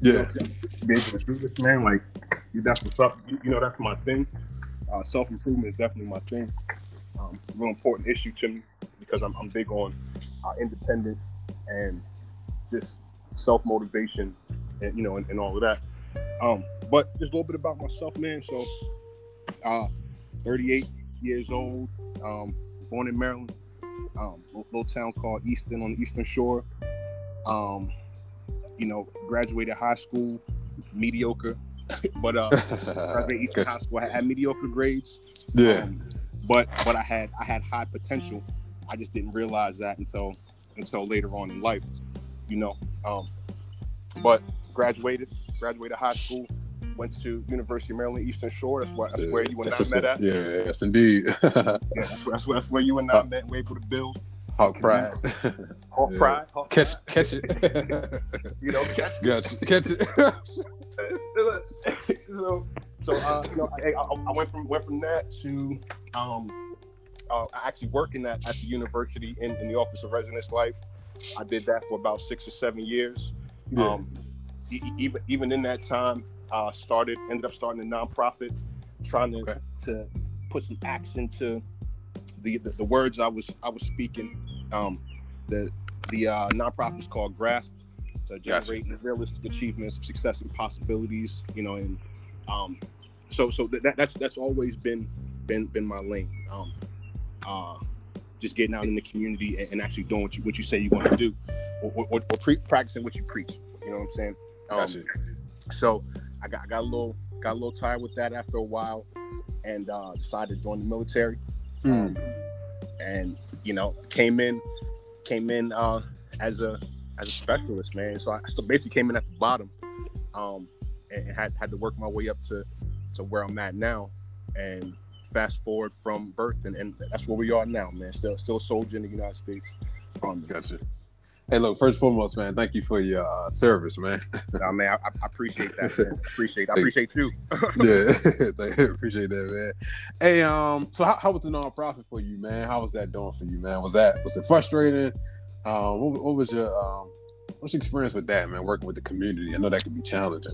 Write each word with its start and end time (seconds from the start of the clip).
Yeah. 0.00 0.24
To 0.24 0.86
be 0.86 0.94
able 0.94 1.02
to 1.02 1.18
do 1.18 1.34
this, 1.34 1.58
man. 1.58 1.84
Like, 1.84 2.02
that's 2.54 2.82
what's 2.82 3.00
up. 3.00 3.18
You, 3.26 3.38
you 3.42 3.50
know, 3.50 3.60
that's 3.60 3.78
my 3.80 3.94
thing. 3.96 4.26
Uh, 4.92 5.02
Self 5.04 5.30
improvement 5.30 5.68
is 5.68 5.76
definitely 5.76 6.10
my 6.10 6.20
thing. 6.20 6.50
Um, 7.18 7.38
real 7.56 7.70
important 7.70 8.08
issue 8.08 8.32
to 8.32 8.48
me 8.48 8.62
because 9.00 9.22
I'm, 9.22 9.34
I'm 9.36 9.48
big 9.48 9.70
on 9.70 9.94
uh, 10.44 10.52
independence 10.60 11.18
and 11.66 12.00
just 12.70 13.00
self 13.34 13.64
motivation 13.64 14.34
and 14.80 14.96
you 14.96 15.02
know 15.02 15.16
and, 15.16 15.28
and 15.30 15.40
all 15.40 15.54
of 15.54 15.60
that. 15.62 15.78
Um, 16.40 16.64
but 16.90 17.18
just 17.18 17.32
a 17.32 17.36
little 17.36 17.44
bit 17.44 17.56
about 17.56 17.78
myself, 17.78 18.16
man. 18.18 18.42
So, 18.42 18.64
uh, 19.64 19.86
38 20.44 20.86
years 21.20 21.50
old, 21.50 21.88
um, 22.24 22.54
born 22.90 23.08
in 23.08 23.18
Maryland, 23.18 23.52
um, 24.18 24.42
little 24.54 24.84
town 24.84 25.12
called 25.12 25.44
Easton 25.44 25.82
on 25.82 25.94
the 25.94 26.00
Eastern 26.00 26.24
Shore. 26.24 26.64
Um, 27.46 27.90
you 28.78 28.86
know, 28.86 29.08
graduated 29.26 29.74
high 29.74 29.94
school, 29.94 30.40
mediocre, 30.92 31.56
but 32.22 32.36
uh, 32.36 32.48
graduated 32.50 33.30
Easton 33.42 33.66
High 33.66 33.78
School. 33.78 33.98
I 33.98 34.08
had 34.08 34.26
mediocre 34.26 34.68
grades. 34.68 35.20
Yeah. 35.54 35.80
Um, 35.82 36.02
but 36.46 36.68
but 36.84 36.96
I 36.96 37.02
had 37.02 37.30
I 37.38 37.44
had 37.44 37.62
high 37.62 37.84
potential. 37.84 38.42
I 38.88 38.96
just 38.96 39.12
didn't 39.12 39.32
realize 39.32 39.78
that 39.78 39.98
until 39.98 40.34
until 40.76 41.06
later 41.06 41.28
on 41.34 41.50
in 41.50 41.60
life, 41.60 41.82
you 42.48 42.56
know. 42.56 42.76
Um, 43.04 43.28
but 44.22 44.42
graduated, 44.72 45.28
graduated 45.60 45.98
high 45.98 46.14
school, 46.14 46.46
went 46.96 47.20
to 47.22 47.44
University 47.48 47.92
of 47.92 47.98
Maryland 47.98 48.26
Eastern 48.26 48.48
Shore. 48.48 48.80
That's 48.80 48.94
where 48.94 49.10
that's 49.10 49.24
Yeah, 49.24 49.32
where 49.32 49.42
you 49.42 49.60
and 49.62 49.74
I 49.74 49.94
met 49.94 50.04
at. 50.04 50.20
Yeah, 50.20 50.32
yes, 50.66 50.82
indeed. 50.82 51.26
Yeah, 51.42 51.50
that's, 51.52 52.24
where, 52.24 52.32
that's, 52.32 52.46
where, 52.46 52.54
that's 52.54 52.70
where 52.70 52.82
you 52.82 52.98
and 52.98 53.10
I 53.10 53.18
Uh, 53.18 53.24
met. 53.24 53.46
We're 53.46 53.58
able 53.58 53.74
to 53.74 53.86
build 53.88 54.20
Hawk 54.58 54.78
pride. 54.80 55.12
Hawk 55.90 56.10
Yeah. 56.12 56.18
Pride. 56.18 56.46
Hawk 56.52 56.70
catch, 56.70 56.94
Pride, 57.06 57.14
catch 57.14 57.32
it. 57.32 57.44
You 58.60 58.72
know, 58.72 58.82
catch 58.94 59.12
Gotcha. 59.22 59.56
Catch 59.64 59.90
it. 59.90 60.02
so, 62.26 62.66
so 63.02 63.12
uh, 63.12 63.42
you 63.50 63.56
know, 63.56 63.68
I, 63.84 63.92
I, 63.92 64.02
I 64.02 64.32
went 64.32 64.50
from 64.50 64.66
went 64.66 64.84
from 64.84 64.98
that 65.00 65.30
to 65.42 65.78
um, 66.14 66.76
uh, 67.30 67.46
actually 67.64 67.88
working 67.88 68.26
at, 68.26 68.46
at 68.48 68.56
the 68.56 68.66
university 68.66 69.36
in, 69.40 69.54
in 69.56 69.68
the 69.68 69.76
Office 69.76 70.02
of 70.02 70.10
Residence 70.12 70.50
Life. 70.50 70.74
I 71.38 71.44
did 71.44 71.64
that 71.66 71.82
for 71.88 71.98
about 71.98 72.20
six 72.20 72.46
or 72.48 72.50
seven 72.50 72.84
years. 72.84 73.32
Yeah. 73.70 73.86
Um, 73.88 74.08
e- 74.70 74.80
even 74.98 75.22
even 75.28 75.52
in 75.52 75.62
that 75.62 75.82
time, 75.82 76.24
uh, 76.50 76.72
started 76.72 77.16
ended 77.30 77.44
up 77.44 77.52
starting 77.54 77.80
a 77.80 77.84
nonprofit, 77.84 78.50
trying 79.04 79.30
to 79.32 79.38
Okay. 79.42 79.58
to 79.84 80.06
put 80.50 80.64
some 80.64 80.78
action 80.84 81.28
to 81.28 81.62
the, 82.42 82.58
the 82.58 82.70
the 82.70 82.84
words 82.84 83.20
I 83.20 83.28
was 83.28 83.48
I 83.62 83.68
was 83.68 83.82
speaking. 83.82 84.36
Um, 84.72 85.00
the 85.48 85.70
the 86.10 86.28
uh, 86.28 86.48
nonprofit 86.50 87.00
is 87.00 87.06
called 87.06 87.36
Grasp 87.36 87.70
to 88.26 88.38
Gotcha. 88.38 88.66
generate 88.66 89.02
realistic 89.02 89.44
achievements 89.44 89.98
success 90.02 90.40
and 90.42 90.52
possibilities. 90.54 91.44
You 91.54 91.62
know, 91.62 91.76
and 91.76 91.98
um, 92.48 92.78
so 93.28 93.50
so 93.50 93.66
that, 93.68 93.96
that's 93.96 94.14
that's 94.14 94.36
always 94.36 94.76
been 94.76 95.08
been 95.46 95.66
been 95.66 95.86
my 95.86 96.00
lane. 96.00 96.46
Um, 96.50 96.72
uh, 97.46 97.78
just 98.40 98.54
getting 98.54 98.74
out 98.74 98.84
in 98.84 98.94
the 98.94 99.00
community 99.00 99.58
and, 99.58 99.72
and 99.72 99.82
actually 99.82 100.04
doing 100.04 100.22
what 100.22 100.36
you 100.36 100.42
what 100.42 100.58
you 100.58 100.64
say 100.64 100.78
you 100.78 100.90
want 100.90 101.10
to 101.10 101.16
do, 101.16 101.34
or, 101.82 101.92
or, 101.96 102.06
or 102.10 102.20
pre- 102.38 102.56
practicing 102.56 103.02
what 103.02 103.16
you 103.16 103.22
preach. 103.24 103.58
You 103.82 103.90
know 103.90 103.96
what 103.98 104.02
I'm 104.02 104.10
saying? 104.10 104.36
Um, 104.70 104.78
Gotcha. 104.78 105.02
So 105.72 106.04
I 106.42 106.48
got 106.48 106.62
I 106.62 106.66
got 106.66 106.80
a 106.80 106.82
little 106.82 107.16
got 107.40 107.52
a 107.52 107.54
little 107.54 107.72
tired 107.72 108.02
with 108.02 108.14
that 108.16 108.32
after 108.32 108.58
a 108.58 108.62
while, 108.62 109.06
and 109.64 109.88
uh, 109.90 110.12
decided 110.14 110.58
to 110.58 110.62
join 110.62 110.78
the 110.80 110.84
military. 110.84 111.38
Mm. 111.84 112.16
Um, 112.16 112.16
and 113.00 113.36
you 113.64 113.72
know 113.72 113.94
came 114.10 114.40
in 114.40 114.60
came 115.24 115.50
in 115.50 115.72
uh, 115.72 116.02
as 116.40 116.60
a 116.60 116.78
as 117.18 117.28
a 117.28 117.30
specialist, 117.30 117.94
man. 117.94 118.18
So 118.18 118.32
I 118.32 118.40
so 118.46 118.62
basically 118.62 118.90
came 118.90 119.10
in 119.10 119.16
at 119.16 119.24
the 119.24 119.38
bottom, 119.38 119.70
um, 120.34 120.68
and 121.10 121.28
had 121.28 121.54
had 121.58 121.70
to 121.70 121.76
work 121.76 121.98
my 121.98 122.06
way 122.06 122.28
up 122.28 122.40
to 122.48 122.64
to 123.14 123.24
where 123.24 123.42
I'm 123.42 123.58
at 123.58 123.74
now, 123.74 124.10
and 124.56 124.94
fast 125.32 125.62
forward 125.62 125.92
from 125.92 126.30
birth, 126.30 126.64
and, 126.64 126.74
and 126.76 126.94
that's 127.10 127.26
where 127.26 127.36
we 127.36 127.50
are 127.50 127.66
now, 127.66 127.90
man. 127.90 128.12
Still 128.12 128.38
still 128.38 128.56
a 128.56 128.60
soldier 128.60 128.96
in 128.96 129.02
the 129.02 129.08
United 129.08 129.36
States. 129.36 129.76
Um, 130.22 130.44
Gotcha. 130.48 130.78
Hey, 131.50 131.58
look. 131.58 131.78
First 131.78 131.94
and 131.94 132.00
foremost, 132.00 132.36
man. 132.36 132.54
Thank 132.54 132.74
you 132.74 132.82
for 132.82 133.00
your 133.00 133.26
uh, 133.26 133.48
service, 133.48 133.96
man. 133.96 134.20
I 134.62 134.70
mean, 134.70 134.86
I, 134.86 134.96
I 134.96 135.26
appreciate 135.26 135.74
that. 135.76 135.96
Man. 135.96 136.20
Appreciate. 136.26 136.68
I 136.68 136.74
appreciate 136.74 137.14
you. 137.14 137.32
yeah, 137.76 138.84
appreciate 138.84 139.30
that, 139.30 139.48
man. 139.50 139.72
Hey, 140.20 140.42
um, 140.42 140.88
so 140.92 141.04
how, 141.04 141.16
how 141.16 141.30
was 141.30 141.40
the 141.40 141.48
nonprofit 141.48 142.06
for 142.06 142.20
you, 142.20 142.36
man? 142.36 142.68
How 142.68 142.82
was 142.82 142.92
that 142.92 143.12
doing 143.12 143.32
for 143.32 143.46
you, 143.46 143.58
man? 143.58 143.80
Was 143.80 143.94
that 143.94 144.22
was 144.24 144.36
it 144.36 144.44
frustrating? 144.44 145.10
Um, 145.64 146.00
what, 146.00 146.22
what 146.22 146.34
was 146.34 146.52
your 146.52 146.68
um, 146.78 147.10
what's 147.60 147.72
your 147.72 147.78
experience 147.78 148.12
with 148.12 148.26
that, 148.26 148.50
man? 148.50 148.64
Working 148.64 148.86
with 148.86 148.96
the 148.96 149.02
community, 149.02 149.54
I 149.54 149.58
know 149.58 149.70
that 149.70 149.84
can 149.84 149.94
be 149.94 150.02
challenging. 150.02 150.52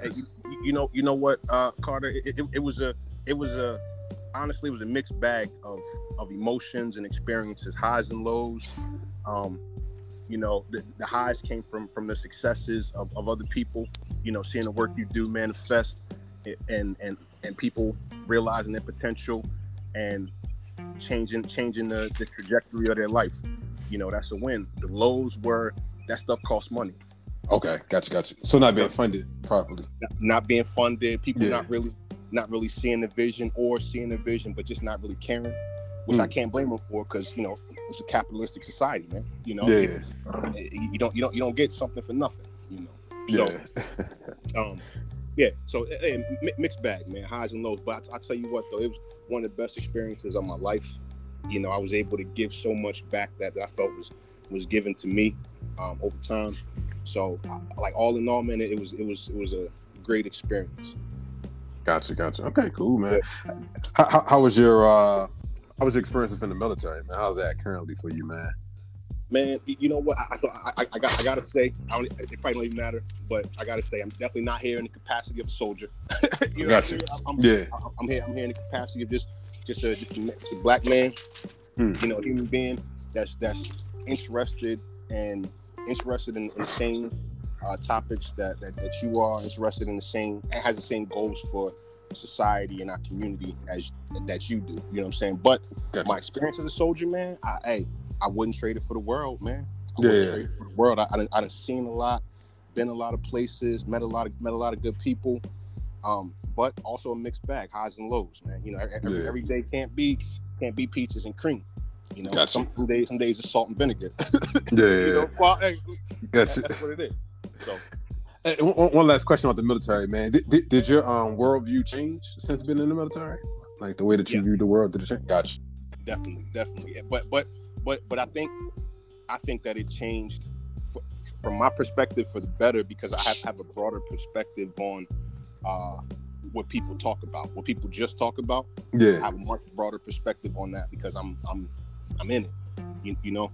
Hey, 0.00 0.10
you, 0.16 0.26
you 0.64 0.72
know, 0.72 0.90
you 0.92 1.04
know 1.04 1.14
what, 1.14 1.38
uh, 1.50 1.70
Carter? 1.82 2.08
It, 2.08 2.36
it, 2.36 2.46
it 2.54 2.58
was 2.58 2.80
a, 2.80 2.94
it 3.26 3.34
was 3.34 3.54
a, 3.54 3.78
honestly, 4.34 4.70
it 4.70 4.72
was 4.72 4.82
a 4.82 4.86
mixed 4.86 5.18
bag 5.20 5.50
of 5.62 5.78
of 6.18 6.32
emotions 6.32 6.96
and 6.96 7.06
experiences, 7.06 7.76
highs 7.76 8.10
and 8.10 8.24
lows. 8.24 8.68
Um, 9.24 9.60
you 10.30 10.38
know, 10.38 10.64
the, 10.70 10.82
the 10.98 11.04
highs 11.06 11.42
came 11.42 11.62
from 11.62 11.88
from 11.88 12.06
the 12.06 12.14
successes 12.14 12.92
of, 12.94 13.10
of 13.16 13.28
other 13.28 13.44
people. 13.44 13.88
You 14.22 14.30
know, 14.32 14.42
seeing 14.42 14.64
the 14.64 14.70
work 14.70 14.92
you 14.96 15.04
do 15.06 15.28
manifest, 15.28 15.96
and 16.68 16.96
and 17.00 17.16
and 17.42 17.56
people 17.58 17.96
realizing 18.28 18.72
their 18.72 18.80
potential, 18.80 19.44
and 19.94 20.30
changing 21.00 21.44
changing 21.44 21.88
the, 21.88 22.10
the 22.18 22.26
trajectory 22.26 22.88
of 22.88 22.96
their 22.96 23.08
life. 23.08 23.36
You 23.90 23.98
know, 23.98 24.10
that's 24.10 24.30
a 24.30 24.36
win. 24.36 24.68
The 24.78 24.86
lows 24.86 25.36
were 25.38 25.74
that 26.06 26.20
stuff 26.20 26.40
costs 26.42 26.70
money. 26.70 26.94
Okay, 27.50 27.78
gotcha, 27.88 28.10
gotcha. 28.10 28.34
So 28.44 28.60
not 28.60 28.76
being 28.76 28.88
funded 28.88 29.26
properly. 29.42 29.84
not 30.20 30.46
being 30.46 30.62
funded, 30.64 31.20
people 31.22 31.42
Yeah. 31.42 31.48
not 31.50 31.68
really 31.68 31.92
not 32.30 32.48
really 32.48 32.68
seeing 32.68 33.00
the 33.00 33.08
vision 33.08 33.50
or 33.56 33.80
seeing 33.80 34.08
the 34.10 34.16
vision, 34.16 34.52
but 34.52 34.64
just 34.64 34.84
not 34.84 35.02
really 35.02 35.16
caring, 35.16 35.52
which 36.06 36.20
I 36.20 36.28
Mm. 36.28 36.30
can't 36.30 36.52
blame 36.52 36.70
them 36.70 36.78
for 36.78 37.02
because 37.02 37.36
you 37.36 37.42
know 37.42 37.58
it's 37.90 38.00
a 38.00 38.04
capitalistic 38.04 38.62
society, 38.62 39.06
man. 39.12 39.24
You 39.44 39.56
know, 39.56 39.66
Yeah, 39.68 39.98
you 40.54 40.96
don't 40.96 41.14
you 41.14 41.20
don't 41.20 41.34
you 41.34 41.40
don't 41.40 41.56
get 41.56 41.72
something 41.72 42.02
for 42.02 42.12
nothing, 42.12 42.46
you 42.70 42.78
know. 42.78 43.16
yeah. 43.26 43.46
So, 44.54 44.60
um, 44.70 44.80
yeah. 45.36 45.50
So, 45.66 45.82
eh, 45.84 46.18
mixed 46.56 46.82
bag, 46.82 47.08
man, 47.08 47.24
highs 47.24 47.52
and 47.52 47.64
lows. 47.64 47.80
But 47.80 48.08
I, 48.12 48.16
I 48.16 48.18
tell 48.18 48.36
you 48.36 48.50
what, 48.50 48.64
though, 48.70 48.78
it 48.78 48.88
was 48.88 48.98
one 49.28 49.44
of 49.44 49.50
the 49.50 49.62
best 49.62 49.76
experiences 49.76 50.36
of 50.36 50.44
my 50.44 50.54
life. 50.54 50.98
You 51.48 51.58
know, 51.58 51.70
I 51.70 51.78
was 51.78 51.92
able 51.92 52.16
to 52.16 52.24
give 52.24 52.52
so 52.52 52.74
much 52.74 53.08
back 53.10 53.30
that, 53.38 53.54
that 53.54 53.62
I 53.62 53.66
felt 53.66 53.90
was 53.96 54.12
was 54.50 54.66
given 54.66 54.94
to 54.94 55.08
me 55.08 55.34
um, 55.80 55.98
over 56.00 56.16
time. 56.22 56.56
So, 57.04 57.40
I, 57.50 57.58
like 57.80 57.96
all 57.96 58.16
in 58.16 58.28
all, 58.28 58.42
man, 58.42 58.60
it 58.60 58.78
was 58.78 58.92
it 58.92 59.04
was 59.04 59.28
it 59.28 59.36
was 59.36 59.52
a 59.52 59.66
great 60.04 60.26
experience. 60.26 60.94
Gotcha, 61.84 62.14
gotcha. 62.14 62.44
Okay, 62.44 62.70
cool, 62.70 62.98
man. 62.98 63.18
How, 63.94 64.08
how, 64.08 64.24
how 64.28 64.40
was 64.42 64.56
your 64.56 64.86
uh 64.88 65.26
how 65.80 65.86
was 65.86 65.94
your 65.94 66.00
experience 66.00 66.30
within 66.30 66.50
the 66.50 66.54
military, 66.54 67.02
man? 67.04 67.16
How's 67.16 67.36
that 67.36 67.58
currently 67.64 67.94
for 67.94 68.10
you, 68.10 68.26
man? 68.26 68.50
Man, 69.30 69.58
you 69.64 69.88
know 69.88 69.96
what? 69.96 70.18
I, 70.18 70.34
I, 70.34 70.36
so 70.36 70.48
I, 70.50 70.72
I, 70.76 70.86
I 70.92 70.98
got 70.98 71.18
I 71.18 71.22
gotta 71.24 71.44
say, 71.44 71.72
I 71.90 71.96
don't, 71.96 72.06
it 72.20 72.40
probably 72.42 72.54
don't 72.54 72.64
even 72.64 72.76
matter, 72.76 73.02
but 73.30 73.46
I 73.58 73.64
gotta 73.64 73.80
say, 73.80 74.00
I'm 74.00 74.10
definitely 74.10 74.42
not 74.42 74.60
here 74.60 74.76
in 74.76 74.84
the 74.84 74.90
capacity 74.90 75.40
of 75.40 75.46
a 75.46 75.50
soldier. 75.50 75.88
you 76.54 76.64
know, 76.64 76.70
Gotcha. 76.70 76.96
I 76.96 76.98
mean? 76.98 77.04
I'm, 77.26 77.38
Yeah, 77.38 77.64
I'm, 77.72 77.92
I'm 77.98 78.08
here. 78.08 78.24
I'm 78.26 78.34
here 78.34 78.44
in 78.44 78.50
the 78.50 78.58
capacity 78.58 79.04
of 79.04 79.10
just 79.10 79.28
just 79.64 79.82
a 79.84 79.96
just 79.96 80.18
a, 80.18 80.20
just 80.20 80.52
a 80.52 80.56
black 80.56 80.84
man, 80.84 81.12
Hmm. 81.76 81.94
you 82.02 82.08
know, 82.08 82.20
human 82.20 82.44
being 82.44 82.78
that's 83.14 83.36
that's 83.36 83.70
interested 84.06 84.80
and 85.08 85.48
interested 85.88 86.36
in, 86.36 86.50
in 86.50 86.58
the 86.58 86.66
same 86.66 87.16
uh, 87.64 87.76
topics 87.78 88.32
that, 88.32 88.60
that 88.60 88.76
that 88.76 88.92
you 89.02 89.18
are 89.20 89.42
interested 89.42 89.88
in 89.88 89.96
the 89.96 90.02
same 90.02 90.42
and 90.52 90.62
has 90.62 90.76
the 90.76 90.82
same 90.82 91.06
goals 91.06 91.40
for 91.50 91.72
society 92.14 92.80
and 92.82 92.90
our 92.90 92.98
community 92.98 93.54
as 93.68 93.90
that 94.26 94.48
you 94.50 94.60
do. 94.60 94.72
You 94.72 94.78
know 94.78 95.02
what 95.02 95.06
I'm 95.06 95.12
saying? 95.12 95.36
But 95.36 95.62
gotcha. 95.92 96.08
my 96.08 96.16
experience 96.18 96.58
as 96.58 96.64
a 96.64 96.70
soldier, 96.70 97.06
man, 97.06 97.38
I 97.44 97.58
hey, 97.64 97.86
I 98.20 98.28
wouldn't 98.28 98.56
trade 98.58 98.76
it 98.76 98.82
for 98.82 98.94
the 98.94 99.00
world, 99.00 99.42
man. 99.42 99.66
I 99.98 100.02
Yeah. 100.06 100.10
trade 100.32 100.44
it 100.46 100.50
for 100.58 100.64
the 100.64 100.74
world. 100.74 100.98
I, 100.98 101.06
I 101.10 101.16
done, 101.16 101.28
I 101.32 101.40
done 101.40 101.50
seen 101.50 101.86
a 101.86 101.90
lot, 101.90 102.22
been 102.74 102.88
a 102.88 102.92
lot 102.94 103.14
of 103.14 103.22
places, 103.22 103.86
met 103.86 104.02
a 104.02 104.06
lot 104.06 104.26
of 104.26 104.32
met 104.40 104.52
a 104.52 104.56
lot 104.56 104.72
of 104.72 104.82
good 104.82 104.98
people. 104.98 105.40
Um, 106.02 106.34
but 106.56 106.72
also 106.82 107.12
a 107.12 107.16
mixed 107.16 107.46
bag, 107.46 107.70
highs 107.70 107.98
and 107.98 108.10
lows, 108.10 108.42
man. 108.44 108.60
You 108.64 108.72
know, 108.72 108.78
every, 108.78 109.12
Yeah. 109.12 109.28
every 109.28 109.42
day 109.42 109.62
can't 109.62 109.94
be 109.94 110.18
can't 110.58 110.74
be 110.74 110.86
peaches 110.86 111.24
and 111.26 111.36
cream. 111.36 111.64
You 112.16 112.24
know, 112.24 112.30
Gotcha. 112.30 112.48
some, 112.52 112.68
some 112.76 112.86
days 112.86 113.08
some 113.08 113.18
days 113.18 113.38
it's 113.38 113.50
salt 113.50 113.68
and 113.68 113.78
vinegar. 113.78 114.12
Yeah, 114.72 114.86
you 114.86 115.12
know, 115.14 115.30
well, 115.38 115.56
hey, 115.56 115.76
gotcha. 116.32 116.60
that's 116.62 116.80
what 116.80 116.90
it 116.92 117.00
is. 117.00 117.14
So 117.60 117.76
Hey, 118.44 118.56
one, 118.60 118.90
one- 118.92 119.06
last 119.06 119.24
question 119.24 119.48
about 119.50 119.56
the 119.56 119.62
military, 119.62 120.06
man. 120.06 120.30
Did, 120.30 120.48
did, 120.48 120.68
did 120.68 120.88
your 120.88 121.06
um 121.08 121.36
worldview 121.36 121.84
change 121.84 122.22
since 122.38 122.62
being 122.62 122.78
in 122.78 122.88
the 122.88 122.94
military? 122.94 123.38
Like 123.80 123.96
the 123.96 124.04
way 124.04 124.16
that 124.16 124.30
you 124.30 124.38
Yeah. 124.38 124.44
view 124.44 124.56
the 124.56 124.66
world, 124.66 124.92
did 124.92 125.02
it 125.02 125.06
change? 125.06 125.26
Gotcha. 125.26 125.60
definitely, 126.04 126.46
definitely. 126.52 126.94
Yeah, 126.96 127.02
But 127.10 127.28
but 127.30 127.46
but 127.84 128.00
but 128.08 128.18
I 128.18 128.24
think 128.26 128.50
I 129.28 129.36
think 129.38 129.62
that 129.64 129.76
it 129.76 129.88
changed 129.90 130.48
f- 130.84 131.02
from 131.42 131.58
my 131.58 131.68
perspective 131.70 132.30
for 132.32 132.40
the 132.40 132.46
better 132.46 132.82
because 132.82 133.12
I 133.12 133.20
have, 133.22 133.36
have 133.42 133.60
a 133.60 133.64
broader 133.64 134.00
perspective 134.00 134.72
on 134.80 135.06
uh, 135.64 135.98
what 136.52 136.68
people 136.68 136.96
talk 136.96 137.22
about, 137.22 137.50
what 137.52 137.64
people 137.66 137.88
just 137.90 138.18
talk 138.18 138.38
about. 138.38 138.64
Yeah, 138.94 139.18
I 139.22 139.26
have 139.26 139.34
a 139.34 139.38
much 139.38 139.60
broader 139.76 139.98
perspective 139.98 140.56
on 140.56 140.70
that 140.72 140.90
because 140.90 141.14
I'm 141.14 141.36
I'm 141.48 141.68
I'm 142.18 142.30
in 142.30 142.44
it. 142.46 142.50
You, 143.02 143.16
you 143.22 143.32
know, 143.32 143.50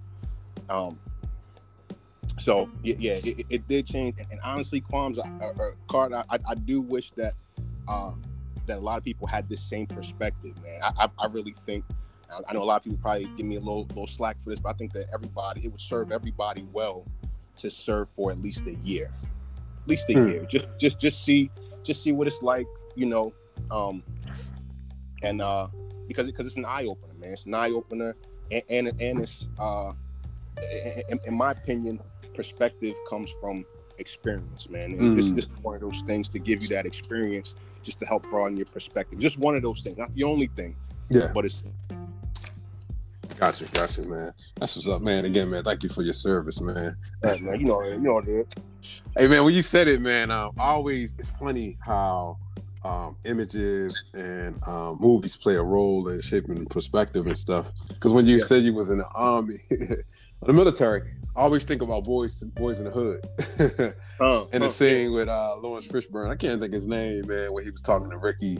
um, 0.71 0.99
so 2.39 2.71
yeah, 2.83 2.95
yeah 2.99 3.13
it, 3.25 3.47
it, 3.49 3.69
did 3.69 3.87
change. 3.87 4.19
And 4.31 4.41
honestly, 4.45 4.81
Qualms, 4.81 5.19
uh, 5.19 5.45
uh, 5.45 5.71
Card, 5.89 6.13
I, 6.13 6.25
I 6.31 6.55
do 6.55 6.81
wish 6.81 7.11
that 7.13 7.35
uh, 7.89 8.13
that 8.67 8.79
a 8.79 8.81
lot 8.81 8.99
of 8.99 9.05
people 9.05 9.27
had 9.27 9.49
this 9.49 9.61
same 9.61 9.87
perspective, 9.87 10.55
man. 10.63 10.81
I, 10.83 11.05
I, 11.05 11.09
I 11.19 11.27
really 11.29 11.55
think. 11.65 11.85
I 12.49 12.53
know 12.53 12.63
a 12.63 12.65
lot 12.65 12.79
of 12.79 12.83
people 12.83 12.99
probably 13.01 13.27
give 13.37 13.47
me 13.47 13.55
a 13.55 13.61
little 13.61 13.85
little 13.85 14.09
slack 14.09 14.41
for 14.43 14.51
this, 14.51 14.59
but 14.59 14.71
I 14.71 14.73
think 14.73 14.93
that 14.95 15.07
everybody 15.15 15.65
it 15.65 15.69
would 15.69 15.81
serve 15.81 16.11
everybody 16.11 16.67
well 16.73 17.07
to 17.59 17.71
serve 17.71 18.09
for 18.11 18.33
at 18.33 18.39
least 18.39 18.67
a 18.67 18.75
year, 18.75 19.13
at 19.83 19.89
least 19.89 20.11
a 20.11 20.13
hmm. 20.13 20.29
year. 20.29 20.45
Just 20.45 20.67
just 20.81 20.99
just 20.99 21.25
see 21.25 21.51
just 21.85 22.03
see 22.03 22.13
what 22.13 22.27
it's 22.27 22.43
like, 22.43 22.67
you 22.97 23.07
know. 23.07 23.33
Um, 23.71 24.03
and 25.23 25.41
uh, 25.41 25.69
because 26.09 26.27
because 26.27 26.47
it's 26.47 26.57
an 26.57 26.65
eye 26.65 26.85
opener, 26.85 27.15
man. 27.15 27.33
It's 27.33 27.47
an 27.47 27.55
eye 27.55 27.71
opener, 27.71 28.17
and 28.51 28.63
and, 28.69 28.89
and 29.01 29.21
it's 29.21 29.47
uh, 29.59 29.93
in, 31.09 31.21
in, 31.25 31.35
my 31.35 31.53
opinion, 31.53 32.01
perspective 32.35 32.95
comes 33.09 33.31
from 33.41 33.65
experience, 33.99 34.69
man. 34.69 34.93
And 34.93 35.01
mm. 35.01 35.35
this, 35.35 35.47
is 35.47 35.51
one 35.63 35.75
of 35.75 35.81
those 35.81 36.03
things 36.03 36.29
to 36.31 36.39
give 36.39 36.63
you 36.63 36.69
that 36.69 36.87
experience, 36.87 37.55
just 37.83 38.01
to 38.01 38.07
help 38.07 38.23
broaden 38.25 38.57
your 38.57 38.67
perspective. 38.67 39.19
Just 39.19 39.39
one 39.39 39.57
of 39.57 39.63
those 39.63 39.81
things, 39.81 39.99
not 39.99 40.15
the 40.15 40.25
only 40.25 40.49
thing. 40.49 40.77
Yeah, 41.11 41.31
but 41.33 41.45
it's. 41.45 41.63
Gotcha, 43.39 43.67
gotcha, 43.73 44.03
man. 44.03 44.33
That's 44.59 44.77
what's 44.77 44.89
up, 44.89 45.03
man. 45.03 45.27
Again, 45.27 45.51
man, 45.51 45.63
thank 45.63 45.83
you 45.83 45.91
for 45.91 46.03
your 46.03 46.15
service, 46.15 46.61
man. 46.61 46.97
Yeah, 47.23 47.37
man, 47.43 47.61
you 47.61 47.67
know, 47.67 47.83
you 47.83 47.99
know, 47.99 48.21
dude. 48.21 48.47
Hey, 49.17 49.29
man, 49.29 49.45
when 49.45 49.55
you 49.55 49.63
said 49.63 49.89
it, 49.89 50.01
man, 50.01 50.31
um, 50.31 50.53
always 50.59 51.15
it's 51.19 51.31
funny 51.31 51.77
how 51.81 52.39
um, 52.87 53.17
images 53.25 54.05
and 54.15 54.63
um, 54.67 54.99
movies 55.01 55.37
play 55.37 55.57
a 55.57 55.63
role 55.63 56.09
in 56.09 56.21
shaping 56.21 56.65
perspective 56.67 57.27
and 57.27 57.39
stuff. 57.39 57.73
Because 57.89 58.13
when 58.13 58.27
you 58.27 58.37
yeah. 58.37 58.45
said 58.45 58.63
you 58.63 58.75
was 58.75 58.91
in 58.91 58.99
the 58.99 59.09
army, 59.15 59.57
the 59.71 60.53
military, 60.53 61.03
I 61.35 61.41
always 61.41 61.65
think 61.65 61.83
about 61.83 62.05
boys, 62.05 62.43
boys 62.43 62.81
in 62.81 62.87
the 62.87 62.93
hood, 62.93 63.27
uh, 64.21 64.45
and 64.53 64.63
the 64.63 64.67
uh, 64.67 64.71
scene 64.71 65.11
yeah. 65.11 65.17
with 65.17 65.29
uh, 65.29 65.57
Laurence 65.59 65.89
Fishburne. 65.89 66.31
I 66.31 66.37
can't 66.37 66.61
think 66.61 66.73
his 66.73 66.87
name, 66.87 67.27
man, 67.27 67.53
when 67.53 67.65
he 67.65 67.71
was 67.71 67.83
talking 67.83 68.11
to 68.11 68.19
Ricky, 68.19 68.59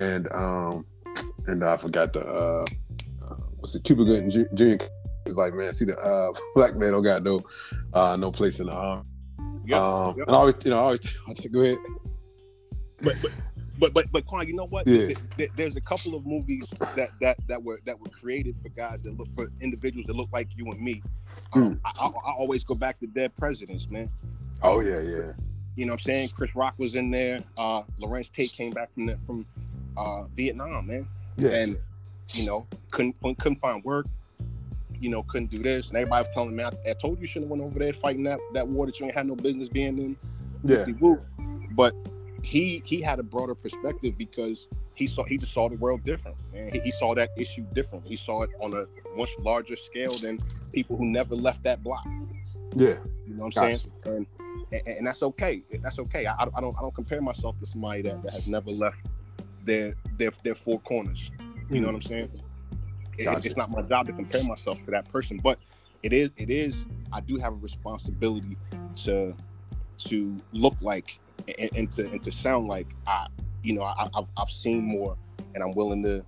and 0.00 0.32
um, 0.32 0.86
and 1.46 1.62
I 1.62 1.76
forgot 1.76 2.12
the 2.12 2.26
uh, 2.26 2.64
uh, 3.24 3.34
what's 3.58 3.74
the 3.74 3.80
Cuba 3.80 4.04
Gooding 4.04 4.30
Jr. 4.30 4.84
He's 5.24 5.36
like, 5.36 5.52
man, 5.52 5.72
see 5.74 5.84
the 5.84 5.98
uh, 5.98 6.32
black 6.54 6.74
man 6.76 6.92
don't 6.92 7.02
got 7.02 7.22
no 7.22 7.40
uh, 7.92 8.16
no 8.16 8.32
place 8.32 8.60
in 8.60 8.66
the 8.66 8.72
army. 8.72 9.02
Yep, 9.66 9.78
um, 9.78 10.14
yep. 10.16 10.26
And 10.28 10.36
I 10.36 10.38
always, 10.38 10.54
you 10.64 10.70
know, 10.70 10.78
I 10.78 10.80
always 10.80 11.18
I 11.28 11.34
think, 11.34 11.52
go 11.52 11.60
ahead. 11.60 11.76
But, 13.00 13.14
but 13.22 13.30
but 13.78 13.94
but 13.94 14.06
but 14.12 14.26
Quan, 14.26 14.46
you 14.46 14.54
know 14.54 14.66
what? 14.66 14.86
Yeah. 14.86 15.14
There's 15.56 15.76
a 15.76 15.80
couple 15.80 16.14
of 16.14 16.26
movies 16.26 16.66
that 16.96 17.10
that 17.20 17.36
that 17.46 17.62
were 17.62 17.80
that 17.84 17.98
were 17.98 18.08
created 18.08 18.56
for 18.60 18.68
guys 18.70 19.02
that 19.02 19.16
look 19.16 19.28
for 19.34 19.48
individuals 19.60 20.06
that 20.06 20.16
look 20.16 20.28
like 20.32 20.48
you 20.56 20.70
and 20.70 20.80
me. 20.80 21.02
Um, 21.52 21.76
mm. 21.76 21.80
I, 21.84 21.90
I, 21.90 22.06
I, 22.06 22.32
always 22.32 22.64
go 22.64 22.74
back 22.74 22.98
to 23.00 23.06
Dead 23.06 23.34
Presidents, 23.36 23.88
man. 23.88 24.10
Oh 24.62 24.80
yeah, 24.80 25.00
yeah. 25.00 25.32
You 25.76 25.86
know 25.86 25.92
what 25.92 26.00
I'm 26.00 26.04
saying? 26.04 26.30
Chris 26.30 26.56
Rock 26.56 26.74
was 26.78 26.94
in 26.96 27.10
there. 27.10 27.42
Uh, 27.56 27.82
Larenz 28.00 28.32
Tate 28.32 28.52
came 28.52 28.72
back 28.72 28.92
from 28.92 29.06
the, 29.06 29.16
from 29.18 29.46
uh, 29.96 30.24
Vietnam, 30.34 30.86
man. 30.86 31.06
Yeah. 31.36 31.50
And 31.50 31.80
you 32.34 32.46
know 32.46 32.66
couldn't 32.90 33.18
couldn't 33.20 33.60
find 33.60 33.84
work. 33.84 34.06
You 35.00 35.10
know 35.10 35.22
couldn't 35.22 35.50
do 35.50 35.58
this, 35.58 35.88
and 35.88 35.96
everybody 35.96 36.22
was 36.26 36.34
telling 36.34 36.56
me, 36.56 36.64
I, 36.64 36.70
I 36.88 36.94
told 36.94 37.18
you, 37.18 37.22
you 37.22 37.26
shouldn't 37.26 37.50
have 37.50 37.58
went 37.58 37.62
over 37.62 37.78
there 37.78 37.92
fighting 37.92 38.24
that 38.24 38.40
that 38.54 38.66
war 38.66 38.86
that 38.86 38.98
you 38.98 39.06
ain't 39.06 39.14
had 39.14 39.26
no 39.26 39.36
business 39.36 39.68
being 39.68 39.98
in. 39.98 40.16
Yeah. 40.64 40.84
But 41.70 41.94
he 42.42 42.82
he 42.84 43.00
had 43.00 43.18
a 43.18 43.22
broader 43.22 43.54
perspective 43.54 44.16
because 44.16 44.68
he 44.94 45.06
saw 45.06 45.24
he 45.24 45.38
just 45.38 45.52
saw 45.52 45.68
the 45.68 45.76
world 45.76 46.04
different 46.04 46.36
and 46.54 46.72
he, 46.72 46.80
he 46.80 46.90
saw 46.90 47.14
that 47.14 47.30
issue 47.36 47.64
different. 47.72 48.06
He 48.06 48.16
saw 48.16 48.42
it 48.42 48.50
on 48.60 48.74
a 48.74 48.86
much 49.16 49.30
larger 49.40 49.76
scale 49.76 50.16
than 50.18 50.38
people 50.72 50.96
who 50.96 51.06
never 51.06 51.34
left 51.34 51.62
that 51.64 51.82
block. 51.82 52.06
Yeah. 52.74 52.98
You 53.26 53.34
know 53.34 53.44
what 53.44 53.56
i'm 53.56 53.70
gotcha. 53.70 53.78
saying? 53.78 53.94
And, 54.04 54.26
and, 54.72 54.96
and 54.98 55.06
that's 55.06 55.22
okay. 55.22 55.62
That's 55.80 55.98
okay. 55.98 56.26
I, 56.26 56.34
I 56.42 56.60
don't 56.60 56.76
i 56.76 56.80
don't 56.80 56.94
compare 56.94 57.20
myself 57.20 57.58
to 57.60 57.66
somebody 57.66 58.02
that, 58.02 58.22
that 58.22 58.32
has 58.32 58.46
never 58.46 58.70
left 58.70 59.06
their 59.64 59.94
their 60.16 60.30
their 60.42 60.54
four 60.54 60.80
corners. 60.80 61.30
You 61.70 61.76
mm. 61.76 61.80
know 61.80 61.86
what 61.88 61.94
i'm 61.96 62.02
saying? 62.02 62.30
Gotcha. 63.24 63.38
it, 63.38 63.46
it's 63.46 63.56
not 63.56 63.70
my 63.70 63.82
job 63.82 64.06
to 64.06 64.12
compare 64.12 64.44
myself 64.44 64.78
to 64.84 64.90
that 64.92 65.10
person 65.10 65.40
but 65.42 65.58
it 66.02 66.12
is 66.12 66.30
it 66.36 66.50
is 66.50 66.84
i 67.12 67.20
do 67.20 67.36
have 67.36 67.52
a 67.52 67.56
responsibility 67.56 68.56
to 68.94 69.34
to 69.98 70.36
look 70.52 70.76
like 70.80 71.18
and, 71.58 71.70
and 71.76 71.92
to 71.92 72.08
and 72.10 72.22
to 72.22 72.32
sound 72.32 72.68
like 72.68 72.86
I, 73.06 73.26
you 73.62 73.74
know, 73.74 73.84
I, 73.84 74.08
have 74.14 74.28
I've 74.36 74.50
seen 74.50 74.84
more, 74.84 75.16
and 75.54 75.62
I'm 75.62 75.74
willing 75.74 76.02
to 76.04 76.24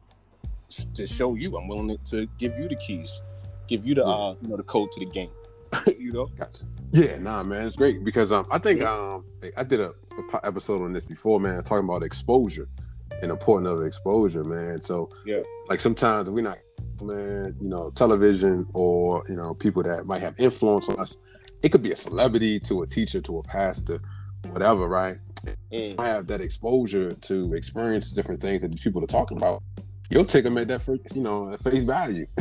to 0.95 1.07
show 1.07 1.35
you. 1.35 1.57
I'm 1.57 1.69
willing 1.69 1.97
to 2.07 2.27
give 2.39 2.59
you 2.59 2.69
the 2.69 2.77
keys, 2.77 3.21
give 3.69 3.85
you 3.87 3.95
the 3.95 4.03
yeah. 4.03 4.07
uh, 4.07 4.35
you 4.41 4.49
know 4.49 4.57
the 4.57 4.63
code 4.63 4.93
to 4.93 5.01
the 5.01 5.07
game. 5.07 5.31
you 5.99 6.13
know. 6.13 6.27
Gotcha. 6.27 6.65
Yeah, 6.93 7.19
nah, 7.19 7.43
man, 7.43 7.67
it's 7.67 7.77
great 7.77 8.05
because 8.05 8.33
um, 8.33 8.47
I 8.51 8.59
think 8.59 8.83
um, 8.83 9.25
I 9.57 9.63
did 9.63 9.81
a, 9.81 9.91
a 10.35 10.47
episode 10.47 10.83
on 10.83 10.93
this 10.93 11.05
before, 11.05 11.39
man, 11.39 11.63
talking 11.63 11.85
about 11.85 12.03
exposure 12.03 12.69
and 13.23 13.31
importance 13.31 13.71
of 13.71 13.85
exposure, 13.85 14.45
man. 14.45 14.81
So 14.81 15.11
yeah, 15.25 15.41
like 15.69 15.81
sometimes 15.81 16.31
we're 16.31 16.43
not, 16.43 16.59
man, 17.03 17.55
you 17.61 17.69
know, 17.69 17.91
television 17.91 18.67
or 18.75 19.23
you 19.29 19.37
know 19.37 19.55
people 19.55 19.83
that 19.85 20.07
might 20.07 20.21
have 20.21 20.35
influence 20.39 20.89
on 20.89 20.99
us. 20.99 21.17
It 21.63 21.71
could 21.71 21.83
be 21.83 21.93
a 21.93 21.97
celebrity 21.97 22.59
to 22.61 22.83
a 22.83 22.87
teacher 22.87 23.21
to 23.21 23.39
a 23.39 23.43
pastor 23.43 24.01
whatever, 24.49 24.89
right? 24.89 25.19
Mm. 25.73 25.99
I 25.99 26.09
have 26.09 26.27
that 26.29 26.41
exposure 26.41 27.13
to 27.13 27.55
experience 27.55 28.13
different 28.13 28.41
things 28.41 28.63
that 28.63 28.71
these 28.71 28.81
people 28.81 29.03
are 29.03 29.09
talking 29.09 29.37
about. 29.37 29.63
You'll 30.11 30.25
take 30.25 30.43
them 30.43 30.59
at 30.59 30.67
that 30.69 30.83
for 30.83 30.97
you 31.15 31.23
know 31.23 31.53
at 31.53 31.63
face 31.63 31.85
value. 31.85 32.27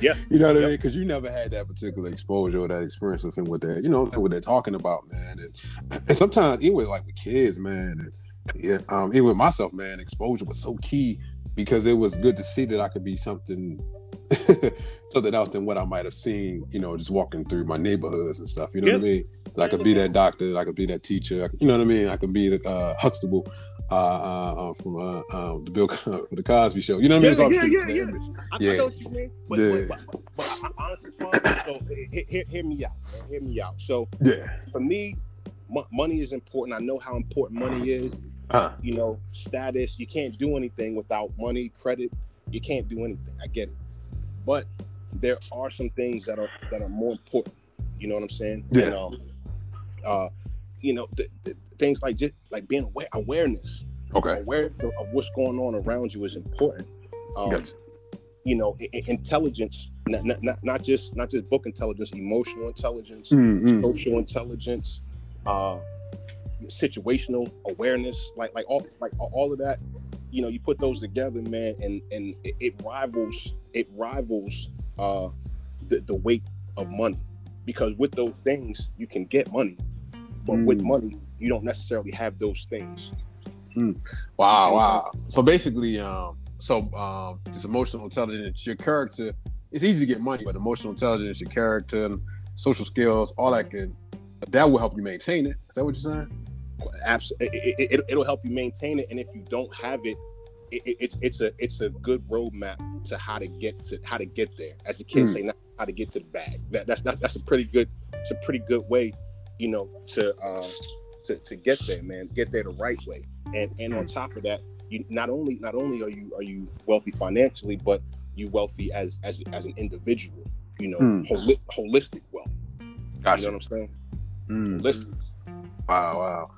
yeah, 0.00 0.14
you 0.30 0.38
know 0.38 0.46
what 0.46 0.56
yep. 0.56 0.64
I 0.64 0.66
mean? 0.66 0.70
Because 0.70 0.96
you 0.96 1.04
never 1.04 1.30
had 1.30 1.50
that 1.50 1.68
particular 1.68 2.10
exposure 2.10 2.60
or 2.60 2.68
that 2.68 2.82
experience 2.82 3.22
with 3.22 3.36
him 3.36 3.44
with 3.44 3.60
that. 3.62 3.82
You 3.82 3.90
know 3.90 4.06
what 4.06 4.30
they're 4.30 4.40
talking 4.40 4.74
about, 4.74 5.04
man. 5.12 5.36
And, 5.38 6.02
and 6.08 6.16
sometimes 6.16 6.62
even 6.62 6.76
with 6.76 6.88
like 6.88 7.04
with 7.04 7.16
kids, 7.16 7.58
man. 7.58 7.98
And, 8.00 8.12
yeah, 8.56 8.78
um, 8.88 9.10
even 9.12 9.28
with 9.28 9.36
myself, 9.36 9.72
man, 9.72 10.00
exposure 10.00 10.46
was 10.46 10.60
so 10.60 10.76
key 10.82 11.20
because 11.54 11.86
it 11.86 11.92
was 11.92 12.16
good 12.16 12.36
to 12.36 12.42
see 12.42 12.64
that 12.64 12.80
I 12.80 12.88
could 12.88 13.04
be 13.04 13.16
something 13.16 13.78
something 15.10 15.34
else 15.34 15.50
than 15.50 15.64
what 15.66 15.78
I 15.78 15.84
might 15.84 16.04
have 16.04 16.14
seen, 16.14 16.64
you 16.70 16.80
know, 16.80 16.96
just 16.96 17.10
walking 17.10 17.44
through 17.44 17.64
my 17.64 17.76
neighborhoods 17.76 18.40
and 18.40 18.48
stuff. 18.48 18.70
You 18.74 18.80
know 18.80 18.92
what 18.92 19.00
I 19.00 19.04
mean? 19.04 19.24
I 19.58 19.68
could 19.68 19.84
be 19.84 19.92
that 19.94 20.12
doctor, 20.12 20.56
I 20.56 20.64
could 20.64 20.76
be 20.76 20.86
that 20.86 21.02
teacher. 21.02 21.50
you 21.58 21.66
know 21.66 21.76
what 21.76 21.82
I 21.82 21.84
mean? 21.84 22.08
I 22.08 22.16
could 22.16 22.32
be 22.32 22.48
the 22.48 22.68
uh, 22.68 22.94
Huxtable 22.98 23.46
uh, 23.90 23.94
uh, 23.94 24.70
uh 24.70 24.74
from 24.74 24.96
uh, 24.96 25.22
um, 25.32 25.64
the 25.64 25.70
Bill 25.70 25.86
the 26.32 26.42
Cosby 26.42 26.80
Show. 26.80 26.98
You 26.98 27.08
know 27.08 27.20
what 27.20 27.38
I 27.40 27.48
mean? 27.48 27.52
Yeah, 27.52 27.64
yeah, 27.64 27.88
yeah. 27.88 28.18
I, 28.52 28.56
yeah. 28.60 28.72
I 28.72 28.76
know 28.76 28.84
what 28.86 29.00
you 29.00 29.08
mean. 29.10 29.30
But, 29.48 29.58
yeah. 29.58 29.84
but, 29.88 29.98
but, 30.06 30.22
but, 30.36 30.58
but 30.62 30.72
honestly, 30.78 31.10
so 31.18 31.78
hear, 32.10 32.44
hear, 32.48 32.64
me 32.64 32.84
out. 32.84 32.92
Man. 33.20 33.28
Hear 33.28 33.40
me 33.42 33.60
out. 33.60 33.74
So 33.78 34.08
yeah, 34.22 34.60
for 34.70 34.80
me, 34.80 35.16
m- 35.74 35.84
money 35.92 36.20
is 36.20 36.32
important. 36.32 36.80
I 36.80 36.84
know 36.84 36.98
how 36.98 37.16
important 37.16 37.60
money 37.60 37.90
is. 37.90 38.16
Uh, 38.50 38.74
you 38.82 38.94
know, 38.94 39.18
status. 39.32 39.98
You 39.98 40.06
can't 40.06 40.36
do 40.36 40.56
anything 40.56 40.94
without 40.94 41.30
money, 41.38 41.70
credit. 41.78 42.10
You 42.50 42.60
can't 42.60 42.88
do 42.88 43.04
anything. 43.04 43.34
I 43.42 43.46
get 43.46 43.68
it. 43.68 43.76
But 44.46 44.66
there 45.12 45.38
are 45.52 45.70
some 45.70 45.90
things 45.90 46.24
that 46.26 46.38
are 46.38 46.50
that 46.70 46.82
are 46.82 46.88
more 46.88 47.12
important. 47.12 47.54
You 47.98 48.08
know 48.08 48.14
what 48.14 48.24
I'm 48.24 48.30
saying? 48.30 48.64
Yeah. 48.70 48.84
And, 48.84 48.94
um, 48.94 49.18
uh, 50.04 50.28
you 50.80 50.94
know, 50.94 51.06
th- 51.16 51.30
th- 51.44 51.56
things 51.78 52.02
like 52.02 52.16
just 52.16 52.34
like 52.50 52.66
being 52.68 52.84
aware 52.84 53.08
awareness. 53.12 53.84
Okay. 54.14 54.40
Aware 54.40 54.66
of 54.98 55.08
what's 55.12 55.30
going 55.30 55.58
on 55.58 55.74
around 55.74 56.12
you 56.12 56.24
is 56.24 56.36
important. 56.36 56.86
Um, 57.36 57.50
yes. 57.50 57.74
You 58.44 58.56
know, 58.56 58.76
I- 58.80 59.02
intelligence, 59.06 59.90
not, 60.08 60.24
not, 60.24 60.42
not 60.42 60.58
not 60.62 60.82
just 60.82 61.16
not 61.16 61.30
just 61.30 61.48
book 61.48 61.66
intelligence, 61.66 62.10
emotional 62.12 62.68
intelligence, 62.68 63.30
mm-hmm. 63.30 63.80
social 63.80 64.18
intelligence, 64.18 65.00
uh, 65.46 65.78
situational 66.66 67.50
awareness, 67.68 68.32
like 68.36 68.54
like 68.54 68.64
all 68.68 68.86
like 69.00 69.12
all 69.18 69.52
of 69.52 69.58
that. 69.58 69.78
You 70.30 70.42
know, 70.42 70.48
you 70.48 70.60
put 70.60 70.78
those 70.78 71.00
together, 71.00 71.42
man, 71.42 71.74
and 71.80 72.02
and 72.10 72.34
it, 72.42 72.56
it 72.58 72.74
rivals 72.84 73.54
it 73.74 73.88
rivals 73.94 74.68
uh, 74.98 75.28
the, 75.88 76.00
the 76.00 76.16
weight 76.16 76.42
of 76.76 76.90
money 76.90 77.18
because 77.64 77.96
with 77.96 78.12
those 78.12 78.40
things 78.40 78.90
you 78.96 79.06
can 79.06 79.24
get 79.24 79.52
money 79.52 79.76
but 80.44 80.56
mm. 80.56 80.64
with 80.64 80.80
money 80.82 81.16
you 81.38 81.48
don't 81.48 81.64
necessarily 81.64 82.10
have 82.10 82.38
those 82.38 82.66
things 82.68 83.12
mm. 83.76 83.96
wow 84.36 84.74
wow 84.74 85.12
so 85.28 85.42
basically 85.42 85.98
um 85.98 86.36
so 86.58 86.92
um 86.94 87.40
this 87.44 87.64
emotional 87.64 88.04
intelligence 88.04 88.66
your 88.66 88.76
character 88.76 89.32
it's 89.70 89.84
easy 89.84 90.06
to 90.06 90.12
get 90.12 90.20
money 90.20 90.42
but 90.44 90.56
emotional 90.56 90.92
intelligence 90.92 91.40
your 91.40 91.50
character 91.50 92.18
social 92.54 92.84
skills 92.84 93.32
all 93.36 93.50
that 93.50 93.70
can 93.70 93.96
that 94.48 94.68
will 94.68 94.78
help 94.78 94.96
you 94.96 95.02
maintain 95.02 95.46
it 95.46 95.56
is 95.68 95.74
that 95.74 95.84
what 95.84 95.94
you're 95.94 96.12
saying 96.12 96.44
absolutely 97.04 97.48
it, 97.58 97.92
it, 97.92 98.00
it'll 98.08 98.24
help 98.24 98.44
you 98.44 98.50
maintain 98.50 98.98
it 98.98 99.06
and 99.10 99.18
if 99.18 99.26
you 99.34 99.44
don't 99.48 99.72
have 99.74 100.00
it 100.04 100.16
it, 100.72 100.96
it's 101.00 101.18
it's 101.20 101.40
a 101.40 101.52
it's 101.58 101.80
a 101.80 101.90
good 101.90 102.26
roadmap 102.28 102.78
to 103.04 103.18
how 103.18 103.38
to 103.38 103.46
get 103.46 103.82
to 103.84 103.98
how 104.04 104.16
to 104.16 104.24
get 104.24 104.56
there. 104.56 104.74
As 104.86 104.98
the 104.98 105.04
kids 105.04 105.30
mm. 105.30 105.34
say, 105.34 105.42
not 105.42 105.56
how 105.78 105.84
to 105.84 105.92
get 105.92 106.10
to 106.12 106.18
the 106.20 106.24
bag. 106.26 106.60
That, 106.70 106.86
that's 106.86 107.04
not, 107.04 107.20
that's 107.20 107.36
a 107.36 107.40
pretty 107.40 107.64
good 107.64 107.88
it's 108.14 108.30
a 108.30 108.36
pretty 108.36 108.60
good 108.60 108.88
way, 108.88 109.12
you 109.62 109.68
know, 109.68 109.88
to 110.08 110.36
uh, 110.38 110.66
to 111.24 111.36
to 111.36 111.54
get 111.54 111.78
there, 111.86 112.02
man. 112.02 112.28
Get 112.34 112.50
there 112.50 112.64
the 112.64 112.70
right 112.70 113.00
way. 113.06 113.24
And 113.54 113.72
and 113.78 113.94
on 113.94 114.06
top 114.06 114.34
of 114.36 114.42
that, 114.42 114.60
you 114.88 115.04
not 115.08 115.30
only 115.30 115.56
not 115.60 115.76
only 115.76 116.02
are 116.02 116.10
you 116.10 116.32
are 116.36 116.42
you 116.42 116.68
wealthy 116.86 117.12
financially, 117.12 117.76
but 117.76 118.02
you 118.34 118.48
wealthy 118.48 118.92
as 118.92 119.20
as 119.22 119.40
as 119.52 119.66
an 119.66 119.74
individual. 119.76 120.42
You 120.80 120.88
know, 120.88 120.98
mm. 120.98 121.26
holi- 121.28 121.60
holistic 121.70 122.22
wealth. 122.32 122.50
Gotcha. 123.22 123.42
You 123.42 123.48
know 123.48 123.58
what 123.58 123.64
I'm 123.66 123.68
saying? 123.70 123.90
Mm. 124.48 124.82
Listen, 124.82 125.16
Wow, 125.88 126.18
wow, 126.18 126.50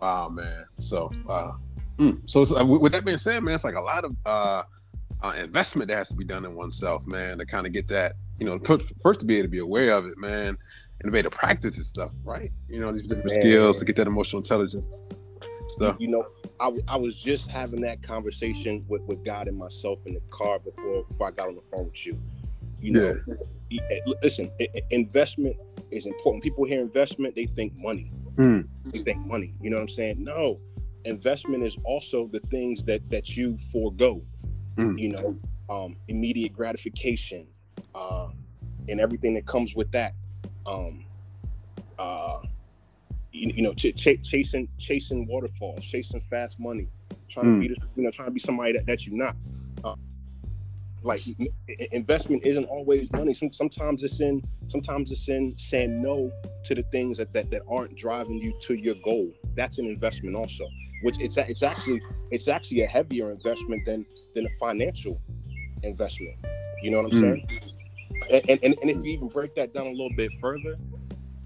wow, 0.00 0.28
man. 0.28 0.64
So, 0.78 1.10
uh, 1.28 1.52
mm. 1.98 2.20
so 2.26 2.42
it's, 2.42 2.52
uh, 2.52 2.64
with 2.66 2.82
with 2.82 2.92
that 2.92 3.06
being 3.06 3.18
said, 3.18 3.42
man, 3.42 3.54
it's 3.54 3.64
like 3.64 3.74
a 3.74 3.80
lot 3.80 4.04
of 4.04 4.16
uh, 4.26 4.64
uh, 5.22 5.34
investment 5.38 5.88
that 5.88 5.96
has 5.96 6.08
to 6.08 6.16
be 6.16 6.24
done 6.24 6.44
in 6.44 6.54
oneself, 6.54 7.06
man, 7.06 7.38
to 7.38 7.46
kind 7.46 7.66
of 7.66 7.72
get 7.72 7.88
that, 7.88 8.14
you 8.38 8.46
know, 8.46 8.58
first 9.00 9.20
to 9.20 9.26
be 9.26 9.36
able 9.36 9.44
to 9.44 9.48
be 9.48 9.58
aware 9.58 9.92
of 9.92 10.06
it, 10.06 10.18
man, 10.18 10.56
and 11.00 11.10
to 11.10 11.16
way 11.16 11.22
to 11.22 11.30
practice 11.30 11.76
this 11.76 11.88
stuff, 11.88 12.10
right? 12.24 12.50
You 12.68 12.80
know, 12.80 12.92
these 12.92 13.02
different 13.02 13.26
Man. 13.28 13.40
skills 13.40 13.78
to 13.78 13.84
get 13.84 13.96
that 13.96 14.06
emotional 14.06 14.40
intelligence 14.40 14.86
stuff. 15.68 15.96
you 15.98 16.08
know, 16.08 16.26
I, 16.60 16.72
I 16.88 16.96
was 16.96 17.20
just 17.20 17.50
having 17.50 17.80
that 17.82 18.02
conversation 18.02 18.84
with, 18.88 19.02
with 19.02 19.24
God 19.24 19.48
and 19.48 19.56
myself 19.56 20.06
in 20.06 20.14
the 20.14 20.20
car 20.30 20.58
before 20.58 21.04
before 21.04 21.28
I 21.28 21.30
got 21.30 21.48
on 21.48 21.54
the 21.54 21.62
phone 21.62 21.86
with 21.86 22.06
you. 22.06 22.20
You 22.80 22.92
know, 22.92 23.14
eh, 23.72 23.98
listen, 24.22 24.50
investment 24.90 25.56
is 25.90 26.06
important. 26.06 26.42
People 26.42 26.64
hear 26.64 26.80
investment, 26.80 27.34
they 27.34 27.46
think 27.46 27.74
money. 27.76 28.12
Hmm. 28.36 28.60
They 28.86 29.02
think 29.02 29.24
money. 29.26 29.54
You 29.60 29.70
know 29.70 29.76
what 29.76 29.82
I'm 29.82 29.88
saying? 29.88 30.22
No, 30.22 30.60
investment 31.04 31.62
is 31.64 31.76
also 31.84 32.26
the 32.26 32.40
things 32.40 32.84
that 32.84 33.08
that 33.10 33.36
you 33.36 33.58
forego. 33.72 34.22
Hmm. 34.76 34.96
You 34.96 35.12
know, 35.12 35.38
um, 35.68 35.96
immediate 36.08 36.52
gratification, 36.52 37.46
uh, 37.94 38.28
and 38.88 39.00
everything 39.00 39.34
that 39.34 39.46
comes 39.46 39.74
with 39.74 39.90
that. 39.92 40.14
Um, 40.66 41.04
uh, 41.98 42.40
you, 43.32 43.52
you 43.54 43.62
know, 43.62 43.72
ch- 43.74 43.94
ch- 43.94 44.22
chasing 44.22 44.68
chasing 44.78 45.26
waterfalls, 45.26 45.84
chasing 45.84 46.20
fast 46.20 46.58
money, 46.58 46.88
trying 47.28 47.46
Mm. 47.46 47.54
to 47.54 47.60
be 47.60 47.68
this, 47.68 47.78
you 47.96 48.02
know, 48.04 48.10
trying 48.10 48.28
to 48.28 48.32
be 48.32 48.40
somebody 48.40 48.72
that, 48.72 48.86
that 48.86 49.06
you're 49.06 49.16
not. 49.16 49.36
Uh, 49.84 49.94
like 51.02 51.22
investment 51.92 52.44
isn't 52.44 52.64
always 52.66 53.10
money. 53.12 53.32
Some, 53.32 53.52
sometimes 53.52 54.02
it's 54.02 54.20
in 54.20 54.42
sometimes 54.68 55.10
it's 55.10 55.28
in 55.28 55.50
saying 55.56 56.02
no 56.02 56.30
to 56.64 56.74
the 56.74 56.82
things 56.84 57.16
that, 57.18 57.32
that 57.32 57.50
that 57.50 57.62
aren't 57.70 57.96
driving 57.96 58.38
you 58.38 58.52
to 58.66 58.74
your 58.74 58.96
goal. 59.04 59.30
That's 59.56 59.78
an 59.78 59.86
investment 59.86 60.36
also. 60.36 60.66
Which 61.02 61.18
it's 61.20 61.36
it's 61.38 61.62
actually 61.62 62.02
it's 62.30 62.48
actually 62.48 62.82
a 62.82 62.86
heavier 62.86 63.30
investment 63.30 63.86
than 63.86 64.04
than 64.34 64.44
a 64.46 64.50
financial 64.58 65.18
investment. 65.82 66.34
You 66.82 66.90
know 66.90 66.98
what 67.02 67.12
I'm 67.14 67.18
Mm. 67.18 67.20
saying? 67.20 67.69
And, 68.30 68.48
and, 68.48 68.64
and 68.64 68.90
if 68.90 68.96
you 68.98 69.04
even 69.12 69.28
break 69.28 69.54
that 69.54 69.72
down 69.72 69.86
a 69.86 69.90
little 69.90 70.14
bit 70.16 70.32
further, 70.40 70.76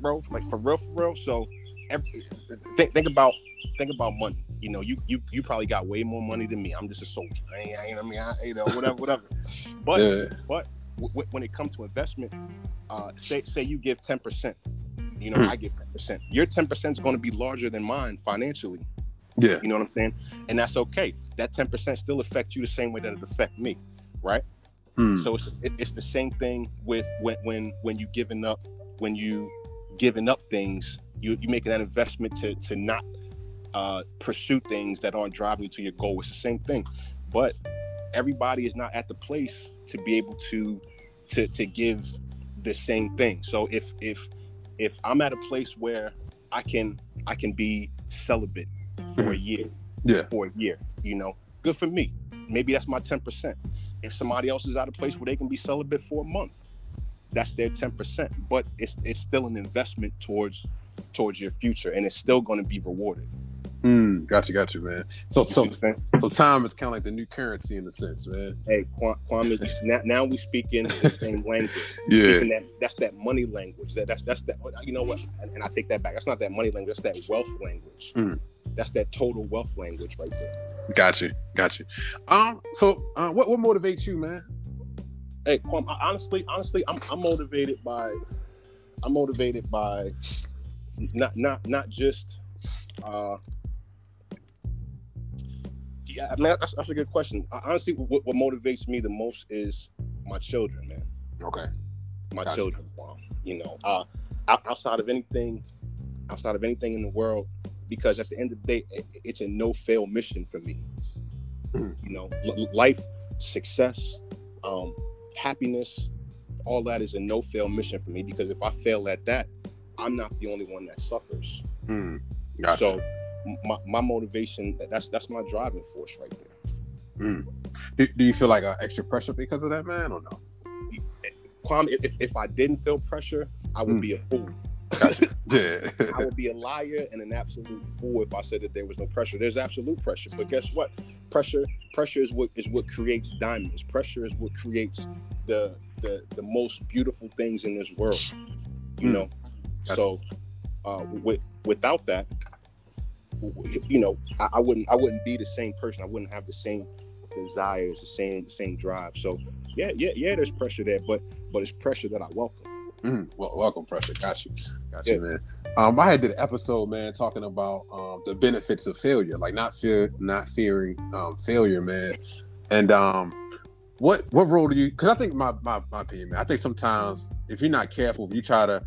bro, 0.01 0.23
like 0.31 0.45
for 0.51 0.57
real, 0.59 0.77
for 0.79 1.03
real. 1.03 1.17
So, 1.17 1.47
every, 1.91 2.25
think 2.77 2.93
think 2.93 3.07
about 3.07 3.33
think 3.79 3.91
about 3.93 4.15
money. 4.17 4.45
You 4.61 4.71
know, 4.71 4.81
you 4.81 4.97
you 5.07 5.21
you 5.31 5.43
probably 5.43 5.67
got 5.67 5.87
way 5.87 6.03
more 6.03 6.23
money 6.23 6.47
than 6.47 6.63
me. 6.63 6.73
I'm 6.73 6.89
just 6.89 7.03
a 7.03 7.07
soldier. 7.07 7.43
I 7.55 7.61
ain't, 7.61 7.79
I, 7.79 7.87
ain't, 7.87 7.99
I 7.99 8.03
mean, 8.03 8.19
I, 8.19 8.35
you 8.43 8.55
know, 8.55 8.65
whatever, 8.65 8.95
whatever. 8.95 9.23
But 9.85 10.01
Yeah. 10.01 10.25
w- 10.49 10.65
w- 10.99 11.29
when 11.31 11.43
it 11.43 11.53
comes 11.53 11.77
to 11.77 11.85
investment, 11.85 12.33
uh, 12.91 13.13
say 13.17 13.43
say 13.45 13.63
you 13.63 13.79
give 13.79 14.01
ten 14.03 14.19
percent. 14.19 14.57
You 15.21 15.31
know, 15.31 15.39
Hmm. 15.39 15.49
I 15.51 15.57
give 15.57 15.75
ten 15.75 15.87
percent. 15.93 16.23
Your 16.31 16.47
ten 16.47 16.67
percent 16.67 16.97
is 16.97 17.03
going 17.03 17.15
to 17.15 17.21
be 17.21 17.31
larger 17.31 17.71
than 17.71 17.83
mine 17.83 18.19
financially. 18.19 18.81
Yeah. 19.37 19.59
You 19.63 19.69
know 19.69 19.79
what 19.79 19.89
I'm 19.89 19.95
saying? 19.95 20.15
And 20.49 20.59
that's 20.59 20.77
okay. 20.77 21.15
That 21.37 21.53
ten 21.53 21.67
percent 21.67 21.99
still 21.99 22.21
affects 22.21 22.55
you 22.57 22.63
the 22.63 22.69
same 22.69 22.93
way 22.93 23.01
that 23.01 23.13
it 23.15 23.23
affect 23.23 23.59
me, 23.59 23.77
right? 24.23 24.43
Hmm. 24.97 25.17
So 25.17 25.35
it's 25.35 25.55
it, 25.63 25.73
it's 25.79 25.93
the 25.93 26.03
same 26.03 26.31
thing 26.33 26.71
with 26.85 27.07
when 27.21 27.37
when 27.43 27.73
when 27.83 27.99
you 27.99 28.07
giving 28.13 28.45
up 28.45 28.61
when 28.99 29.15
you 29.15 29.51
giving 29.99 30.29
up 30.29 30.41
things 30.51 30.99
you 31.21 31.37
you 31.41 31.49
making 31.49 31.71
that 31.71 31.81
investment 31.81 32.37
to 32.37 32.55
to 32.57 32.77
not 32.77 33.05
uh, 33.75 34.03
pursue 34.21 34.61
things 34.61 35.01
that 35.01 35.15
aren't 35.15 35.35
driving 35.35 35.65
you 35.65 35.69
to 35.69 35.83
your 35.83 35.93
goal. 35.93 36.21
It's 36.21 36.29
the 36.29 36.35
same 36.35 36.59
thing, 36.61 36.87
but 37.33 37.55
everybody 38.13 38.67
is 38.67 38.77
not 38.77 38.95
at 38.95 39.09
the 39.09 39.15
place 39.15 39.69
to 39.89 39.99
be 39.99 40.17
able 40.17 40.35
to 40.51 40.81
to 41.29 41.49
to 41.49 41.67
give 41.67 42.07
the 42.63 42.75
same 42.75 43.17
thing. 43.17 43.43
So 43.43 43.69
if 43.73 43.93
if 44.01 44.29
if 44.79 44.97
I'm 45.03 45.21
at 45.21 45.33
a 45.33 45.37
place 45.49 45.77
where 45.77 46.13
I 46.53 46.63
can 46.63 47.01
I 47.27 47.35
can 47.35 47.53
be 47.53 47.91
celibate 48.09 48.69
for 49.15 49.33
a 49.33 49.37
year, 49.37 49.67
Yeah. 50.05 50.23
for 50.31 50.47
a 50.47 50.51
year, 50.57 50.79
you 51.03 51.17
know, 51.17 51.37
good 51.63 51.77
for 51.77 51.87
me. 51.89 52.13
Maybe 52.49 52.73
that's 52.73 52.87
my 52.87 53.01
ten 53.01 53.21
percent. 53.21 53.57
If 54.05 54.13
somebody 54.13 54.49
else 54.49 54.67
is 54.67 54.77
at 54.77 54.89
a 54.89 54.93
place 54.93 55.17
where 55.17 55.27
they 55.27 55.37
can 55.37 55.49
be 55.49 55.57
celibate 55.57 56.03
for 56.03 56.23
a 56.23 56.27
month, 56.27 56.67
that's 57.33 57.55
their 57.55 57.69
ten 57.69 57.91
percent. 57.91 58.33
But 58.49 58.67
it's 58.79 58.97
it's 59.05 59.21
still 59.21 59.47
an 59.47 59.57
investment 59.57 60.13
towards 60.21 60.67
towards 61.13 61.41
your 61.41 61.51
future, 61.51 61.91
and 61.91 62.05
it's 62.07 62.17
still 62.17 62.41
going 62.41 62.61
to 62.61 62.67
be 62.67 62.79
rewarded. 62.81 63.29
Hmm. 63.83 64.25
Got 64.25 64.49
you. 64.49 64.55
Got 64.55 64.73
you, 64.75 64.81
man. 64.81 65.05
So, 65.29 65.45
so, 65.45 65.61
what 65.61 65.67
I'm 65.67 65.73
saying? 65.73 66.03
so 66.19 66.29
time 66.31 66.65
is 66.65 66.73
kind 66.73 66.89
of 66.89 66.93
like 66.95 67.03
the 67.03 67.11
new 67.11 67.27
currency 67.27 67.77
in 67.77 67.87
a 67.87 67.93
sense, 67.93 68.27
man. 68.27 68.57
Hey, 68.67 68.87
Kwa- 68.97 69.19
Kwame, 69.31 69.61
now, 69.83 70.01
now 70.05 70.25
we 70.25 70.39
speak 70.39 70.69
in 70.73 70.85
the 70.85 71.11
same 71.11 71.43
language. 71.47 71.71
Yeah. 72.09 72.39
That, 72.39 72.65
that's 72.81 72.95
that 72.97 73.15
money 73.15 73.45
language. 73.45 73.93
That 73.95 74.07
that's 74.07 74.23
that's 74.23 74.43
that. 74.43 74.57
You 74.85 74.93
know 74.93 75.03
what? 75.03 75.19
And, 75.41 75.51
and 75.51 75.63
I 75.63 75.69
take 75.69 75.89
that 75.89 76.03
back. 76.03 76.15
That's 76.15 76.27
not 76.27 76.39
that 76.41 76.53
money 76.53 76.71
language. 76.71 76.97
That's 76.97 77.17
that 77.17 77.29
wealth 77.29 77.49
language. 77.61 78.13
Mm. 78.17 78.39
That's 78.75 78.91
that 78.93 79.13
total 79.13 79.45
wealth 79.45 79.77
language 79.77 80.17
right 80.19 80.31
there. 80.31 80.55
Got 80.95 81.21
you. 81.21 81.33
Got 81.57 81.79
you. 81.79 81.87
Um. 82.29 82.61
So, 82.75 83.05
uh, 83.17 83.29
what 83.31 83.49
what 83.49 83.61
motivates 83.61 84.07
you, 84.07 84.19
man? 84.19 84.45
Hey, 85.47 85.61
I- 85.65 85.99
honestly, 86.01 86.45
honestly, 86.49 86.85
I'm 86.89 86.99
I'm 87.11 87.21
motivated 87.21 87.83
by, 87.85 88.11
I'm 89.03 89.13
motivated 89.13 89.71
by, 89.71 90.13
not 90.97 91.37
not 91.37 91.67
not 91.67 91.89
just, 91.89 92.39
uh, 93.03 93.37
yeah, 96.07 96.29
I 96.31 96.41
mean, 96.41 96.57
that's, 96.61 96.75
that's 96.75 96.89
a 96.91 96.95
good 96.95 97.11
question. 97.11 97.47
Honestly, 97.53 97.93
what, 97.95 98.25
what 98.25 98.37
motivates 98.37 98.89
me 98.89 99.01
the 99.01 99.09
most 99.09 99.47
is 99.51 99.91
my 100.27 100.39
children, 100.39 100.87
man. 100.89 101.03
Okay. 101.43 101.67
my 102.33 102.45
Gotcha. 102.45 102.57
children. 102.57 102.89
Wow. 102.97 103.17
You 103.43 103.59
know, 103.59 103.79
uh, 103.85 104.05
outside 104.49 105.01
of 105.01 105.09
anything, 105.09 105.63
outside 106.31 106.55
of 106.55 106.65
anything 106.65 106.95
in 106.95 107.03
the 107.03 107.11
world, 107.11 107.49
because 107.89 108.21
at 108.21 108.29
the 108.29 108.39
end 108.39 108.53
of 108.53 108.61
the 108.63 108.67
day, 108.67 108.85
it's 109.25 109.41
a 109.41 109.49
no 109.49 109.73
fail 109.73 110.07
mission 110.07 110.45
for 110.45 110.59
me. 110.59 110.81
Mhm. 111.73 111.95
You 112.05 112.11
know, 112.11 112.31
life, 112.73 113.01
success, 113.39 114.21
um, 114.63 114.95
happiness, 115.37 116.09
all 116.65 116.83
that 116.85 117.03
is 117.03 117.15
a 117.15 117.21
no 117.21 117.43
fail 117.43 117.69
mission 117.69 118.01
for 118.01 118.11
me 118.11 118.23
because 118.23 118.51
if 118.51 118.63
I 118.63 118.71
fail 118.71 119.09
at 119.09 119.25
that, 119.27 119.49
I'm 119.99 120.17
not 120.17 120.39
the 120.41 120.53
only 120.53 120.65
one 120.65 120.87
that 120.87 121.01
suffers. 121.01 121.63
Hmm. 121.87 122.17
Gotcha. 122.61 122.79
So, 122.79 123.03
my, 123.65 123.77
my 123.87 124.01
motivation 124.01 124.79
that's 124.91 125.09
that's 125.09 125.29
my 125.29 125.43
driving 125.49 125.83
force 125.95 126.17
right 126.19 126.33
there. 126.39 126.57
Hmm. 127.19 127.49
Do, 127.97 128.07
do 128.17 128.25
you 128.25 128.33
feel 128.33 128.49
like 128.49 128.65
uh, 128.65 128.75
extra 128.81 129.05
pressure 129.05 129.33
because 129.35 129.63
of 129.63 129.71
that, 129.71 129.85
man, 129.87 130.13
or 130.13 130.23
no? 130.23 130.41
Kwame, 131.65 131.89
if, 132.03 132.13
if 132.21 132.37
I 132.37 132.47
didn't 132.47 132.77
feel 132.79 132.99
pressure, 132.99 133.49
I 133.75 133.83
would 133.83 133.97
Mm. 133.97 134.01
be 134.01 134.13
a 134.15 134.19
fool. 134.31 134.49
Yeah. 135.51 135.91
I 136.17 136.25
would 136.25 136.37
be 136.37 136.49
a 136.49 136.55
liar 136.55 137.07
and 137.13 137.21
an 137.21 137.33
absolute 137.33 137.85
fool 138.01 138.23
if 138.23 138.33
I 138.35 138.41
said 138.43 138.63
that 138.63 138.73
there 138.73 138.87
was 138.87 138.99
no 138.99 139.07
pressure. 139.07 139.39
There's 139.39 139.57
absolute 139.57 140.03
pressure, 140.03 140.31
but 140.37 140.49
guess 140.49 140.75
what? 140.75 140.91
Pressure, 141.31 141.65
pressure 141.93 142.23
is 142.23 142.33
what 142.33 142.51
is 142.57 142.69
what 142.69 142.89
creates 142.89 143.31
diamonds. 143.41 143.83
Pressure 143.83 144.25
is 144.25 144.35
what 144.37 144.55
creates 144.55 145.07
the 145.47 145.75
the 146.01 146.23
the 146.37 146.43
most 146.43 146.87
beautiful 146.89 147.29
things 147.37 147.65
in 147.65 147.75
this 147.75 147.93
world. 147.97 148.21
You 149.01 149.09
Hmm. 149.09 149.13
know, 149.13 149.29
That's- 149.87 149.97
so 149.97 150.21
uh, 150.85 151.05
with 151.23 151.41
without 151.67 152.07
that, 152.07 152.27
you 153.89 153.99
know, 153.99 154.17
I, 154.39 154.49
I 154.55 154.61
wouldn't 154.61 154.89
I 154.89 154.97
wouldn't 154.97 155.25
be 155.25 155.37
the 155.37 155.47
same 155.47 155.73
person. 155.81 156.03
I 156.03 156.07
wouldn't 156.07 156.31
have 156.33 156.47
the 156.47 156.53
same 156.53 156.87
desires, 157.35 158.01
the 158.01 158.07
same 158.07 158.45
the 158.45 158.51
same 158.51 158.77
drive. 158.77 159.17
So 159.17 159.39
yeah, 159.77 159.91
yeah, 159.95 160.11
yeah. 160.15 160.37
There's 160.37 160.51
pressure 160.51 160.85
there, 160.85 161.01
but 161.07 161.21
but 161.53 161.63
it's 161.63 161.73
pressure 161.73 162.09
that 162.11 162.23
I 162.23 162.29
welcome. 162.33 162.71
Mm, 163.05 163.29
well, 163.37 163.53
welcome, 163.55 163.85
pressure. 163.85 164.15
Got 164.15 164.45
you, 164.47 164.53
got 164.91 165.07
Yeah. 165.07 165.15
you, 165.15 165.21
man. 165.21 165.39
Um, 165.77 166.01
I 166.01 166.07
had 166.07 166.21
did 166.23 166.31
an 166.31 166.37
episode, 166.39 166.89
man, 166.89 167.13
talking 167.13 167.45
about 167.45 167.85
um 167.93 168.23
the 168.25 168.35
benefits 168.35 168.87
of 168.87 168.97
failure, 168.97 169.37
like 169.37 169.53
not 169.55 169.75
fear, 169.75 170.11
not 170.19 170.49
fearing 170.49 170.97
um 171.13 171.37
failure, 171.37 171.83
man. 171.83 172.15
And 172.71 172.91
um, 172.91 173.35
what 173.99 174.25
what 174.33 174.45
role 174.49 174.69
do 174.69 174.77
you? 174.77 174.91
Because 174.91 175.11
I 175.11 175.15
think 175.17 175.35
my, 175.35 175.53
my 175.61 175.83
my 175.93 176.01
opinion, 176.01 176.31
man, 176.31 176.41
I 176.41 176.45
think 176.45 176.61
sometimes 176.61 177.31
if 177.49 177.61
you're 177.61 177.71
not 177.71 177.91
careful, 177.91 178.27
if 178.29 178.35
you 178.35 178.41
try 178.41 178.65
to 178.65 178.83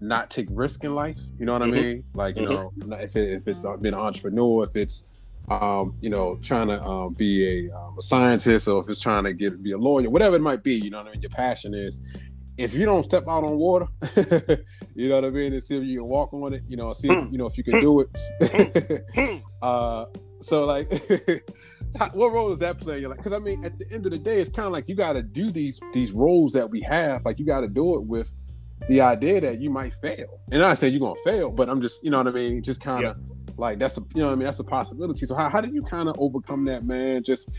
not 0.00 0.30
take 0.30 0.48
risk 0.50 0.82
in 0.82 0.94
life, 0.94 1.18
you 1.38 1.46
know 1.46 1.52
what 1.52 1.62
Mhm. 1.62 1.68
I 1.68 1.70
mean? 1.82 2.04
Like 2.14 2.36
you 2.36 2.46
Mhm. 2.48 2.54
know, 2.54 2.72
if 2.98 3.14
it, 3.14 3.32
if 3.34 3.46
it's 3.46 3.64
uh, 3.64 3.76
being 3.76 3.94
an 3.94 4.00
entrepreneur, 4.00 4.64
if 4.64 4.74
it's 4.74 5.04
um, 5.50 5.94
you 6.00 6.08
know, 6.08 6.38
trying 6.42 6.68
to 6.68 6.82
um, 6.82 7.12
be 7.12 7.68
a, 7.68 7.76
um, 7.76 7.98
a 7.98 8.02
scientist, 8.02 8.66
or 8.66 8.82
if 8.82 8.88
it's 8.88 9.00
trying 9.00 9.24
to 9.24 9.32
get 9.34 9.62
be 9.62 9.72
a 9.72 9.78
lawyer, 9.78 10.08
whatever 10.08 10.36
it 10.36 10.42
might 10.42 10.62
be, 10.64 10.74
you 10.74 10.90
know 10.90 10.96
what 10.98 11.08
I 11.08 11.12
mean. 11.12 11.20
Your 11.20 11.30
passion 11.30 11.74
is 11.74 12.00
if 12.56 12.74
you 12.74 12.84
don't 12.84 13.04
step 13.04 13.24
out 13.28 13.44
on 13.44 13.56
water, 13.56 13.86
you 14.94 15.08
know 15.08 15.16
what 15.16 15.24
I 15.24 15.30
mean, 15.30 15.52
and 15.52 15.62
see 15.62 15.76
if 15.76 15.84
you 15.84 15.98
can 15.98 16.08
walk 16.08 16.32
on 16.32 16.54
it, 16.54 16.62
you 16.66 16.76
know, 16.76 16.92
see 16.92 17.08
if, 17.08 17.32
you 17.32 17.38
know 17.38 17.46
if 17.46 17.58
you 17.58 17.64
can 17.64 17.80
do 17.80 18.00
it. 18.00 18.12
Mm. 18.40 19.04
Mm. 19.14 19.42
uh, 19.62 20.06
so 20.40 20.64
like, 20.64 20.88
what 22.12 22.32
role 22.32 22.50
does 22.50 22.58
that 22.60 22.78
play? 22.78 23.00
you 23.00 23.08
Like, 23.08 23.18
because 23.18 23.32
I 23.32 23.38
mean, 23.38 23.64
at 23.64 23.78
the 23.78 23.90
end 23.90 24.06
of 24.06 24.12
the 24.12 24.18
day, 24.18 24.38
it's 24.38 24.48
kind 24.48 24.66
of 24.66 24.72
like 24.72 24.88
you 24.88 24.94
got 24.94 25.14
to 25.14 25.22
do 25.22 25.50
these 25.50 25.80
these 25.92 26.12
roles 26.12 26.52
that 26.52 26.68
we 26.68 26.80
have. 26.82 27.24
Like, 27.24 27.38
you 27.38 27.46
got 27.46 27.60
to 27.60 27.68
do 27.68 27.96
it 27.96 28.04
with 28.04 28.32
the 28.88 29.00
idea 29.00 29.40
that 29.40 29.60
you 29.60 29.70
might 29.70 29.94
fail. 29.94 30.40
And 30.52 30.62
I 30.62 30.74
say 30.74 30.88
you're 30.88 31.00
gonna 31.00 31.14
fail, 31.24 31.50
but 31.50 31.68
I'm 31.68 31.80
just, 31.80 32.04
you 32.04 32.10
know 32.10 32.18
what 32.18 32.28
I 32.28 32.32
mean, 32.32 32.62
just 32.62 32.80
kind 32.80 33.06
of 33.06 33.16
like 33.56 33.78
that's 33.78 33.96
a, 33.96 34.00
you 34.14 34.20
know 34.20 34.26
what 34.26 34.32
I 34.32 34.36
mean, 34.36 34.44
that's 34.44 34.58
a 34.58 34.64
possibility. 34.64 35.26
So 35.26 35.34
how 35.34 35.48
how 35.48 35.60
did 35.60 35.72
you 35.74 35.82
kind 35.82 36.08
of 36.08 36.16
overcome 36.18 36.64
that, 36.66 36.84
man? 36.84 37.22
Just 37.22 37.50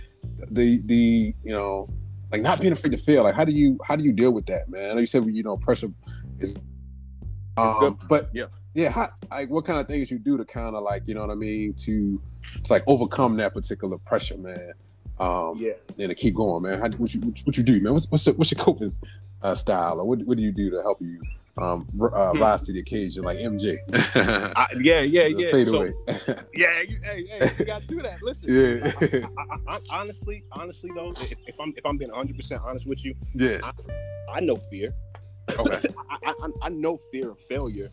the 0.52 0.82
the 0.86 1.34
you 1.44 1.52
know 1.52 1.88
like 2.36 2.44
not 2.44 2.60
being 2.60 2.74
afraid 2.74 2.92
to 2.92 2.98
fail 2.98 3.24
like 3.24 3.36
how 3.36 3.46
do 3.46 3.54
you 3.54 3.80
how 3.88 3.96
do 3.96 4.04
you 4.04 4.12
deal 4.12 4.32
with 4.32 4.46
that 4.46 4.68
man 4.70 4.96
know 4.96 5.00
you 5.00 5.08
said 5.08 5.25
you 5.25 5.44
know 5.44 5.56
pressure 5.58 5.89
is 6.39 6.58
Um, 7.58 7.98
but 8.10 8.30
Yeah. 8.34 8.48
yeah, 8.74 8.89
how, 8.89 9.08
like 9.32 9.50
what 9.50 9.63
kind 9.63 9.80
of 9.80 9.88
things 9.88 10.12
you 10.12 10.20
do 10.20 10.38
to 10.38 10.44
kind 10.44 10.75
of 10.75 10.84
like 10.84 11.04
you 11.08 11.13
know 11.13 11.22
what 11.22 11.30
I 11.30 11.36
mean 11.36 11.74
to 11.86 12.22
to 12.65 12.74
like 12.74 12.84
overcome 12.86 13.38
that 13.38 13.54
particular 13.54 13.98
pressure, 13.98 14.38
man. 14.38 14.74
Um, 15.20 15.54
Yeah. 15.58 15.72
and 15.98 16.10
to 16.10 16.15
keep 16.15 16.36
going, 16.36 16.63
man. 16.63 16.80
How, 16.80 16.89
what 16.98 17.13
you 17.13 17.22
what, 17.46 17.56
you 17.56 17.63
do, 17.63 17.80
man? 17.82 17.94
What's 17.94 18.08
what's 18.12 18.25
your, 18.25 18.36
what's 18.36 18.51
your 18.51 18.62
coping 18.62 18.92
uh, 19.42 19.56
style, 19.56 20.01
or 20.01 20.06
what 20.06 20.20
what 20.27 20.36
do 20.38 20.44
you 20.44 20.51
do 20.51 20.70
to 20.72 20.82
help 20.82 21.00
you 21.01 21.22
um 21.58 21.88
uh, 22.02 22.32
Hmm. 22.34 22.42
rise 22.42 22.62
to 22.64 22.74
the 22.74 22.80
occasion, 22.80 23.24
like 23.24 23.38
MJ? 23.38 23.78
I, 24.56 24.68
yeah, 24.82 25.02
yeah, 25.02 25.26
yeah. 25.28 25.52
Fade 25.52 25.68
So, 25.68 25.76
away. 25.76 25.94
yeah, 26.54 26.82
you, 26.82 27.00
hey, 27.02 27.26
hey, 27.28 27.52
you 27.60 27.66
gotta 27.66 27.86
do 27.88 28.02
that. 28.02 28.22
Listen, 28.22 28.46
yeah, 28.50 28.92
I, 29.38 29.72
I, 29.72 29.76
I, 29.76 29.80
honestly, 29.90 30.44
honestly 30.52 30.92
though, 30.94 31.12
if, 31.12 31.34
if 31.48 31.60
I'm 31.60 31.74
if 31.78 31.86
I'm 31.86 31.98
being 31.98 32.12
100 32.12 32.36
percent 32.36 32.62
honest 32.66 32.88
with 32.88 33.06
you, 33.06 33.16
yeah. 33.34 33.60
I 34.34 34.40
know 34.42 34.56
fear. 34.56 34.94
Okay. 35.58 35.88
I, 36.10 36.34
I, 36.42 36.50
I 36.64 36.70
know 36.70 36.98
fear 37.12 37.30
of 37.32 37.40
failure 37.40 37.88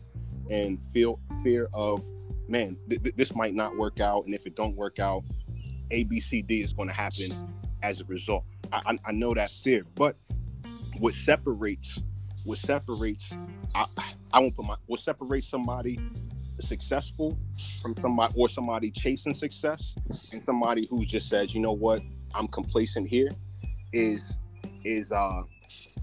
and 0.49 0.81
feel 0.81 1.19
fear 1.43 1.69
of 1.73 2.03
man 2.49 2.75
th- 2.89 3.01
th- 3.03 3.15
this 3.15 3.33
might 3.35 3.53
not 3.53 3.77
work 3.77 4.01
out 4.01 4.25
and 4.25 4.33
if 4.35 4.45
it 4.45 4.55
don't 4.55 4.75
work 4.75 4.99
out 4.99 5.23
a 5.91 6.03
b 6.03 6.19
c 6.19 6.41
d 6.41 6.61
is 6.61 6.73
going 6.73 6.89
to 6.89 6.93
happen 6.93 7.31
as 7.81 8.01
a 8.01 8.05
result 8.05 8.43
I, 8.73 8.81
I, 8.87 8.97
I 9.05 9.11
know 9.13 9.33
that 9.35 9.49
fear 9.51 9.85
but 9.95 10.17
what 10.99 11.13
separates 11.13 12.01
what 12.45 12.57
separates 12.57 13.31
I, 13.75 13.85
I 14.31 14.39
won't 14.39 14.55
put 14.55 14.65
my 14.65 14.75
what 14.85 14.99
separates 14.99 15.47
somebody 15.49 15.99
successful 16.59 17.37
from 17.81 17.95
somebody 17.99 18.33
or 18.37 18.47
somebody 18.47 18.91
chasing 18.91 19.33
success 19.33 19.95
and 20.31 20.41
somebody 20.41 20.87
who 20.89 21.03
just 21.03 21.27
says 21.29 21.53
you 21.53 21.59
know 21.61 21.71
what 21.71 22.01
i'm 22.35 22.47
complacent 22.47 23.07
here 23.07 23.29
is 23.91 24.37
is 24.83 25.11
uh 25.11 25.41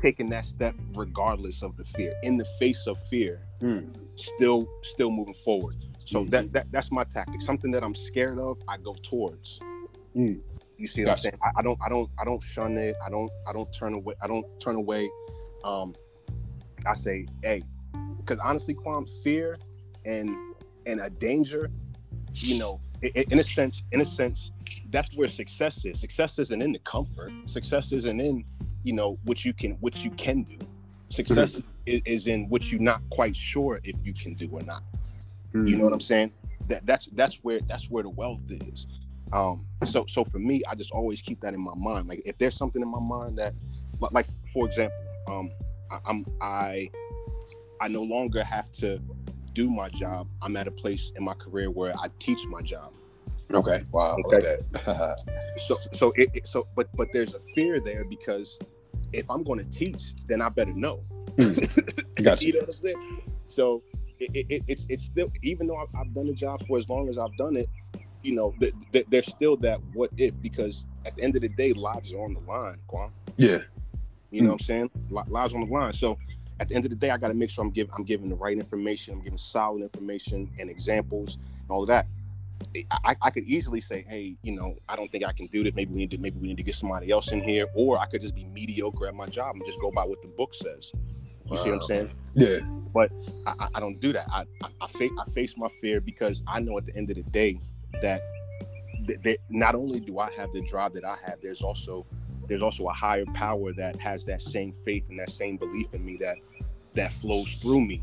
taking 0.00 0.28
that 0.30 0.44
step 0.44 0.75
regardless 0.94 1.62
of 1.62 1.76
the 1.76 1.85
fear 1.85 2.12
in 2.23 2.37
the 2.37 2.44
face 2.59 2.87
of 2.87 2.99
fear 3.09 3.42
Hmm. 3.61 3.80
still 4.16 4.66
still 4.82 5.11
moving 5.11 5.35
forward 5.44 5.76
so 6.04 6.25
Mhm. 6.25 6.30
that, 6.30 6.52
that 6.52 6.66
that's 6.73 6.90
my 6.90 7.04
tactic 7.04 7.40
something 7.42 7.70
that 7.73 7.85
i'm 7.85 7.94
scared 7.94 8.38
of 8.38 8.59
i 8.68 8.76
go 8.76 8.94
towards 9.02 9.61
Mm. 10.16 10.40
you 10.76 10.87
see 10.88 11.02
what 11.02 11.06
Gotcha. 11.06 11.12
i'm 11.12 11.23
saying 11.23 11.38
I, 11.44 11.50
I 11.61 11.62
don't 11.62 11.78
i 11.87 11.88
don't 11.88 12.11
i 12.20 12.25
don't 12.25 12.42
shun 12.42 12.76
it 12.76 12.97
i 13.06 13.09
don't 13.11 13.30
i 13.47 13.52
don't 13.52 13.68
turn 13.73 13.94
away 13.94 14.14
i 14.20 14.26
don't 14.26 14.44
turn 14.61 14.75
away 14.75 15.09
um 15.62 15.94
i 16.87 16.94
say 16.94 17.26
hey 17.42 17.62
because 18.18 18.38
honestly 18.40 18.75
quam 18.75 19.06
fear 19.22 19.58
and 20.04 20.37
and 20.87 21.00
a 21.00 21.10
danger 21.10 21.70
you 22.34 22.58
know 22.58 22.80
in 23.02 23.38
a 23.38 23.42
sense 23.42 23.82
in 23.92 24.00
a 24.00 24.04
sense 24.04 24.52
that's 24.90 25.14
where 25.16 25.28
success 25.28 25.84
is. 25.84 26.00
Success 26.00 26.38
isn't 26.38 26.62
in 26.62 26.72
the 26.72 26.78
comfort. 26.80 27.32
Success 27.46 27.92
isn't 27.92 28.20
in 28.20 28.44
you 28.82 28.92
know 28.94 29.18
what 29.25 29.44
you 29.44 29.52
can 29.52 29.72
what 29.80 30.04
you 30.04 30.10
can 30.12 30.42
do. 30.42 30.58
Success 31.08 31.62
is, 31.87 32.00
is 32.04 32.26
in 32.26 32.49
what 32.49 32.70
you're 32.70 32.80
not 32.80 33.02
quite 33.10 33.37
sure 33.37 33.80
if 33.84 33.96
you 34.04 34.14
can 34.14 34.34
do 34.34 34.49
or 34.52 34.62
not. 34.62 34.82
You 35.52 35.76
know 35.76 35.84
what 35.84 35.92
i'm 35.92 36.00
saying? 36.00 36.32
That 36.68 36.87
that's 36.87 37.06
that's 37.06 37.37
where 37.38 37.60
that's 37.60 37.90
where 37.90 38.02
the 38.02 38.10
wealth 38.10 38.42
is. 38.49 38.87
Um 39.32 39.64
so 39.84 40.06
so 40.06 40.25
for 40.25 40.38
me 40.38 40.62
i 40.68 40.75
just 40.75 40.92
always 40.92 41.20
keep 41.20 41.40
that 41.40 41.54
in 41.54 41.60
my 41.60 41.75
mind. 41.76 42.08
Like 42.08 42.22
if 42.25 42.38
there's 42.38 42.56
something 42.56 42.82
in 42.82 42.88
my 42.88 43.00
mind 43.00 43.38
that 43.38 43.54
like 44.12 44.26
for 44.52 44.66
example 44.66 44.96
um 45.28 45.50
I, 45.90 45.99
i'm 46.06 46.25
i 46.40 46.90
i 47.80 47.88
no 47.88 48.02
longer 48.02 48.42
have 48.44 48.70
to 48.73 48.99
do 49.52 49.70
my 49.70 49.88
job 49.90 50.28
i'm 50.42 50.56
at 50.56 50.66
a 50.68 50.70
place 50.70 51.12
in 51.16 51.25
my 51.25 51.35
career 51.35 51.70
where 51.70 51.92
i 51.99 52.06
teach 52.18 52.47
my 52.47 52.61
job 52.62 52.92
Okay. 53.52 53.82
Wow. 53.90 54.16
Okay. 54.26 54.37
like 54.37 54.85
that. 54.85 55.16
so 55.56 55.76
so 55.92 56.12
it, 56.16 56.30
it- 56.35 56.47
so 56.47 56.68
but 56.76 56.87
but 56.97 57.09
there's 57.12 57.35
a 57.35 57.40
fear 57.54 57.80
there 57.80 58.04
because 58.04 58.59
if 59.12 59.28
i'm 59.28 59.42
going 59.42 59.59
to 59.59 59.64
teach 59.76 60.14
then 60.28 60.40
i 60.40 60.49
better 60.49 60.73
know 60.73 61.00
hmm. 61.37 61.52
Gotcha. 62.23 62.47
you 62.47 62.52
know 62.52 62.61
what 62.61 62.76
i'm 62.76 62.82
saying 62.82 63.23
so 63.47 63.82
it, 64.20 64.30
it, 64.35 64.47
it- 64.50 64.62
it's 64.68 64.87
it's 64.88 65.04
still 65.04 65.32
even 65.42 65.66
though 65.66 65.76
I've, 65.78 65.88
I've 65.98 66.14
done 66.14 66.29
the 66.29 66.33
job 66.33 66.64
for 66.68 66.79
as 66.79 66.88
long 66.88 67.09
as 67.09 67.18
i've 67.18 67.37
done 67.37 67.57
it 67.57 67.68
you 68.22 68.37
know 68.37 68.55
th- 68.61 68.74
th- 68.92 69.07
there's 69.09 69.26
still 69.26 69.57
that 69.59 69.81
what 69.94 70.11
if 70.16 70.40
because 70.40 70.87
at 71.05 71.16
the 71.16 71.22
end 71.22 71.35
of 71.35 71.42
the 71.42 71.48
day 71.48 71.72
lives 71.72 72.12
are 72.12 72.22
on 72.22 72.35
the 72.35 72.40
line 72.40 72.79
Quan. 72.87 73.11
Yeah. 73.37 73.59
You 74.31 74.43
know 74.43 74.53
what 74.53 74.62
hmm. 74.62 74.73
i'm 74.73 74.88
saying 74.88 74.90
Li- 75.11 75.23
lives 75.29 75.55
on 75.55 75.61
the 75.61 75.66
line 75.66 75.93
so 75.93 76.19
at 76.59 76.69
the 76.69 76.75
end 76.75 76.85
of 76.85 76.90
the 76.90 76.97
day 76.97 77.11
i 77.11 77.16
got 77.16 77.29
to 77.29 77.35
make 77.35 77.51
sure 77.51 77.64
i'm 77.64 77.71
giving 77.71 77.93
i'm 77.97 78.05
giving 78.05 78.29
the 78.29 78.37
right 78.37 78.57
information 78.57 79.14
i'm 79.14 79.23
giving 79.23 79.38
solid 79.38 79.83
information 79.83 80.51
and 80.59 80.71
examples 80.71 81.37
and 81.37 81.71
all 81.71 81.83
of 81.83 81.88
that 81.88 82.07
I, 83.05 83.16
I 83.23 83.31
could 83.31 83.45
easily 83.45 83.81
say, 83.81 84.05
hey, 84.09 84.37
you 84.43 84.53
know, 84.53 84.77
I 84.88 84.95
don't 84.95 85.11
think 85.11 85.25
I 85.25 85.33
can 85.33 85.47
do 85.47 85.64
this. 85.64 85.75
Maybe 85.75 85.93
we 85.93 85.99
need 86.01 86.11
to 86.12 86.19
maybe 86.19 86.38
we 86.38 86.49
need 86.49 86.59
to 86.59 86.62
get 86.62 86.75
somebody 86.75 87.11
else 87.11 87.33
in 87.33 87.43
here, 87.43 87.66
or 87.75 87.99
I 87.99 88.07
could 88.07 88.21
just 88.21 88.35
be 88.35 88.45
mediocre 88.45 89.07
at 89.07 89.14
my 89.14 89.27
job 89.27 89.57
and 89.57 89.64
just 89.66 89.81
go 89.81 89.90
by 89.90 90.05
what 90.05 90.23
the 90.23 90.29
book 90.29 90.55
says. 90.55 90.93
You 91.51 91.57
see 91.59 91.71
what 91.71 91.81
I'm 91.81 91.83
saying? 91.83 92.11
Yeah. 92.35 92.59
But 92.95 93.11
I, 93.47 93.69
I 93.75 93.81
don't 93.81 94.01
do 94.01 94.12
that. 94.12 94.27
I 94.31 94.45
I, 94.62 94.69
I, 94.83 94.87
fa- 94.87 95.09
I 95.19 95.25
face 95.31 95.57
my 95.57 95.69
fear 95.81 96.01
because 96.01 96.43
I 96.47 96.61
know 96.61 96.79
at 96.79 96.87
the 96.87 96.97
end 96.97 97.11
of 97.11 97.16
the 97.16 97.23
day 97.23 97.59
that, 98.03 98.23
that, 99.07 99.23
that 99.25 99.38
not 99.49 99.75
only 99.75 99.99
do 99.99 100.19
I 100.19 100.31
have 100.33 100.53
the 100.53 100.61
drive 100.61 100.93
that 100.95 101.05
I 101.05 101.16
have, 101.27 101.40
there's 101.43 101.62
also 101.62 102.07
there's 102.50 102.62
also 102.62 102.88
a 102.88 102.92
higher 102.92 103.24
power 103.26 103.72
that 103.72 103.94
has 104.00 104.24
that 104.24 104.42
same 104.42 104.72
faith 104.84 105.08
and 105.08 105.16
that 105.20 105.30
same 105.30 105.56
belief 105.56 105.94
in 105.94 106.04
me 106.04 106.16
that 106.16 106.36
that 106.94 107.12
flows 107.12 107.54
through 107.62 107.80
me. 107.80 108.02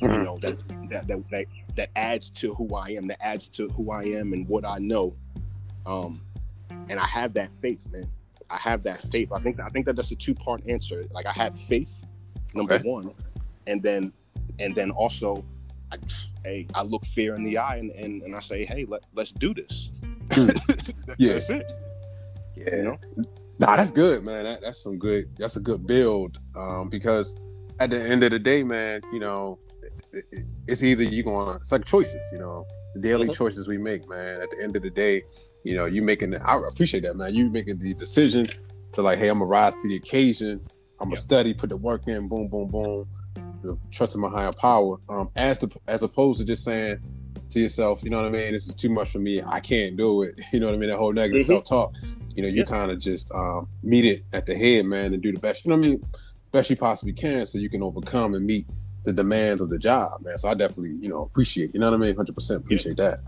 You 0.00 0.08
Mhm. 0.08 0.24
know 0.24 0.38
that 0.38 0.58
that 0.88 1.06
that 1.08 1.28
that 1.30 1.46
that 1.76 1.90
adds 1.94 2.30
to 2.30 2.54
who 2.54 2.74
I 2.74 2.88
am. 2.92 3.06
That 3.08 3.22
adds 3.22 3.50
to 3.50 3.68
who 3.68 3.90
I 3.90 4.04
am 4.04 4.32
and 4.32 4.48
what 4.48 4.64
I 4.66 4.78
know. 4.78 5.14
Um, 5.84 6.22
and 6.88 6.98
I 6.98 7.04
have 7.04 7.34
that 7.34 7.50
faith, 7.60 7.86
man. 7.92 8.08
I 8.48 8.56
have 8.56 8.82
that 8.84 9.02
faith. 9.12 9.30
I 9.30 9.38
think 9.40 9.60
I 9.60 9.68
think 9.68 9.84
that 9.84 9.94
that's 9.96 10.10
a 10.10 10.16
two 10.16 10.34
part 10.34 10.62
answer. 10.66 11.04
Like 11.12 11.26
I 11.26 11.32
have 11.32 11.54
faith, 11.54 12.02
number 12.54 12.74
Okay. 12.76 12.88
one, 12.88 13.12
and 13.66 13.82
then 13.82 14.10
and 14.58 14.74
then 14.74 14.90
also, 14.90 15.44
I, 15.92 15.98
hey, 16.44 16.66
I 16.74 16.82
look 16.82 17.04
fear 17.04 17.34
in 17.36 17.44
the 17.44 17.58
eye 17.58 17.76
and 17.76 17.90
and, 17.90 18.22
and 18.22 18.34
I 18.34 18.40
say, 18.40 18.64
hey, 18.64 18.86
let 18.86 19.02
let's 19.12 19.32
do 19.32 19.52
this. 19.52 19.90
Yeah. 21.18 21.34
That's 21.34 21.50
it. 21.50 21.66
Yeah. 22.56 22.76
You 22.76 22.82
know. 22.84 22.98
Nah, 23.58 23.76
that's 23.76 23.90
good, 23.90 24.24
man. 24.24 24.44
That, 24.44 24.62
that's 24.62 24.82
some 24.82 24.98
good. 24.98 25.24
That's 25.38 25.56
a 25.56 25.60
good 25.60 25.86
build. 25.86 26.38
Um, 26.56 26.88
because 26.88 27.36
at 27.80 27.90
the 27.90 28.00
end 28.02 28.22
of 28.24 28.30
the 28.32 28.38
day, 28.38 28.62
man, 28.64 29.02
you 29.12 29.20
know, 29.20 29.58
it, 30.12 30.24
it- 30.32 30.44
it's 30.68 30.82
either 30.82 31.02
you 31.02 31.22
going. 31.22 31.56
It's 31.56 31.72
like 31.72 31.84
choices, 31.84 32.22
you 32.32 32.38
know, 32.38 32.64
the 32.94 33.00
daily 33.00 33.28
Mhm. 33.28 33.34
choices 33.36 33.66
we 33.68 33.78
make, 33.78 34.08
man. 34.08 34.40
At 34.40 34.50
the 34.50 34.62
end 34.62 34.76
of 34.76 34.82
the 34.82 34.90
day, 34.90 35.22
you 35.64 35.74
know, 35.74 35.86
you 35.86 36.02
making. 36.02 36.30
The, 36.30 36.42
I 36.48 36.56
appreciate 36.68 37.00
that, 37.02 37.16
man. 37.16 37.34
You 37.34 37.50
making 37.50 37.78
the 37.78 37.94
decision 37.94 38.46
to 38.92 39.02
like, 39.02 39.18
hey, 39.18 39.28
I'm 39.28 39.38
gonna 39.38 39.46
rise 39.50 39.74
to 39.76 39.88
the 39.88 39.96
occasion. 39.96 40.60
I'm 41.00 41.06
gonna 41.08 41.16
Yeah. 41.16 41.20
study, 41.20 41.52
put 41.54 41.68
the 41.70 41.76
work 41.76 42.06
in, 42.06 42.28
boom, 42.28 42.46
boom, 42.48 42.68
boom. 42.68 43.08
You 43.36 43.70
know, 43.70 43.78
trusting 43.90 44.20
my 44.20 44.28
higher 44.28 44.52
power. 44.52 44.98
Um, 45.08 45.30
as 45.36 45.58
to 45.60 45.70
as 45.88 46.02
opposed 46.02 46.40
to 46.40 46.46
just 46.46 46.64
saying 46.64 46.98
to 47.50 47.60
yourself, 47.60 48.02
you 48.04 48.10
know 48.10 48.18
what 48.18 48.26
I 48.26 48.30
mean, 48.30 48.52
this 48.52 48.68
is 48.68 48.74
too 48.74 48.88
much 48.90 49.10
for 49.10 49.18
me. 49.18 49.42
I 49.44 49.60
can't 49.60 49.96
do 49.96 50.22
it. 50.22 50.40
You 50.52 50.60
know 50.60 50.66
what 50.66 50.74
I 50.74 50.78
mean? 50.78 50.90
That 50.90 50.98
whole 50.98 51.12
negative 51.12 51.42
Mhm. 51.42 51.46
self 51.46 51.64
talk 51.64 51.92
you 52.36 52.42
know, 52.42 52.48
you 52.48 52.58
Yeah. 52.60 52.64
kind 52.64 52.90
of 52.90 52.98
just 52.98 53.32
um, 53.34 53.68
meet 53.82 54.04
it 54.04 54.24
at 54.32 54.46
the 54.46 54.54
head, 54.54 54.86
man, 54.86 55.12
and 55.14 55.22
do 55.22 55.32
the 55.32 55.40
best. 55.40 55.64
You 55.64 55.70
know 55.70 55.76
what 55.78 55.86
I 55.86 55.88
mean? 55.90 56.04
Best 56.52 56.70
you 56.70 56.76
possibly 56.76 57.12
can, 57.12 57.46
so 57.46 57.58
you 57.58 57.68
can 57.70 57.82
overcome 57.82 58.34
and 58.34 58.44
meet 58.46 58.66
the 59.04 59.12
demands 59.12 59.62
of 59.62 59.70
the 59.70 59.78
job, 59.78 60.22
man. 60.24 60.38
So 60.38 60.48
I 60.48 60.54
definitely, 60.54 60.96
you 61.00 61.08
know, 61.08 61.22
appreciate. 61.22 61.74
You 61.74 61.80
know 61.80 61.90
what 61.90 61.96
I 62.00 62.06
mean? 62.06 62.14
Hundred 62.16 62.34
percent 62.34 62.60
appreciate 62.64 62.96
that. 62.98 63.20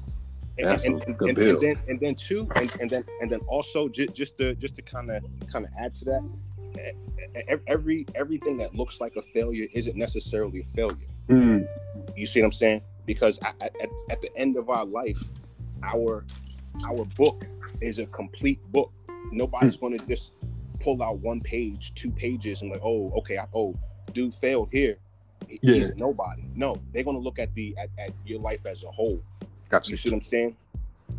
and, 0.59 0.69
That's 0.69 0.87
and, 0.87 1.03
and, 1.03 1.19
good 1.19 1.29
and, 1.31 1.37
build. 1.37 1.65
and 1.65 1.77
then 1.77 1.85
and 1.89 2.01
then 2.01 2.15
two 2.15 2.49
and, 2.55 2.71
and 2.81 2.89
then 2.91 3.05
and 3.21 3.31
then 3.33 3.41
also 3.49 3.89
just 3.89 4.15
just 4.15 4.39
to 4.39 4.55
just 4.55 4.77
to 4.77 4.83
kind 4.83 5.11
of 5.11 5.23
kind 5.51 5.65
of 5.65 5.71
add 5.81 5.95
to 5.97 6.05
that 6.05 6.23
every 7.67 8.07
everything 8.15 8.59
that 8.59 8.75
looks 8.75 9.01
like 9.01 9.17
a 9.17 9.23
failure 9.23 9.67
isn't 9.73 9.97
necessarily 9.97 10.61
a 10.61 10.65
failure 10.65 10.97
Mm, 11.29 11.67
you 12.17 12.27
see 12.27 12.41
what 12.41 12.47
i'm 12.47 12.53
saying 12.53 12.83
because 13.07 13.39
at, 13.43 13.55
at, 13.63 13.89
at 14.11 14.21
the 14.21 14.29
end 14.37 14.57
of 14.59 14.69
our 14.69 14.85
life 14.85 15.19
our 15.83 16.25
our 16.87 17.05
book 17.17 17.47
is 17.81 17.99
a 17.99 18.07
complete 18.07 18.61
book 18.73 18.93
nobody's 19.33 19.77
going 19.77 19.97
to 19.99 20.07
just 20.07 20.33
pull 20.81 21.03
out 21.03 21.19
one 21.19 21.41
page 21.41 21.93
two 21.95 22.11
pages 22.11 22.63
and 22.63 22.71
like 22.71 22.81
oh 22.85 23.11
okay 23.17 23.39
I, 23.39 23.47
oh 23.55 23.75
dude 24.13 24.35
failed 24.35 24.69
here 24.73 24.97
He- 25.49 25.59
Yeah. 25.63 25.75
he's 25.75 25.97
nobody 25.97 26.45
no 26.55 26.77
they're 26.93 27.05
going 27.05 27.17
to 27.17 27.23
look 27.23 27.39
at 27.39 27.55
the 27.55 27.75
at, 27.79 27.89
at 27.99 28.11
your 28.27 28.41
life 28.41 28.65
as 28.67 28.83
a 28.85 28.91
whole 28.91 29.23
gotcha. 29.69 29.91
you 29.91 29.97
see 29.97 30.11
what 30.11 30.17
I'm 30.17 30.21
saying? 30.23 30.57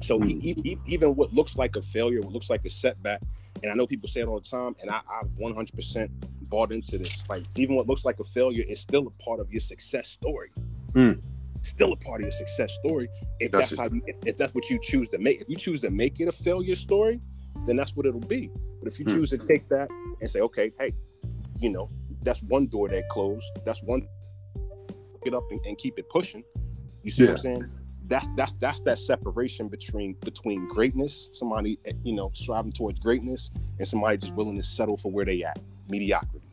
So 0.01 0.21
e- 0.23 0.39
e- 0.41 0.61
e- 0.63 0.77
even 0.87 1.15
what 1.15 1.33
looks 1.33 1.57
like 1.57 1.75
a 1.75 1.81
failure, 1.81 2.19
what 2.21 2.33
looks 2.33 2.49
like 2.49 2.65
a 2.65 2.69
setback, 2.69 3.21
and 3.63 3.71
I 3.71 3.75
know 3.75 3.87
people 3.87 4.09
say 4.09 4.21
it 4.21 4.27
all 4.27 4.39
the 4.39 4.49
time, 4.49 4.75
and 4.81 4.89
I, 4.91 4.99
I've 5.09 5.29
100% 5.39 6.09
bought 6.49 6.71
into 6.71 6.97
this. 6.97 7.23
Like 7.29 7.43
even 7.55 7.75
what 7.75 7.87
looks 7.87 8.03
like 8.03 8.19
a 8.19 8.23
failure 8.23 8.63
is 8.67 8.79
still 8.79 9.07
a 9.07 9.23
part 9.23 9.39
of 9.39 9.51
your 9.51 9.59
success 9.61 10.09
story. 10.09 10.51
Mm. 10.93 11.21
Still 11.65 11.93
a 11.93 11.95
part 11.95 12.21
of 12.21 12.27
your 12.27 12.31
success 12.31 12.73
story. 12.73 13.09
If 13.39 13.51
that's, 13.51 13.71
Gotcha. 13.71 13.89
how 13.89 13.95
you, 13.95 14.01
if, 14.05 14.15
if 14.25 14.37
that's 14.37 14.53
what 14.53 14.69
you 14.69 14.79
choose 14.81 15.09
to 15.09 15.17
make, 15.17 15.41
if 15.41 15.49
you 15.49 15.55
choose 15.55 15.81
to 15.81 15.89
make 15.89 16.19
it 16.19 16.27
a 16.27 16.31
failure 16.31 16.75
story, 16.75 17.19
then 17.65 17.75
that's 17.75 17.95
what 17.95 18.05
it'll 18.05 18.19
be. 18.19 18.51
But 18.81 18.93
if 18.93 18.99
you 18.99 19.05
Mm. 19.05 19.13
choose 19.15 19.29
to 19.31 19.39
take 19.39 19.67
that 19.69 19.89
and 20.21 20.29
say, 20.29 20.41
okay, 20.41 20.71
hey, 20.79 20.93
you 21.59 21.71
know, 21.71 21.89
that's 22.21 22.43
one 22.43 22.67
door 22.67 22.87
that 22.89 23.09
closed. 23.09 23.45
That's 23.65 23.81
one. 23.83 24.07
Get 25.23 25.33
up 25.33 25.43
and, 25.49 25.59
and 25.65 25.75
keep 25.77 25.97
it 25.97 26.07
pushing. 26.09 26.43
You 27.03 27.11
see 27.11 27.23
what 27.23 27.31
I'm 27.31 27.37
saying? 27.39 27.71
That's 28.07 28.27
that's 28.35 28.53
that's 28.59 28.81
that 28.81 28.99
separation 28.99 29.67
between 29.67 30.15
between 30.23 30.67
greatness, 30.67 31.29
somebody 31.33 31.79
eh, 31.85 31.93
you 32.03 32.13
know 32.13 32.29
striving 32.35 32.71
towards 32.71 32.99
greatness, 32.99 33.49
and 33.79 33.87
somebody 33.87 34.17
just 34.17 34.35
willing 34.35 34.55
to 34.57 34.63
settle 34.63 34.97
for 34.97 35.11
where 35.11 35.25
they 35.25 35.43
at, 35.43 35.57
mediocrity. 35.89 36.44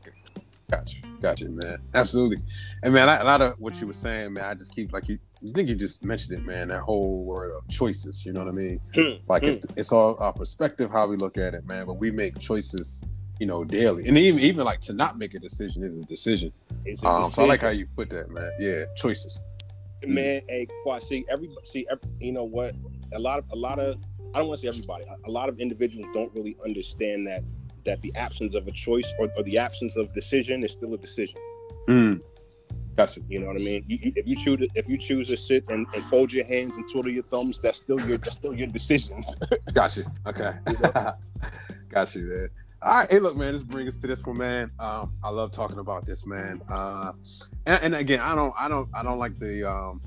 Gotcha, 0.72 0.96
gotcha, 1.20 1.48
man. 1.50 1.76
Absolutely, 1.92 2.38
and 2.82 2.94
man, 2.94 3.06
a 3.06 3.24
lot 3.24 3.42
of 3.42 3.60
what 3.60 3.78
you 3.78 3.86
were 3.86 3.92
saying, 3.92 4.32
man, 4.32 4.44
I 4.44 4.54
just 4.54 4.74
keep 4.74 4.90
like 4.90 5.06
you. 5.06 5.18
You 5.42 5.52
think 5.52 5.68
you 5.68 5.74
just 5.74 6.02
mentioned 6.02 6.38
it, 6.38 6.46
man? 6.46 6.68
That 6.68 6.80
whole 6.80 7.24
word 7.24 7.54
of 7.54 7.68
choices. 7.68 8.24
You 8.24 8.32
know 8.32 8.40
what 8.40 8.48
I 8.48 8.52
mean? 8.52 8.80
Hmm, 8.94 9.22
like 9.28 9.42
it's 9.42 9.66
it's 9.76 9.92
all 9.92 10.16
our 10.18 10.32
perspective, 10.32 10.90
how 10.90 11.06
we 11.08 11.16
look 11.16 11.36
at 11.36 11.52
it, 11.52 11.66
man. 11.66 11.84
But 11.84 11.98
we 11.98 12.10
make 12.10 12.38
choices, 12.38 13.02
you 13.38 13.44
know, 13.44 13.64
daily, 13.64 14.08
and 14.08 14.16
even 14.16 14.40
even 14.40 14.64
like 14.64 14.80
to 14.82 14.94
not 14.94 15.18
make 15.18 15.34
a 15.34 15.38
decision 15.38 15.84
is 15.84 16.00
a 16.00 16.06
decision. 16.06 16.50
It's 16.86 17.02
a 17.02 17.06
Um, 17.06 17.30
so 17.30 17.42
I 17.42 17.48
like 17.48 17.60
how 17.60 17.68
you 17.68 17.86
put 17.94 18.08
that, 18.08 18.30
man. 18.30 18.50
Yeah, 18.58 18.84
choices. 18.96 19.44
man. 20.06 20.40
Hey, 20.48 20.66
Quad, 20.84 21.02
see, 21.02 21.26
every 21.30 21.50
see, 21.64 21.86
every, 21.90 22.08
you 22.18 22.32
know 22.32 22.44
what? 22.44 22.74
A 23.12 23.18
lot 23.18 23.38
of 23.40 23.44
a 23.52 23.56
lot 23.56 23.78
of 23.78 23.98
I 24.34 24.38
don't 24.38 24.48
want 24.48 24.60
to 24.60 24.66
say 24.66 24.68
everybody. 24.68 25.04
A 25.26 25.30
lot 25.30 25.50
of 25.50 25.60
individuals 25.60 26.08
don't 26.14 26.34
really 26.34 26.56
understand 26.64 27.26
that 27.26 27.44
that 27.84 28.00
the 28.02 28.14
absence 28.14 28.54
of 28.54 28.66
a 28.68 28.72
choice 28.72 29.12
or, 29.18 29.28
or 29.36 29.42
the 29.42 29.58
absence 29.58 29.96
of 29.96 30.12
decision 30.14 30.64
is 30.64 30.72
still 30.72 30.94
a 30.94 30.98
decision. 30.98 31.40
Mm. 31.88 32.20
Gotcha. 32.96 33.20
You 33.28 33.40
know 33.40 33.46
what 33.46 33.56
I 33.56 33.60
mean? 33.60 33.84
You, 33.86 33.98
you, 34.02 34.12
if 34.16 34.26
you 34.26 34.36
choose 34.36 34.60
to, 34.60 34.68
if 34.74 34.88
you 34.88 34.98
choose 34.98 35.28
to 35.28 35.36
sit 35.36 35.68
and, 35.68 35.86
and 35.94 36.04
fold 36.04 36.32
your 36.32 36.44
hands 36.44 36.76
and 36.76 36.88
twiddle 36.90 37.10
your 37.10 37.22
thumbs, 37.24 37.58
that's 37.58 37.78
still 37.78 37.98
your 38.00 38.18
that's 38.18 38.32
still 38.32 38.54
your 38.54 38.66
decision. 38.66 39.24
Gotcha. 39.72 40.04
Okay. 40.26 40.52
Got 41.88 42.14
you, 42.14 42.22
man. 42.22 42.48
All 42.82 43.00
right. 43.00 43.10
Hey, 43.10 43.18
look, 43.18 43.36
man. 43.36 43.54
This 43.54 43.62
brings 43.62 43.94
us 43.94 44.00
to 44.02 44.06
this 44.06 44.26
one, 44.26 44.36
man. 44.36 44.70
Um, 44.78 45.14
I 45.24 45.30
love 45.30 45.52
talking 45.52 45.78
about 45.78 46.04
this, 46.04 46.26
man. 46.26 46.60
Uh, 46.68 47.12
and, 47.64 47.82
and 47.84 47.94
again, 47.94 48.20
I 48.20 48.34
don't, 48.34 48.54
I 48.58 48.68
don't, 48.68 48.88
I 48.92 49.02
don't 49.02 49.18
like 49.18 49.38
the, 49.38 49.68
um, 49.70 50.02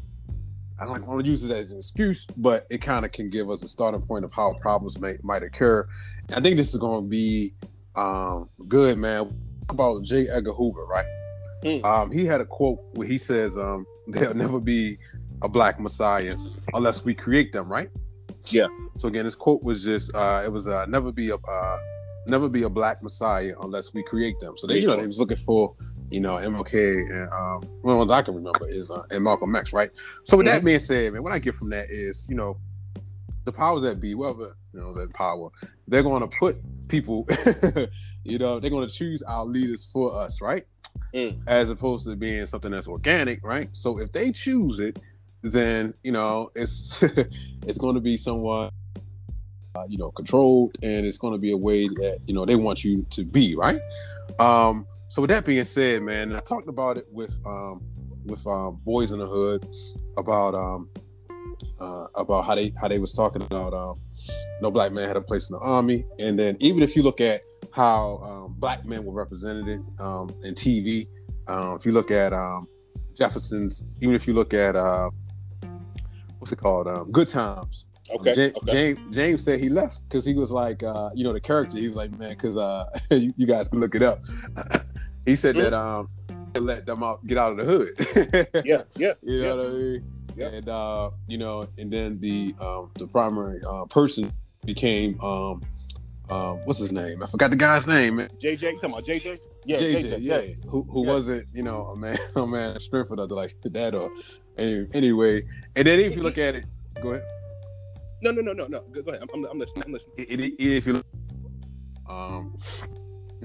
I 0.77 0.83
don't 0.83 0.93
like 0.93 1.07
want 1.07 1.23
to 1.23 1.29
use 1.29 1.43
it 1.43 1.51
as 1.51 1.71
an 1.71 1.77
excuse, 1.77 2.25
but 2.37 2.67
it 2.69 2.79
kind 2.81 3.05
of 3.05 3.11
can 3.13 3.29
give 3.29 3.49
us 3.49 3.63
a 3.63 3.67
starting 3.67 4.01
point 4.01 4.25
of 4.25 4.33
how 4.33 4.53
problems 4.59 4.99
may 4.99 5.17
might 5.23 5.41
occur. 5.41 5.87
I 6.33 6.39
think 6.39 6.57
this 6.57 6.73
is 6.73 6.79
going 6.79 7.03
to 7.03 7.07
be 7.07 7.53
um, 7.95 8.49
good, 8.67 8.97
man. 8.97 9.33
About 9.69 10.03
J. 10.03 10.27
Edgar 10.29 10.53
Hoover, 10.53 10.85
right? 10.85 11.05
Hmm. 11.63 11.85
Um, 11.85 12.11
he 12.11 12.25
had 12.25 12.39
a 12.39 12.45
quote 12.45 12.79
where 12.93 13.07
he 13.07 13.17
says, 13.17 13.57
um, 13.57 13.85
"There'll 14.07 14.35
never 14.35 14.59
be 14.59 14.99
a 15.41 15.49
black 15.49 15.79
messiah 15.79 16.35
unless 16.73 17.03
we 17.03 17.15
create 17.15 17.51
them," 17.51 17.67
right? 17.67 17.89
Yeah. 18.51 18.67
So 18.97 19.07
again, 19.07 19.25
this 19.25 19.35
quote 19.35 19.63
was 19.63 19.83
just, 19.83 20.15
uh, 20.15 20.43
it 20.45 20.51
was 20.51 20.67
uh, 20.67 20.85
never 20.85 21.11
be 21.11 21.29
a, 21.29 21.35
uh, 21.35 21.77
never 22.27 22.49
be 22.49 22.63
a 22.63 22.69
black 22.69 23.01
messiah 23.03 23.53
unless 23.61 23.93
we 23.93 24.03
create 24.03 24.39
them. 24.39 24.57
So 24.57 24.67
they, 24.67 24.79
you 24.79 24.87
know, 24.87 24.95
they 24.95 25.07
was 25.07 25.19
looking 25.19 25.37
for, 25.37 25.75
you 26.09 26.19
know, 26.19 26.35
MLK 26.35 27.09
and 27.09 27.33
um, 27.33 27.61
one 27.81 27.97
ones 27.97 28.11
I 28.11 28.21
can 28.21 28.35
remember 28.35 28.67
is 28.67 28.91
uh, 28.91 29.03
and 29.11 29.23
Malcolm 29.23 29.55
X, 29.55 29.73
right? 29.73 29.89
So 30.23 30.37
with 30.37 30.45
that 30.47 30.63
being 30.63 30.79
said, 30.79 31.13
man, 31.13 31.23
what 31.23 31.33
I 31.33 31.39
get 31.39 31.55
from 31.55 31.69
that 31.71 31.89
is, 31.89 32.25
you 32.29 32.35
know, 32.35 32.57
the 33.45 33.51
powers 33.51 33.83
that 33.83 34.01
be, 34.01 34.11
whoever 34.11 34.55
you 34.73 34.79
know 34.79 34.93
that 34.93 35.13
power, 35.13 35.49
they're 35.87 36.03
going 36.03 36.27
to 36.27 36.37
put 36.37 36.57
people, 36.87 37.27
you 38.23 38.37
know, 38.37 38.59
they're 38.59 38.69
going 38.69 38.87
to 38.87 38.93
choose 38.93 39.23
our 39.23 39.45
leaders 39.45 39.89
for 39.91 40.15
us, 40.19 40.41
right? 40.41 40.65
Mm. 41.13 41.41
As 41.47 41.69
opposed 41.69 42.07
to 42.07 42.15
being 42.15 42.45
something 42.45 42.71
that's 42.71 42.87
organic, 42.87 43.43
right? 43.43 43.69
So 43.73 43.99
if 43.99 44.11
they 44.11 44.31
choose 44.31 44.79
it, 44.79 44.99
then 45.51 45.93
you 46.03 46.11
know 46.11 46.51
it's 46.55 47.03
it's 47.63 47.77
going 47.77 47.95
to 47.95 48.01
be 48.01 48.17
somewhat 48.17 48.73
uh, 49.75 49.85
you 49.87 49.97
know 49.97 50.11
controlled 50.11 50.77
and 50.81 51.05
it's 51.05 51.17
going 51.17 51.33
to 51.33 51.39
be 51.39 51.51
a 51.51 51.57
way 51.57 51.87
that 51.87 52.19
you 52.25 52.33
know 52.33 52.45
they 52.45 52.55
want 52.55 52.83
you 52.83 53.05
to 53.09 53.23
be 53.23 53.55
right 53.55 53.79
um 54.39 54.85
so 55.09 55.21
with 55.21 55.29
that 55.29 55.45
being 55.45 55.63
said 55.63 56.01
man 56.01 56.35
i 56.35 56.39
talked 56.39 56.67
about 56.67 56.97
it 56.97 57.05
with 57.11 57.39
um 57.45 57.81
with 58.25 58.45
um 58.47 58.79
boys 58.83 59.11
in 59.11 59.19
the 59.19 59.27
hood 59.27 59.67
about 60.17 60.55
um 60.55 60.89
uh 61.79 62.07
about 62.15 62.45
how 62.45 62.55
they 62.55 62.71
how 62.79 62.87
they 62.87 62.99
was 62.99 63.13
talking 63.13 63.41
about 63.41 63.73
um 63.73 63.99
no 64.61 64.71
black 64.71 64.91
man 64.91 65.07
had 65.07 65.17
a 65.17 65.21
place 65.21 65.49
in 65.49 65.55
the 65.55 65.61
army 65.61 66.05
and 66.19 66.37
then 66.37 66.55
even 66.59 66.81
if 66.81 66.95
you 66.95 67.03
look 67.03 67.21
at 67.21 67.41
how 67.71 68.17
um, 68.23 68.55
black 68.57 68.85
men 68.85 69.03
were 69.03 69.13
represented 69.13 69.83
um 69.99 70.29
in 70.43 70.53
tv 70.53 71.07
um 71.47 71.75
if 71.75 71.85
you 71.85 71.91
look 71.91 72.11
at 72.11 72.33
um 72.33 72.67
jefferson's 73.13 73.83
even 74.01 74.15
if 74.15 74.27
you 74.27 74.33
look 74.33 74.53
at 74.53 74.75
uh 74.75 75.09
what's 76.39 76.51
it 76.51 76.57
called 76.57 76.87
um 76.87 77.11
good 77.11 77.27
times 77.27 77.85
Okay. 78.11 78.33
Ja- 78.35 78.57
okay. 78.57 78.71
James 78.71 79.15
James 79.15 79.43
said 79.43 79.59
he 79.59 79.69
left 79.69 80.07
because 80.07 80.25
he 80.25 80.35
was 80.35 80.51
like, 80.51 80.83
uh, 80.83 81.09
you 81.15 81.23
know, 81.23 81.33
the 81.33 81.41
character. 81.41 81.77
He 81.77 81.87
was 81.87 81.97
like, 81.97 82.11
man, 82.17 82.29
because 82.29 82.57
uh, 82.57 82.85
you, 83.11 83.33
you 83.35 83.47
guys 83.47 83.67
can 83.67 83.79
look 83.79 83.95
it 83.95 84.03
up. 84.03 84.19
he 85.25 85.35
said 85.35 85.55
that 85.55 85.73
um, 85.73 86.07
they 86.53 86.59
let 86.59 86.85
them 86.85 87.03
out, 87.03 87.25
get 87.25 87.37
out 87.37 87.57
of 87.57 87.57
the 87.57 87.63
hood. 87.63 88.55
Yeah. 88.65 88.83
Yeah. 88.95 89.13
you 89.21 89.41
know 89.41 89.47
yeah. 89.47 89.55
what 89.55 89.65
I 89.65 89.69
mean. 89.69 90.11
Yeah. 90.35 90.47
And 90.47 90.69
uh, 90.69 91.11
you 91.27 91.37
know, 91.37 91.67
and 91.77 91.91
then 91.91 92.19
the 92.19 92.53
um, 92.59 92.91
the 92.95 93.07
primary 93.07 93.61
uh, 93.67 93.85
person 93.85 94.31
became 94.65 95.19
um, 95.21 95.61
uh, 96.29 96.53
what's 96.65 96.79
his 96.79 96.91
name? 96.91 97.21
I 97.23 97.27
forgot 97.27 97.51
the 97.51 97.57
guy's 97.57 97.87
name. 97.87 98.17
Man. 98.17 98.29
JJ, 98.41 98.75
talking 98.75 98.89
about 98.91 99.05
JJ? 99.05 99.39
Yeah. 99.65 99.77
JJ, 99.77 100.01
JJ. 100.01 100.17
yeah, 100.21 100.39
yeah. 100.41 100.53
who 100.69 100.83
who 100.83 101.05
Yeah. 101.05 101.11
wasn't, 101.13 101.47
you 101.53 101.63
know, 101.63 101.87
a 101.87 101.95
man, 101.95 102.17
a 102.35 102.47
man 102.47 102.75
of 102.75 102.81
strength 102.81 103.11
or 103.11 103.15
nothing 103.15 103.35
like 103.35 103.55
that. 103.63 103.95
Or 103.95 104.09
anyway, 104.57 105.43
and 105.75 105.87
then 105.87 105.99
if 105.99 106.15
you 106.15 106.23
look 106.23 106.37
at 106.37 106.55
it, 106.55 106.65
go 107.01 107.13
ahead. 107.13 107.23
No, 108.21 108.31
no, 108.31 108.41
no, 108.41 108.53
no, 108.53 108.65
no. 108.67 108.81
Go, 108.91 109.01
ahead. 109.11 109.21
I'm, 109.21 109.29
I'm, 109.33 109.51
I'm 109.51 109.59
listening. 109.59 109.83
I'm 109.85 109.93
listening. 109.93 110.15
if 110.17 110.87
you 110.87 110.93
look, 110.93 111.05
um, 112.09 112.57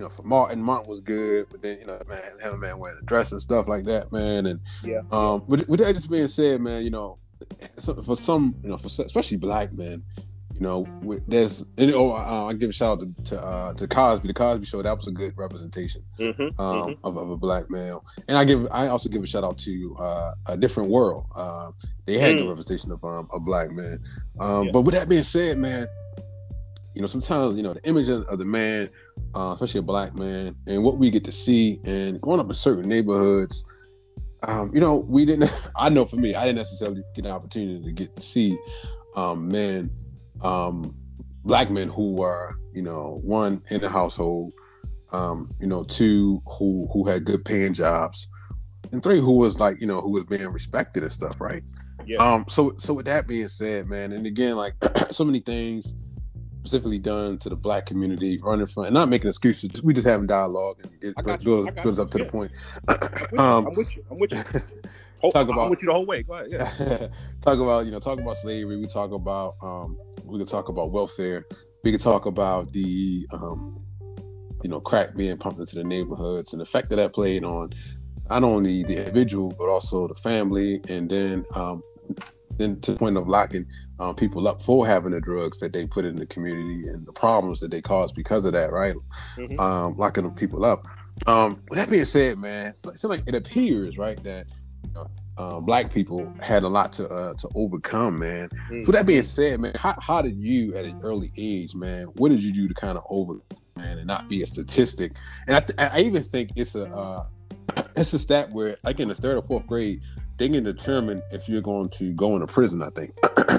you 0.00 0.06
know, 0.06 0.10
for 0.10 0.22
Martin, 0.22 0.62
Martin 0.62 0.88
was 0.88 1.00
good, 1.02 1.46
but 1.50 1.60
then 1.60 1.78
you 1.80 1.86
know, 1.86 2.00
man, 2.08 2.22
a 2.42 2.56
man 2.56 2.78
wearing 2.78 2.96
a 2.98 3.04
dress 3.04 3.32
and 3.32 3.42
stuff 3.42 3.68
like 3.68 3.84
that, 3.84 4.10
man, 4.10 4.46
and 4.46 4.60
Yeah. 4.82 5.02
um, 5.12 5.44
with, 5.46 5.68
with 5.68 5.80
that 5.80 5.92
just 5.94 6.10
being 6.10 6.26
said, 6.26 6.62
man, 6.62 6.82
you 6.84 6.90
know, 6.90 7.18
for 8.04 8.16
some, 8.16 8.54
you 8.62 8.70
know, 8.70 8.78
for 8.78 8.86
especially 8.86 9.36
black 9.36 9.74
men, 9.74 10.02
you 10.54 10.60
know, 10.60 10.86
with, 11.02 11.22
there's, 11.26 11.66
and, 11.76 11.92
oh, 11.92 12.12
uh, 12.12 12.46
I 12.46 12.54
give 12.54 12.70
a 12.70 12.72
shout 12.72 13.00
out 13.02 13.16
to 13.16 13.22
to, 13.24 13.42
uh, 13.44 13.74
to 13.74 13.86
Cosby, 13.86 14.28
the 14.28 14.32
Cosby 14.34 14.64
Show, 14.64 14.80
that 14.80 14.96
was 14.96 15.06
a 15.06 15.10
good 15.12 15.34
representation 15.36 16.02
Mm-hmm. 16.18 16.58
um, 16.60 16.96
of, 17.04 17.18
of 17.18 17.30
a 17.30 17.36
black 17.36 17.68
male. 17.70 18.02
And 18.26 18.38
I 18.38 18.44
give 18.46 18.66
I 18.70 18.88
also 18.88 19.10
give 19.10 19.22
a 19.22 19.26
shout 19.26 19.44
out 19.44 19.58
to 19.58 19.96
uh, 19.98 20.32
a 20.46 20.56
different 20.56 20.88
world. 20.90 21.26
Uh, 21.36 21.72
they 22.06 22.18
had 22.18 22.36
Mm. 22.36 22.48
representation 22.48 22.90
of 22.90 23.04
um, 23.04 23.28
a 23.34 23.38
black 23.40 23.70
man. 23.70 23.98
Um, 24.38 24.66
Yeah. 24.66 24.72
But 24.72 24.82
with 24.82 24.94
that 24.94 25.08
being 25.10 25.22
said, 25.22 25.58
man, 25.58 25.86
you 26.94 27.00
know 27.00 27.06
sometimes 27.06 27.56
you 27.56 27.62
know 27.62 27.74
the 27.74 27.84
image 27.84 28.08
of, 28.08 28.24
of 28.24 28.38
the 28.38 28.44
man, 28.44 28.88
uh, 29.34 29.52
especially 29.54 29.80
a 29.80 29.82
black 29.82 30.16
man, 30.16 30.54
and 30.66 30.82
what 30.82 30.98
we 30.98 31.10
get 31.10 31.24
to 31.24 31.32
see, 31.32 31.80
and 31.84 32.20
growing 32.20 32.40
up 32.40 32.48
in 32.48 32.54
certain 32.54 32.88
neighborhoods. 32.88 33.64
Um, 34.48 34.70
you 34.72 34.80
know, 34.80 35.04
we 35.06 35.24
didn't. 35.24 35.52
I 35.76 35.88
know 35.88 36.04
for 36.04 36.16
me, 36.16 36.34
I 36.34 36.44
didn't 36.44 36.58
necessarily 36.58 37.02
get 37.14 37.26
an 37.26 37.32
opportunity 37.32 37.84
to 37.84 37.92
get 37.92 38.16
to 38.16 38.22
see 38.22 38.56
um, 39.14 39.48
men, 39.48 39.90
um, 40.42 40.94
black 41.44 41.70
men 41.70 41.88
who 41.88 42.14
were, 42.14 42.56
you 42.72 42.82
know, 42.82 43.20
one 43.22 43.62
in 43.70 43.80
the 43.80 43.88
household, 43.88 44.52
um, 45.12 45.52
you 45.60 45.66
know, 45.66 45.84
two 45.84 46.42
who 46.46 46.88
who 46.92 47.06
had 47.06 47.24
good 47.24 47.44
paying 47.44 47.74
jobs, 47.74 48.28
and 48.92 49.02
three 49.02 49.20
who 49.20 49.32
was 49.32 49.60
like, 49.60 49.80
you 49.80 49.86
know, 49.86 50.00
who 50.00 50.10
was 50.10 50.24
being 50.24 50.48
respected 50.48 51.02
and 51.02 51.12
stuff, 51.12 51.40
right? 51.40 51.62
Yeah. 52.06 52.18
Um, 52.18 52.46
so 52.48 52.74
so 52.78 52.94
with 52.94 53.06
that 53.06 53.28
being 53.28 53.48
said, 53.48 53.86
man, 53.86 54.12
and 54.12 54.26
again, 54.26 54.56
like 54.56 54.74
so 55.10 55.24
many 55.24 55.40
things 55.40 55.94
specifically 56.60 56.98
done 56.98 57.38
to 57.38 57.48
the 57.48 57.56
black 57.56 57.86
community, 57.86 58.38
running 58.42 58.66
from 58.66 58.84
and 58.84 58.94
not 58.94 59.08
making 59.08 59.28
excuses. 59.28 59.82
We 59.82 59.94
just 59.94 60.06
having 60.06 60.26
dialogue 60.26 60.76
and 60.82 61.00
get 61.00 61.14
I 61.16 61.22
got 61.22 61.40
you. 61.40 61.44
build, 61.46 61.68
I 61.68 61.72
got 61.72 61.82
build 61.82 61.92
us 61.94 61.98
you. 61.98 62.04
up 62.04 62.10
to 62.12 62.18
Yeah. 62.18 62.24
the 62.24 62.30
point. 62.30 62.52
I'm 63.38 63.74
with 63.74 63.96
you. 63.96 64.04
I'm 64.10 64.18
with 64.18 64.32
you. 64.32 64.38
I'm 64.46 64.52
with 64.54 64.64
you. 65.24 65.30
Talk 65.32 65.48
I'm 65.48 65.50
about- 65.50 65.70
with 65.70 65.82
you 65.82 65.88
the 65.88 65.94
whole 65.94 66.06
way. 66.06 66.22
Go 66.22 66.34
ahead. 66.34 66.48
Yeah. 66.50 67.08
talk 67.40 67.58
about 67.58 67.86
you 67.86 67.92
know 67.92 67.98
talk 67.98 68.18
about 68.18 68.36
slavery. 68.36 68.76
We 68.76 68.86
talk 68.86 69.12
about 69.12 69.56
um, 69.62 69.98
we 70.24 70.38
can 70.38 70.46
talk 70.46 70.68
about 70.68 70.90
welfare. 70.92 71.46
We 71.82 71.90
can 71.92 72.00
talk 72.00 72.26
about 72.26 72.72
the 72.72 73.26
um, 73.32 73.82
you 74.62 74.68
know 74.70 74.80
crack 74.80 75.14
being 75.16 75.36
pumped 75.38 75.60
into 75.60 75.76
the 75.76 75.84
neighborhoods 75.84 76.52
and 76.52 76.60
the 76.60 76.64
effect 76.64 76.90
that 76.90 76.96
that 76.96 77.12
played 77.14 77.44
on 77.44 77.72
not 78.28 78.44
only 78.44 78.82
the 78.84 78.98
individual 78.98 79.50
but 79.58 79.68
also 79.68 80.06
the 80.08 80.14
family, 80.14 80.80
and 80.88 81.10
then 81.10 81.44
um, 81.54 81.82
then 82.56 82.80
to 82.82 82.92
the 82.92 82.98
point 82.98 83.16
of 83.16 83.28
locking 83.28 83.66
um, 84.00 84.16
people 84.16 84.48
up 84.48 84.62
for 84.62 84.86
having 84.86 85.12
the 85.12 85.20
drugs 85.20 85.60
that 85.60 85.72
they 85.72 85.86
put 85.86 86.04
in 86.04 86.16
the 86.16 86.26
community 86.26 86.88
and 86.88 87.06
the 87.06 87.12
problems 87.12 87.60
that 87.60 87.70
they 87.70 87.80
cause 87.82 88.12
because 88.12 88.44
of 88.44 88.52
that, 88.54 88.72
right? 88.72 88.94
Mhm. 89.36 89.60
Um, 89.60 89.96
locking 89.96 90.28
people 90.32 90.64
up. 90.64 90.86
Um, 91.26 91.62
with 91.68 91.78
that 91.78 91.90
being 91.90 92.04
said, 92.04 92.38
man, 92.38 92.68
it's 92.68 92.84
like, 92.86 92.94
it's 92.94 93.04
like 93.04 93.22
it 93.26 93.34
appears 93.34 93.98
right 93.98 94.22
that 94.24 94.46
know, 94.94 95.10
uh, 95.38 95.60
black 95.60 95.92
people 95.92 96.32
had 96.40 96.62
a 96.62 96.68
lot 96.68 96.92
to 96.94 97.08
uh, 97.08 97.34
to 97.34 97.48
overcome, 97.54 98.18
man. 98.18 98.48
Mm. 98.70 98.86
So 98.86 98.92
that 98.92 99.06
being 99.06 99.22
said, 99.22 99.60
man, 99.60 99.72
how, 99.76 99.96
how 100.00 100.22
did 100.22 100.36
you 100.36 100.74
at 100.74 100.84
an 100.84 101.00
early 101.02 101.30
age, 101.36 101.74
man? 101.74 102.04
What 102.16 102.30
did 102.30 102.42
you 102.42 102.52
do 102.52 102.68
to 102.68 102.74
kind 102.74 102.98
of 102.98 103.04
over, 103.08 103.34
man, 103.76 103.98
and 103.98 104.06
not 104.06 104.28
be 104.28 104.42
a 104.42 104.46
statistic? 104.46 105.12
And 105.46 105.56
I, 105.56 105.60
th- 105.60 105.78
I 105.78 106.00
even 106.00 106.22
think 106.22 106.50
it's 106.56 106.74
a 106.74 106.90
uh, 106.90 107.26
it's 107.96 108.12
a 108.12 108.18
stat 108.18 108.50
where, 108.50 108.76
like 108.84 109.00
in 109.00 109.08
the 109.08 109.14
third 109.14 109.36
or 109.36 109.42
fourth 109.42 109.66
grade, 109.66 110.00
they 110.36 110.48
can 110.48 110.64
determine 110.64 111.22
if 111.30 111.48
you're 111.48 111.62
going 111.62 111.88
to 111.90 112.12
go 112.12 112.34
into 112.34 112.46
prison. 112.46 112.82
I 112.82 112.90
think. 112.90 113.14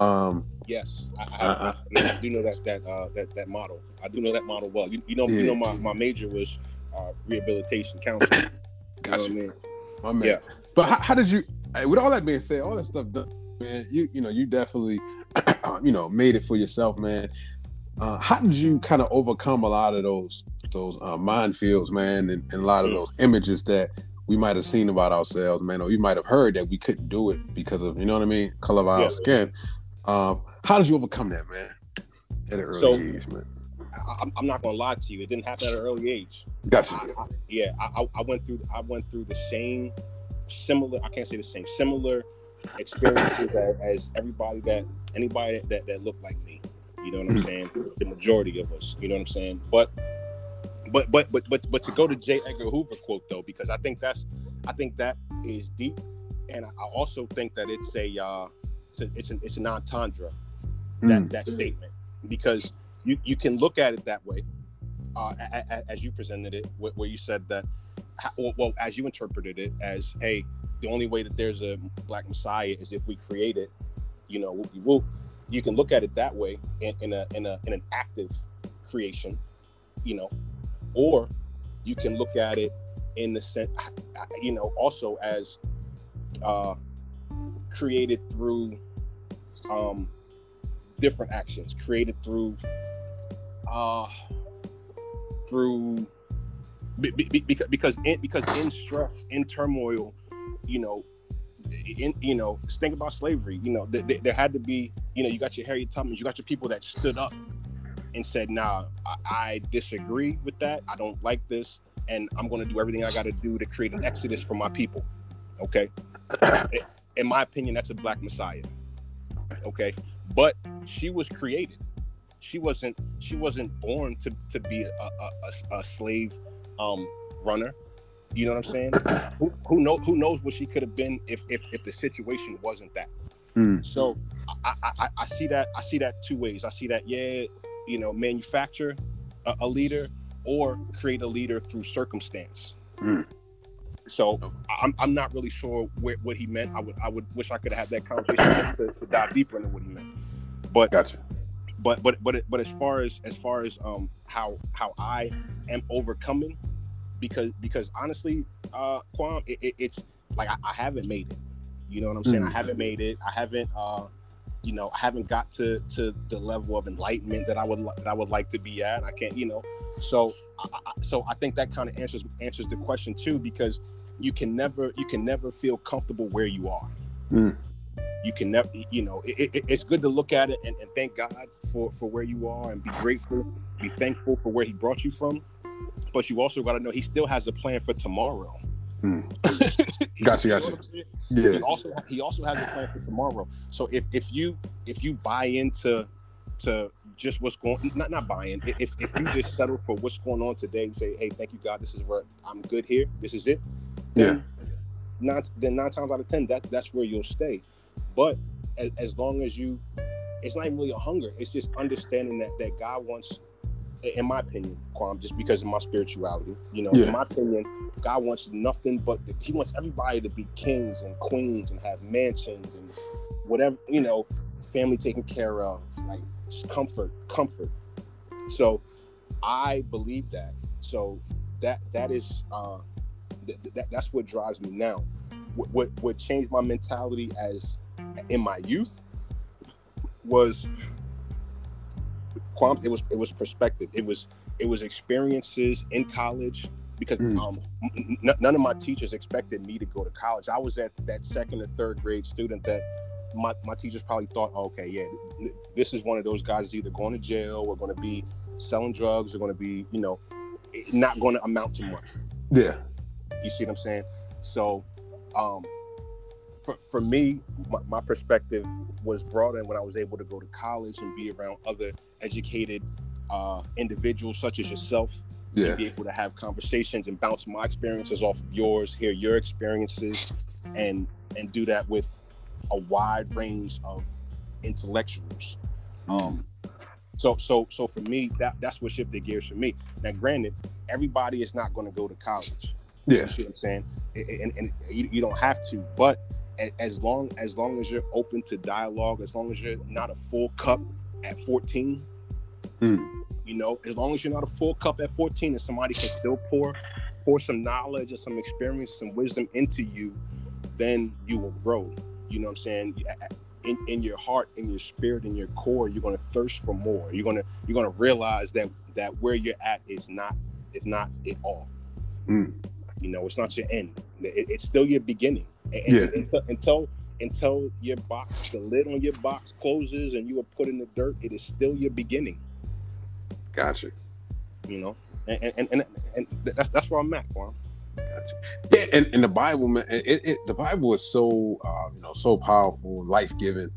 um, 0.00 0.44
Yes, 0.66 1.06
I, 1.18 1.22
I, 1.22 1.46
Uh, 1.46 1.74
I, 1.96 2.00
I 2.00 2.18
do 2.22 2.30
know 2.30 2.42
that 2.42 2.64
that 2.64 2.86
uh, 2.86 3.08
that 3.14 3.34
that 3.34 3.48
model. 3.48 3.80
I 4.04 4.08
do 4.08 4.20
know 4.20 4.32
that 4.32 4.44
model 4.44 4.70
well. 4.70 4.88
You, 4.88 5.02
you 5.06 5.16
know, 5.16 5.28
you 5.28 5.42
know, 5.42 5.54
my, 5.54 5.72
my 5.74 5.92
major 5.92 6.28
was 6.28 6.58
uh, 6.96 7.12
rehabilitation 7.26 7.98
counseling. 7.98 8.40
You 8.40 8.46
know 8.46 8.48
what 8.48 9.08
I 9.08 9.18
Gotcha. 9.18 9.30
mean? 9.30 9.52
my 10.02 10.12
man. 10.12 10.28
Yeah. 10.28 10.36
But 10.74 10.88
how, 10.88 11.00
how 11.00 11.14
did 11.14 11.30
you? 11.30 11.42
uh, 11.74 11.88
With 11.88 11.98
all 11.98 12.10
that 12.10 12.24
being 12.24 12.40
said, 12.40 12.60
all 12.60 12.76
that 12.76 12.84
stuff 12.84 13.10
done, 13.10 13.32
man. 13.58 13.86
You 13.90 14.08
you 14.12 14.20
know 14.20 14.28
you 14.28 14.46
definitely, 14.46 15.00
you 15.82 15.92
know, 15.92 16.08
made 16.08 16.36
it 16.36 16.44
for 16.44 16.56
yourself, 16.56 16.98
man. 16.98 17.28
Uh, 18.00 18.18
how 18.18 18.38
did 18.38 18.54
you 18.54 18.78
kind 18.80 19.02
of 19.02 19.08
overcome 19.10 19.64
a 19.64 19.68
lot 19.68 19.94
of 19.94 20.02
those 20.04 20.44
those 20.72 20.96
uh, 21.00 21.16
minefields, 21.16 21.90
man, 21.90 22.30
and, 22.30 22.42
and 22.52 22.62
a 22.62 22.66
lot 22.66 22.84
of 22.84 22.92
mm. 22.92 22.96
those 22.96 23.12
images 23.18 23.64
that 23.64 23.90
we 24.26 24.36
might 24.36 24.54
have 24.54 24.64
seen 24.64 24.88
about 24.88 25.10
ourselves, 25.10 25.62
man, 25.62 25.80
or 25.80 25.90
you 25.90 25.98
might 25.98 26.16
have 26.16 26.26
heard 26.26 26.54
that 26.54 26.68
we 26.68 26.78
couldn't 26.78 27.08
do 27.08 27.30
it 27.30 27.54
because 27.54 27.82
of 27.82 27.98
you 27.98 28.06
know 28.06 28.14
what 28.14 28.22
I 28.22 28.26
mean, 28.26 28.54
color 28.60 28.82
of 28.82 28.88
our 28.88 29.02
yeah, 29.02 29.08
skin. 29.08 29.52
Um, 30.04 30.42
how 30.64 30.78
did 30.78 30.88
you 30.88 30.94
overcome 30.96 31.28
that, 31.30 31.48
man? 31.50 31.70
At 32.50 32.58
an 32.58 32.60
early 32.60 32.80
so, 32.80 32.94
age, 32.94 33.28
man. 33.28 33.46
I, 33.92 34.22
am 34.38 34.46
not 34.46 34.62
gonna 34.62 34.76
lie 34.76 34.94
to 34.94 35.12
you. 35.12 35.22
It 35.22 35.28
didn't 35.28 35.46
happen 35.46 35.68
at 35.68 35.74
an 35.74 35.80
early 35.80 36.10
age. 36.10 36.46
Gotcha. 36.68 36.94
I, 36.94 37.22
I, 37.22 37.26
yeah, 37.48 37.72
I, 37.80 38.06
I 38.14 38.22
went 38.22 38.46
through. 38.46 38.60
I 38.74 38.80
went 38.80 39.10
through 39.10 39.24
the 39.24 39.34
same, 39.50 39.92
similar. 40.48 40.98
I 41.04 41.08
can't 41.08 41.26
say 41.26 41.36
the 41.36 41.42
same. 41.42 41.66
Similar 41.76 42.22
experiences 42.78 43.54
as, 43.54 43.80
as, 43.80 44.10
everybody 44.16 44.60
that 44.60 44.84
anybody 45.16 45.58
that, 45.58 45.68
that, 45.68 45.86
that 45.86 46.04
looked 46.04 46.22
like 46.22 46.38
me. 46.44 46.60
You 47.04 47.12
know 47.12 47.18
what 47.18 47.30
I'm 47.30 47.36
hmm. 47.36 47.42
saying? 47.42 47.70
The 47.98 48.04
majority 48.04 48.60
of 48.60 48.72
us. 48.72 48.96
You 49.00 49.08
know 49.08 49.14
what 49.14 49.22
I'm 49.22 49.26
saying? 49.26 49.60
But 49.70 49.90
but 50.92 51.10
but 51.10 51.30
but 51.32 51.48
but 51.48 51.70
but 51.70 51.82
to 51.84 51.92
go 51.92 52.06
to 52.06 52.16
J. 52.16 52.40
Edgar 52.46 52.70
Hoover 52.70 52.96
quote 52.96 53.28
though, 53.28 53.42
because 53.42 53.70
I 53.70 53.76
think 53.78 54.00
that's 54.00 54.26
I 54.66 54.72
think 54.72 54.96
that 54.98 55.16
is 55.44 55.68
deep, 55.70 56.00
and 56.48 56.64
I 56.64 56.84
also 56.94 57.26
think 57.26 57.54
that 57.54 57.68
it's 57.70 57.94
a 57.96 58.22
uh, 58.22 58.46
it's 59.00 59.16
a, 59.16 59.18
it's, 59.18 59.30
an, 59.30 59.40
it's 59.42 59.56
an 59.56 59.66
entendre 59.66 60.30
that 61.02 61.22
mm. 61.22 61.30
that 61.30 61.48
statement 61.48 61.92
because 62.28 62.72
you 63.04 63.18
you 63.24 63.36
can 63.36 63.56
look 63.58 63.78
at 63.78 63.94
it 63.94 64.04
that 64.04 64.24
way, 64.26 64.42
uh, 65.16 65.34
a, 65.52 65.64
a, 65.70 65.82
as 65.90 66.04
you 66.04 66.10
presented 66.10 66.54
it, 66.54 66.66
where 66.78 67.08
you 67.08 67.16
said 67.16 67.48
that, 67.48 67.64
well, 68.36 68.72
as 68.78 68.98
you 68.98 69.06
interpreted 69.06 69.58
it 69.58 69.72
as, 69.82 70.14
hey, 70.20 70.44
the 70.80 70.88
only 70.88 71.06
way 71.06 71.22
that 71.22 71.36
there's 71.36 71.62
a 71.62 71.78
black 72.06 72.28
messiah 72.28 72.76
is 72.78 72.92
if 72.92 73.06
we 73.06 73.16
create 73.16 73.56
it. 73.56 73.70
You 74.28 74.40
know, 74.40 74.52
we 74.52 74.80
will. 74.80 75.04
You 75.48 75.62
can 75.62 75.74
look 75.74 75.90
at 75.90 76.04
it 76.04 76.14
that 76.14 76.34
way 76.34 76.58
in, 76.80 76.94
in 77.00 77.12
a 77.12 77.26
in 77.34 77.46
a 77.46 77.58
in 77.66 77.72
an 77.72 77.82
active 77.92 78.30
creation, 78.88 79.38
you 80.04 80.14
know, 80.14 80.30
or 80.94 81.26
you 81.84 81.96
can 81.96 82.16
look 82.16 82.36
at 82.36 82.58
it 82.58 82.72
in 83.16 83.32
the 83.32 83.40
sense, 83.40 83.70
you 84.42 84.52
know, 84.52 84.72
also 84.76 85.16
as 85.16 85.58
uh, 86.42 86.74
created 87.70 88.20
through 88.30 88.78
um, 89.70 90.08
different 90.98 91.32
actions, 91.32 91.74
created 91.84 92.16
through 92.22 92.56
uh, 93.68 94.08
through 95.48 96.06
be, 97.00 97.10
be, 97.10 97.40
because 97.40 97.68
because 97.68 97.98
in, 98.04 98.20
because 98.20 98.44
in 98.58 98.70
stress, 98.70 99.24
in 99.30 99.44
turmoil, 99.44 100.14
you 100.66 100.78
know, 100.78 101.04
in, 101.98 102.14
you 102.20 102.34
know, 102.34 102.58
think 102.78 102.94
about 102.94 103.12
slavery. 103.12 103.56
You 103.62 103.70
know, 103.70 103.86
th- 103.86 104.06
th- 104.06 104.22
there 104.22 104.32
had 104.32 104.52
to 104.52 104.58
be, 104.58 104.92
you 105.14 105.22
know, 105.22 105.28
you 105.28 105.38
got 105.38 105.56
your 105.56 105.66
Harriet 105.66 105.90
Tubmans, 105.90 106.18
you 106.18 106.24
got 106.24 106.38
your 106.38 106.44
people 106.44 106.68
that 106.68 106.84
stood 106.84 107.18
up 107.18 107.32
and 108.14 108.24
said, 108.24 108.50
"Nah, 108.50 108.86
I, 109.06 109.16
I 109.24 109.60
disagree 109.70 110.38
with 110.44 110.58
that. 110.58 110.82
I 110.88 110.96
don't 110.96 111.22
like 111.22 111.46
this, 111.48 111.80
and 112.08 112.28
I'm 112.36 112.48
going 112.48 112.66
to 112.66 112.72
do 112.72 112.80
everything 112.80 113.04
I 113.04 113.10
got 113.10 113.24
to 113.24 113.32
do 113.32 113.58
to 113.58 113.66
create 113.66 113.92
an 113.92 114.04
exodus 114.04 114.42
for 114.42 114.54
my 114.54 114.68
people." 114.68 115.04
Okay, 115.60 115.90
in 117.16 117.26
my 117.26 117.42
opinion, 117.42 117.74
that's 117.74 117.90
a 117.90 117.94
black 117.94 118.22
messiah. 118.22 118.62
Okay, 119.64 119.92
but 120.34 120.56
she 120.84 121.10
was 121.10 121.28
created. 121.28 121.78
She 122.40 122.58
wasn't. 122.58 122.96
She 123.18 123.36
wasn't 123.36 123.78
born 123.80 124.16
to 124.16 124.30
to 124.50 124.60
be 124.60 124.82
a, 124.82 125.04
a, 125.04 125.78
a 125.78 125.84
slave 125.84 126.32
um, 126.78 127.06
runner. 127.42 127.72
You 128.32 128.46
know 128.46 128.52
what 128.54 128.66
I'm 128.66 128.72
saying? 128.72 128.92
who, 129.38 129.52
who 129.66 129.80
knows? 129.80 130.04
Who 130.04 130.16
knows 130.16 130.42
what 130.42 130.54
she 130.54 130.66
could 130.66 130.82
have 130.82 130.96
been 130.96 131.20
if, 131.26 131.42
if 131.48 131.62
if 131.72 131.84
the 131.84 131.92
situation 131.92 132.58
wasn't 132.62 132.94
that. 132.94 133.08
Mm. 133.56 133.84
So 133.84 134.16
I, 134.64 134.74
I, 134.82 135.08
I 135.18 135.24
see 135.26 135.46
that 135.48 135.68
I 135.76 135.82
see 135.82 135.98
that 135.98 136.22
two 136.26 136.36
ways. 136.36 136.64
I 136.64 136.70
see 136.70 136.86
that 136.88 137.08
yeah, 137.08 137.44
you 137.86 137.98
know, 137.98 138.12
manufacture 138.12 138.94
a, 139.46 139.54
a 139.60 139.66
leader 139.66 140.08
or 140.44 140.78
create 140.98 141.22
a 141.22 141.26
leader 141.26 141.60
through 141.60 141.82
circumstance. 141.82 142.74
Mm. 142.98 143.26
So 144.10 144.40
I'm, 144.82 144.94
I'm 144.98 145.14
not 145.14 145.32
really 145.34 145.50
sure 145.50 145.88
where, 146.00 146.16
what 146.22 146.36
he 146.36 146.46
meant. 146.46 146.72
I 146.74 146.80
would 146.80 146.96
I 147.02 147.08
would 147.08 147.26
wish 147.34 147.50
I 147.50 147.58
could 147.58 147.72
have 147.72 147.88
had 147.88 147.90
that 147.90 148.04
conversation 148.04 148.76
to, 148.76 148.92
to, 148.92 149.06
dive 149.06 149.32
deeper 149.32 149.56
into 149.56 149.68
what 149.68 149.82
he 149.82 149.88
meant. 149.88 150.06
But 150.72 150.90
gotcha. 150.90 151.18
But 151.78 152.02
but 152.02 152.22
but 152.22 152.42
but 152.48 152.60
as 152.60 152.68
far 152.68 153.00
as 153.00 153.20
as 153.24 153.36
far 153.36 153.62
as 153.62 153.78
um 153.84 154.10
how 154.26 154.58
how 154.72 154.94
I 154.98 155.30
am 155.68 155.82
overcoming, 155.88 156.58
because 157.20 157.52
because 157.60 157.90
honestly, 157.94 158.44
uh, 158.72 159.00
Quam, 159.14 159.42
it, 159.46 159.58
it, 159.62 159.74
it's 159.78 159.98
like 160.36 160.48
I, 160.48 160.56
I, 160.62 160.72
haven't 160.72 161.06
made 161.06 161.32
it. 161.32 161.38
You 161.88 162.00
know 162.00 162.08
what 162.08 162.18
I'm 162.18 162.24
saying? 162.24 162.42
Mm. 162.42 162.48
I 162.48 162.50
haven't 162.50 162.78
made 162.78 163.00
it. 163.00 163.18
I 163.26 163.30
haven't 163.32 163.70
uh 163.76 164.04
you 164.62 164.72
know, 164.72 164.90
I 164.94 164.98
haven't 164.98 165.26
got 165.26 165.50
to 165.52 165.80
to 165.94 166.14
the 166.28 166.38
level 166.38 166.76
of 166.76 166.86
enlightenment 166.86 167.46
that 167.46 167.56
I 167.56 167.64
would 167.64 167.84
that 167.96 168.06
I 168.06 168.12
would 168.12 168.28
like 168.28 168.50
to 168.50 168.58
be 168.58 168.82
at. 168.82 169.04
I 169.04 169.12
can't, 169.12 169.36
you 169.36 169.46
know, 169.46 169.62
so 170.00 170.32
I, 170.58 170.92
so 171.00 171.24
I 171.28 171.34
think 171.34 171.54
that 171.54 171.72
kind 171.72 171.88
of 171.88 171.98
answers 171.98 172.24
answers 172.40 172.66
the 172.68 172.76
question 172.76 173.14
too 173.14 173.38
because 173.38 173.80
you 174.20 174.32
can 174.32 174.54
never 174.54 174.92
you 174.96 175.06
can 175.06 175.24
never 175.24 175.50
feel 175.50 175.76
comfortable 175.78 176.28
where 176.28 176.46
you 176.46 176.68
are. 176.68 176.88
Mm. 177.32 177.56
You 178.24 178.32
can 178.32 178.50
never, 178.50 178.68
you 178.90 179.02
know, 179.02 179.22
it, 179.24 179.54
it, 179.54 179.64
it's 179.66 179.82
good 179.82 180.02
to 180.02 180.08
look 180.08 180.32
at 180.32 180.50
it 180.50 180.58
and, 180.64 180.76
and 180.76 180.88
thank 180.94 181.16
God 181.16 181.34
for 181.72 181.90
for 181.98 182.08
where 182.08 182.22
you 182.22 182.48
are 182.48 182.72
and 182.72 182.82
be 182.82 182.90
grateful, 183.00 183.46
be 183.80 183.88
thankful 183.88 184.36
for 184.36 184.52
where 184.52 184.64
He 184.64 184.72
brought 184.72 185.04
you 185.04 185.10
from. 185.10 185.42
But 186.12 186.28
you 186.28 186.40
also 186.40 186.62
got 186.62 186.74
to 186.74 186.80
know 186.80 186.90
He 186.90 187.02
still 187.02 187.26
has 187.26 187.46
a 187.46 187.52
plan 187.52 187.80
for 187.80 187.94
tomorrow. 187.94 188.52
Mm. 189.02 189.26
Gotcha, 190.22 190.48
gotcha. 190.48 190.76
Yeah. 191.30 191.52
He 191.52 191.62
also 191.62 191.94
he 192.06 192.20
also 192.20 192.44
has 192.44 192.62
a 192.62 192.70
plan 192.72 192.88
for 192.88 192.98
tomorrow. 192.98 193.48
So 193.70 193.88
if 193.90 194.04
if 194.12 194.30
you 194.30 194.58
if 194.84 195.02
you 195.02 195.14
buy 195.14 195.46
into 195.46 196.06
to 196.58 196.90
just 197.16 197.40
what's 197.40 197.56
going 197.56 197.78
not 197.94 198.10
not 198.10 198.26
buying 198.26 198.62
if 198.66 198.94
if 198.98 199.18
you 199.18 199.26
just 199.26 199.54
settle 199.54 199.78
for 199.78 199.96
what's 199.96 200.18
going 200.18 200.40
on 200.42 200.54
today 200.54 200.84
and 200.84 200.96
say 200.96 201.16
hey 201.18 201.28
thank 201.30 201.52
you 201.52 201.58
God 201.62 201.80
this 201.80 201.94
is 201.94 202.02
where 202.02 202.22
I'm 202.44 202.62
good 202.62 202.84
here 202.84 203.06
this 203.20 203.34
is 203.34 203.46
it 203.46 203.60
then 204.14 204.36
yeah 204.36 204.40
nine 205.20 205.42
then 205.58 205.76
nine 205.76 205.90
times 205.90 206.10
out 206.10 206.20
of 206.20 206.28
ten 206.28 206.46
that 206.46 206.62
that's 206.70 206.94
where 206.94 207.04
you'll 207.04 207.22
stay 207.22 207.62
but 208.16 208.36
as, 208.78 208.90
as 208.96 209.18
long 209.18 209.42
as 209.42 209.58
you 209.58 209.78
it's 210.42 210.56
not 210.56 210.64
even 210.64 210.78
really 210.78 210.92
a 210.92 210.96
hunger 210.96 211.30
it's 211.38 211.52
just 211.52 211.68
understanding 211.76 212.38
that 212.38 212.50
that 212.58 212.78
God 212.78 213.04
wants 213.04 213.38
in 214.02 214.26
my 214.26 214.40
opinion, 214.40 214.76
Quam, 214.94 215.18
just 215.18 215.36
because 215.36 215.62
of 215.62 215.68
my 215.68 215.78
spirituality, 215.78 216.56
you 216.72 216.82
know, 216.82 216.90
yeah. 216.94 217.06
in 217.06 217.12
my 217.12 217.22
opinion, 217.22 217.64
God 218.00 218.22
wants 218.22 218.48
nothing 218.50 218.98
but 218.98 219.24
the, 219.26 219.34
He 219.40 219.52
wants 219.52 219.74
everybody 219.76 220.20
to 220.22 220.28
be 220.28 220.46
kings 220.56 221.02
and 221.02 221.18
queens 221.18 221.70
and 221.70 221.78
have 221.80 222.00
mansions 222.02 222.74
and 222.74 222.90
whatever, 223.44 223.76
you 223.88 224.00
know, 224.00 224.26
family 224.72 224.96
taken 224.96 225.22
care 225.22 225.62
of, 225.62 225.82
like 226.06 226.20
comfort, 226.70 227.10
comfort. 227.28 227.70
So 228.48 228.80
I 229.42 229.82
believe 229.90 230.30
that. 230.30 230.54
So 230.80 231.20
that 231.60 231.80
that 231.92 232.10
is 232.10 232.42
uh, 232.50 232.78
th- 233.62 233.74
that 233.74 233.86
that's 233.90 234.12
what 234.12 234.26
drives 234.26 234.60
me 234.60 234.70
now. 234.70 235.04
What, 235.54 235.70
what 235.70 235.88
what 236.00 236.18
changed 236.18 236.50
my 236.50 236.60
mentality 236.60 237.30
as 237.38 237.78
in 238.28 238.40
my 238.40 238.58
youth 238.66 239.02
was 240.24 240.68
it 242.84 242.90
was 242.90 243.02
it 243.10 243.18
was 243.18 243.32
perspective. 243.32 243.88
It 243.92 244.04
was 244.04 244.26
it 244.58 244.68
was 244.68 244.82
experiences 244.82 245.86
in 245.90 246.04
college 246.04 246.68
because 246.98 247.18
mm. 247.18 247.38
um, 247.38 247.58
n- 247.96 248.34
none 248.40 248.54
of 248.54 248.60
my 248.60 248.74
teachers 248.74 249.12
expected 249.14 249.66
me 249.66 249.78
to 249.78 249.86
go 249.86 250.04
to 250.04 250.10
college. 250.10 250.48
I 250.48 250.58
was 250.58 250.76
at 250.76 250.92
that 251.06 251.24
second 251.24 251.62
or 251.62 251.66
third 251.66 252.02
grade 252.02 252.26
student 252.26 252.62
that 252.64 252.82
my, 253.34 253.54
my 253.64 253.74
teachers 253.74 254.02
probably 254.02 254.26
thought, 254.26 254.50
oh, 254.54 254.66
okay, 254.66 254.86
yeah, 254.86 255.04
this 255.74 255.94
is 255.94 256.04
one 256.04 256.18
of 256.18 256.24
those 256.24 256.42
guys 256.42 256.66
is 256.66 256.74
either 256.74 256.90
going 256.90 257.12
to 257.12 257.18
jail 257.18 257.64
or 257.66 257.76
going 257.76 257.94
to 257.94 258.00
be 258.00 258.24
selling 258.58 258.92
drugs 258.92 259.34
or 259.34 259.38
going 259.38 259.50
to 259.50 259.58
be, 259.58 259.86
you 259.90 260.00
know, 260.00 260.18
not 260.92 261.18
going 261.20 261.34
to 261.34 261.42
amount 261.42 261.74
to 261.76 261.84
much. 261.84 262.10
Yeah. 262.50 262.76
You 263.42 263.50
see 263.50 263.64
what 263.64 263.70
I'm 263.70 263.76
saying? 263.76 264.04
So, 264.40 264.84
um, 265.34 265.64
for, 266.62 266.74
for 266.90 267.00
me, 267.00 267.40
my, 267.70 267.78
my 267.88 268.00
perspective 268.00 268.66
was 269.02 269.22
broadened 269.22 269.66
when 269.66 269.76
I 269.76 269.80
was 269.80 269.96
able 269.96 270.18
to 270.18 270.24
go 270.24 270.40
to 270.40 270.46
college 270.46 270.98
and 270.98 271.14
be 271.16 271.30
around 271.30 271.58
other 271.66 271.92
educated 272.20 272.82
uh, 273.30 273.62
individuals 273.76 274.38
such 274.38 274.58
as 274.58 274.70
yourself 274.70 275.22
yeah. 275.54 275.68
and 275.68 275.76
be 275.76 275.86
able 275.86 276.04
to 276.04 276.12
have 276.12 276.34
conversations 276.34 277.08
and 277.08 277.18
bounce 277.20 277.46
my 277.46 277.64
experiences 277.64 278.22
off 278.22 278.38
of 278.38 278.52
yours, 278.52 278.94
hear 278.94 279.10
your 279.10 279.36
experiences, 279.36 280.32
and 280.74 281.08
and 281.36 281.52
do 281.52 281.64
that 281.66 281.88
with 281.88 282.08
a 282.72 282.78
wide 282.82 283.34
range 283.34 283.80
of 283.84 284.04
intellectuals. 284.62 285.56
Um, 286.08 286.44
so 287.16 287.36
so 287.38 287.66
so 287.70 287.86
for 287.86 288.00
me, 288.02 288.30
that 288.38 288.56
that's 288.60 288.80
what 288.82 288.92
shifted 288.92 289.24
gears 289.24 289.46
for 289.46 289.54
me. 289.54 289.74
Now, 290.02 290.12
granted, 290.12 290.54
everybody 290.88 291.42
is 291.42 291.54
not 291.54 291.72
going 291.74 291.86
to 291.86 291.92
go 291.92 292.08
to 292.08 292.14
college. 292.14 292.74
Yeah, 293.10 293.26
you 293.36 293.44
what 293.44 293.48
I'm 293.48 293.54
saying, 293.54 293.84
and, 294.14 294.52
and 294.56 294.72
you, 294.88 295.08
you 295.10 295.20
don't 295.20 295.38
have 295.38 295.60
to, 295.70 295.78
but 295.96 296.20
as 296.78 297.00
long 297.00 297.30
as 297.38 297.56
long 297.56 297.80
as 297.80 297.90
you're 297.90 298.04
open 298.12 298.42
to 298.42 298.56
dialogue, 298.56 299.20
as 299.20 299.34
long 299.34 299.50
as 299.50 299.60
you're 299.60 299.78
not 299.88 300.10
a 300.10 300.14
full 300.14 300.50
cup 300.56 300.80
at 301.24 301.40
14, 301.44 302.04
mm. 302.80 303.22
you 303.44 303.54
know, 303.54 303.78
as 303.84 303.96
long 303.96 304.14
as 304.14 304.22
you're 304.24 304.32
not 304.32 304.42
a 304.42 304.46
full 304.46 304.74
cup 304.74 305.00
at 305.00 305.10
14 305.12 305.52
and 305.52 305.60
somebody 305.60 305.94
can 305.94 306.08
still 306.08 306.36
pour 306.50 306.74
pour 307.24 307.40
some 307.40 307.62
knowledge 307.62 308.10
and 308.10 308.18
some 308.18 308.38
experience, 308.38 308.94
some 308.98 309.14
wisdom 309.14 309.48
into 309.54 309.82
you, 309.82 310.14
then 310.78 311.12
you 311.26 311.38
will 311.38 311.54
grow. 311.62 311.90
You 312.28 312.40
know 312.40 312.48
what 312.48 312.58
I'm 312.58 312.62
saying? 312.62 313.04
In, 313.64 313.76
in 313.88 314.02
your 314.02 314.16
heart, 314.16 314.48
in 314.56 314.70
your 314.70 314.78
spirit, 314.78 315.24
in 315.24 315.36
your 315.36 315.48
core, 315.48 315.88
you're 315.88 316.02
gonna 316.02 316.16
thirst 316.16 316.64
for 316.64 316.74
more. 316.74 317.12
You're 317.12 317.24
gonna 317.24 317.42
you're 317.66 317.74
gonna 317.74 317.96
realize 317.98 318.52
that 318.52 318.70
that 318.94 319.10
where 319.20 319.34
you're 319.34 319.54
at 319.64 319.80
is 319.86 320.08
not 320.08 320.34
is 320.72 320.86
not 320.86 321.10
it 321.24 321.36
all. 321.42 321.68
Mm. 322.28 322.52
You 323.00 323.08
know, 323.08 323.26
it's 323.26 323.38
not 323.38 323.56
your 323.56 323.66
end. 323.70 324.00
It, 324.20 324.50
it's 324.50 324.64
still 324.64 324.86
your 324.86 325.00
beginning. 325.00 325.46
And, 325.72 325.82
Yeah. 325.86 326.06
Until, 326.14 326.42
until 326.48 326.88
until 327.22 327.70
your 327.82 327.96
box, 328.08 328.48
the 328.48 328.58
lid 328.58 328.86
on 328.86 329.00
your 329.02 329.12
box 329.14 329.52
closes 329.60 330.14
and 330.14 330.28
you 330.28 330.40
are 330.40 330.46
put 330.56 330.68
in 330.68 330.78
the 330.78 330.86
dirt, 330.96 331.16
it 331.22 331.32
is 331.32 331.42
still 331.42 331.74
your 331.74 331.90
beginning. 331.90 332.40
Gotcha. 333.52 333.90
You 334.68 334.78
know, 334.78 334.96
and 335.26 335.52
and 335.56 335.68
and, 335.72 335.84
and 336.16 336.26
that's 336.44 336.68
that's 336.68 336.90
where 336.90 337.00
I'm 337.00 337.12
at, 337.14 337.26
Quan. 337.34 337.52
Gotcha. 337.96 338.36
Yeah, 338.72 338.84
and, 338.92 339.06
and 339.12 339.24
the 339.24 339.28
Bible, 339.28 339.68
man, 339.68 339.84
it, 339.90 340.20
it 340.24 340.38
the 340.46 340.54
Bible 340.54 340.94
is 340.94 341.12
so 341.12 341.58
uh, 341.64 341.88
you 341.94 342.00
know 342.00 342.12
so 342.12 342.36
powerful, 342.36 343.04
life 343.04 343.36
giving. 343.38 343.70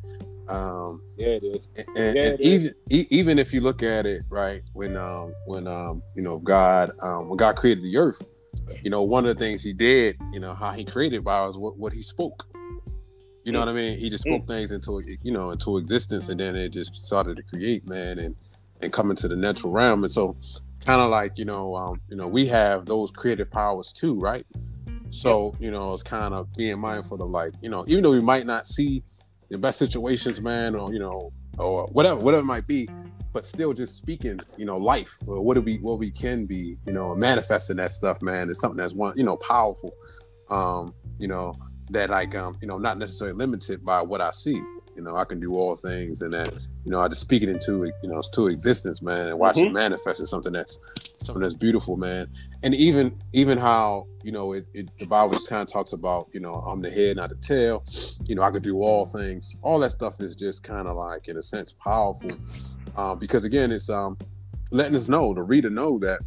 Um, 0.47 1.01
Yeah, 1.17 1.27
it 1.27 1.43
is. 1.43 1.67
and, 1.77 1.87
Yeah, 1.95 2.03
and 2.05 2.17
it 2.17 2.41
is. 2.41 2.47
even 2.47 2.75
e- 2.89 3.07
even 3.09 3.39
if 3.39 3.53
you 3.53 3.61
look 3.61 3.81
at 3.81 4.05
it 4.05 4.23
right 4.29 4.61
when 4.73 4.95
um 4.97 5.33
when 5.45 5.67
um 5.67 6.03
you 6.15 6.21
know 6.21 6.37
God 6.39 6.91
um 7.01 7.29
when 7.29 7.37
God 7.37 7.55
created 7.55 7.83
the 7.83 7.97
earth, 7.97 8.21
you 8.83 8.89
know 8.89 9.03
one 9.03 9.25
of 9.25 9.35
the 9.35 9.43
things 9.43 9.63
He 9.63 9.73
did, 9.73 10.17
you 10.31 10.39
know 10.39 10.53
how 10.53 10.71
He 10.71 10.83
created 10.83 11.25
was 11.25 11.57
what, 11.57 11.77
what 11.77 11.93
He 11.93 12.01
spoke. 12.01 12.47
You 13.43 13.51
know 13.51 13.59
what 13.59 13.67
I 13.67 13.73
mean? 13.73 13.97
He 13.99 14.09
just 14.09 14.23
spoke 14.23 14.47
things 14.47 14.71
into 14.71 15.01
you 15.21 15.31
know 15.31 15.51
into 15.51 15.77
existence, 15.77 16.29
and 16.29 16.39
then 16.39 16.55
it 16.55 16.69
just 16.69 16.95
started 16.95 17.37
to 17.37 17.43
create, 17.43 17.87
man, 17.87 18.19
and 18.19 18.35
and 18.81 18.93
come 18.93 19.09
into 19.09 19.27
the 19.27 19.35
natural 19.35 19.73
realm. 19.73 20.03
And 20.03 20.11
so, 20.11 20.37
kind 20.85 21.01
of 21.01 21.09
like 21.09 21.33
you 21.37 21.45
know, 21.45 21.75
um, 21.75 22.01
you 22.09 22.15
know, 22.15 22.27
we 22.27 22.45
have 22.47 22.85
those 22.85 23.11
creative 23.11 23.51
powers 23.51 23.91
too, 23.91 24.19
right? 24.19 24.45
So 25.09 25.55
you 25.59 25.71
know, 25.71 25.93
it's 25.93 26.03
kind 26.03 26.33
of 26.33 26.51
being 26.53 26.79
mindful 26.79 27.21
of 27.21 27.29
like 27.29 27.53
you 27.61 27.69
know, 27.69 27.83
even 27.87 28.03
though 28.03 28.11
we 28.11 28.21
might 28.21 28.45
not 28.45 28.67
see 28.67 29.03
the 29.49 29.57
best 29.57 29.77
situations, 29.77 30.41
man, 30.41 30.75
or 30.75 30.91
you 30.91 30.99
know, 30.99 31.31
or 31.57 31.87
whatever, 31.87 32.19
whatever 32.19 32.41
it 32.41 32.45
might 32.45 32.65
be, 32.65 32.87
but 33.33 33.45
still 33.47 33.73
just 33.73 33.97
speaking, 33.97 34.39
you 34.57 34.65
know, 34.65 34.77
life 34.77 35.17
or 35.25 35.41
what 35.41 35.55
do 35.55 35.61
we 35.61 35.77
what 35.79 35.97
we 35.97 36.11
can 36.11 36.45
be, 36.45 36.77
you 36.85 36.93
know, 36.93 37.15
manifesting 37.15 37.77
that 37.77 37.91
stuff, 37.91 38.21
man, 38.21 38.49
is 38.49 38.59
something 38.59 38.77
that's 38.77 38.93
one, 38.93 39.17
you 39.17 39.23
know, 39.23 39.37
powerful. 39.37 39.93
Um, 40.49 40.93
you 41.17 41.27
know, 41.27 41.57
that 41.89 42.11
like 42.11 42.35
um, 42.35 42.55
you 42.61 42.67
know, 42.67 42.77
not 42.77 42.99
necessarily 42.99 43.35
limited 43.35 43.83
by 43.83 44.01
what 44.01 44.21
I 44.21 44.31
see. 44.31 44.61
You 44.95 45.01
know, 45.01 45.15
I 45.15 45.25
can 45.25 45.39
do 45.39 45.55
all 45.55 45.75
things 45.75 46.21
and 46.21 46.33
that, 46.33 46.53
you 46.85 46.91
know, 46.91 46.99
I 46.99 47.07
just 47.07 47.21
speak 47.21 47.41
it 47.41 47.49
into 47.49 47.85
you 48.03 48.09
know, 48.09 48.21
to 48.33 48.47
existence, 48.47 49.01
man, 49.01 49.29
and 49.29 49.39
watch 49.39 49.57
it 49.57 49.71
manifest 49.71 50.19
as 50.19 50.29
something 50.29 50.53
that's 50.53 50.79
something 51.17 51.41
that's 51.41 51.55
beautiful, 51.55 51.97
man. 51.97 52.27
And 52.61 52.75
even 52.75 53.17
even 53.33 53.57
how, 53.57 54.05
you 54.23 54.31
know, 54.31 54.53
it, 54.53 54.67
it 54.75 54.95
the 54.99 55.07
Bible 55.07 55.33
just 55.33 55.49
kind 55.49 55.63
of 55.63 55.67
talks 55.67 55.93
about, 55.93 56.27
you 56.31 56.39
know, 56.39 56.55
I'm 56.55 56.81
the 56.83 56.91
head, 56.91 57.17
not 57.17 57.29
the 57.29 57.37
tail. 57.37 57.83
You 58.25 58.35
know, 58.35 58.43
I 58.43 58.51
could 58.51 58.61
do 58.61 58.77
all 58.77 59.07
things. 59.07 59.55
All 59.63 59.79
that 59.79 59.91
stuff 59.91 60.21
is 60.21 60.35
just 60.35 60.63
kind 60.63 60.87
of 60.87 60.95
like 60.95 61.27
in 61.27 61.37
a 61.37 61.43
sense 61.43 61.73
powerful. 61.73 62.31
Um, 62.95 63.19
because 63.19 63.43
again, 63.43 63.71
it's 63.71 63.89
um 63.89 64.17
letting 64.71 64.95
us 64.95 65.09
know, 65.09 65.33
the 65.33 65.43
reader 65.43 65.69
know 65.69 65.99
that 65.99 66.19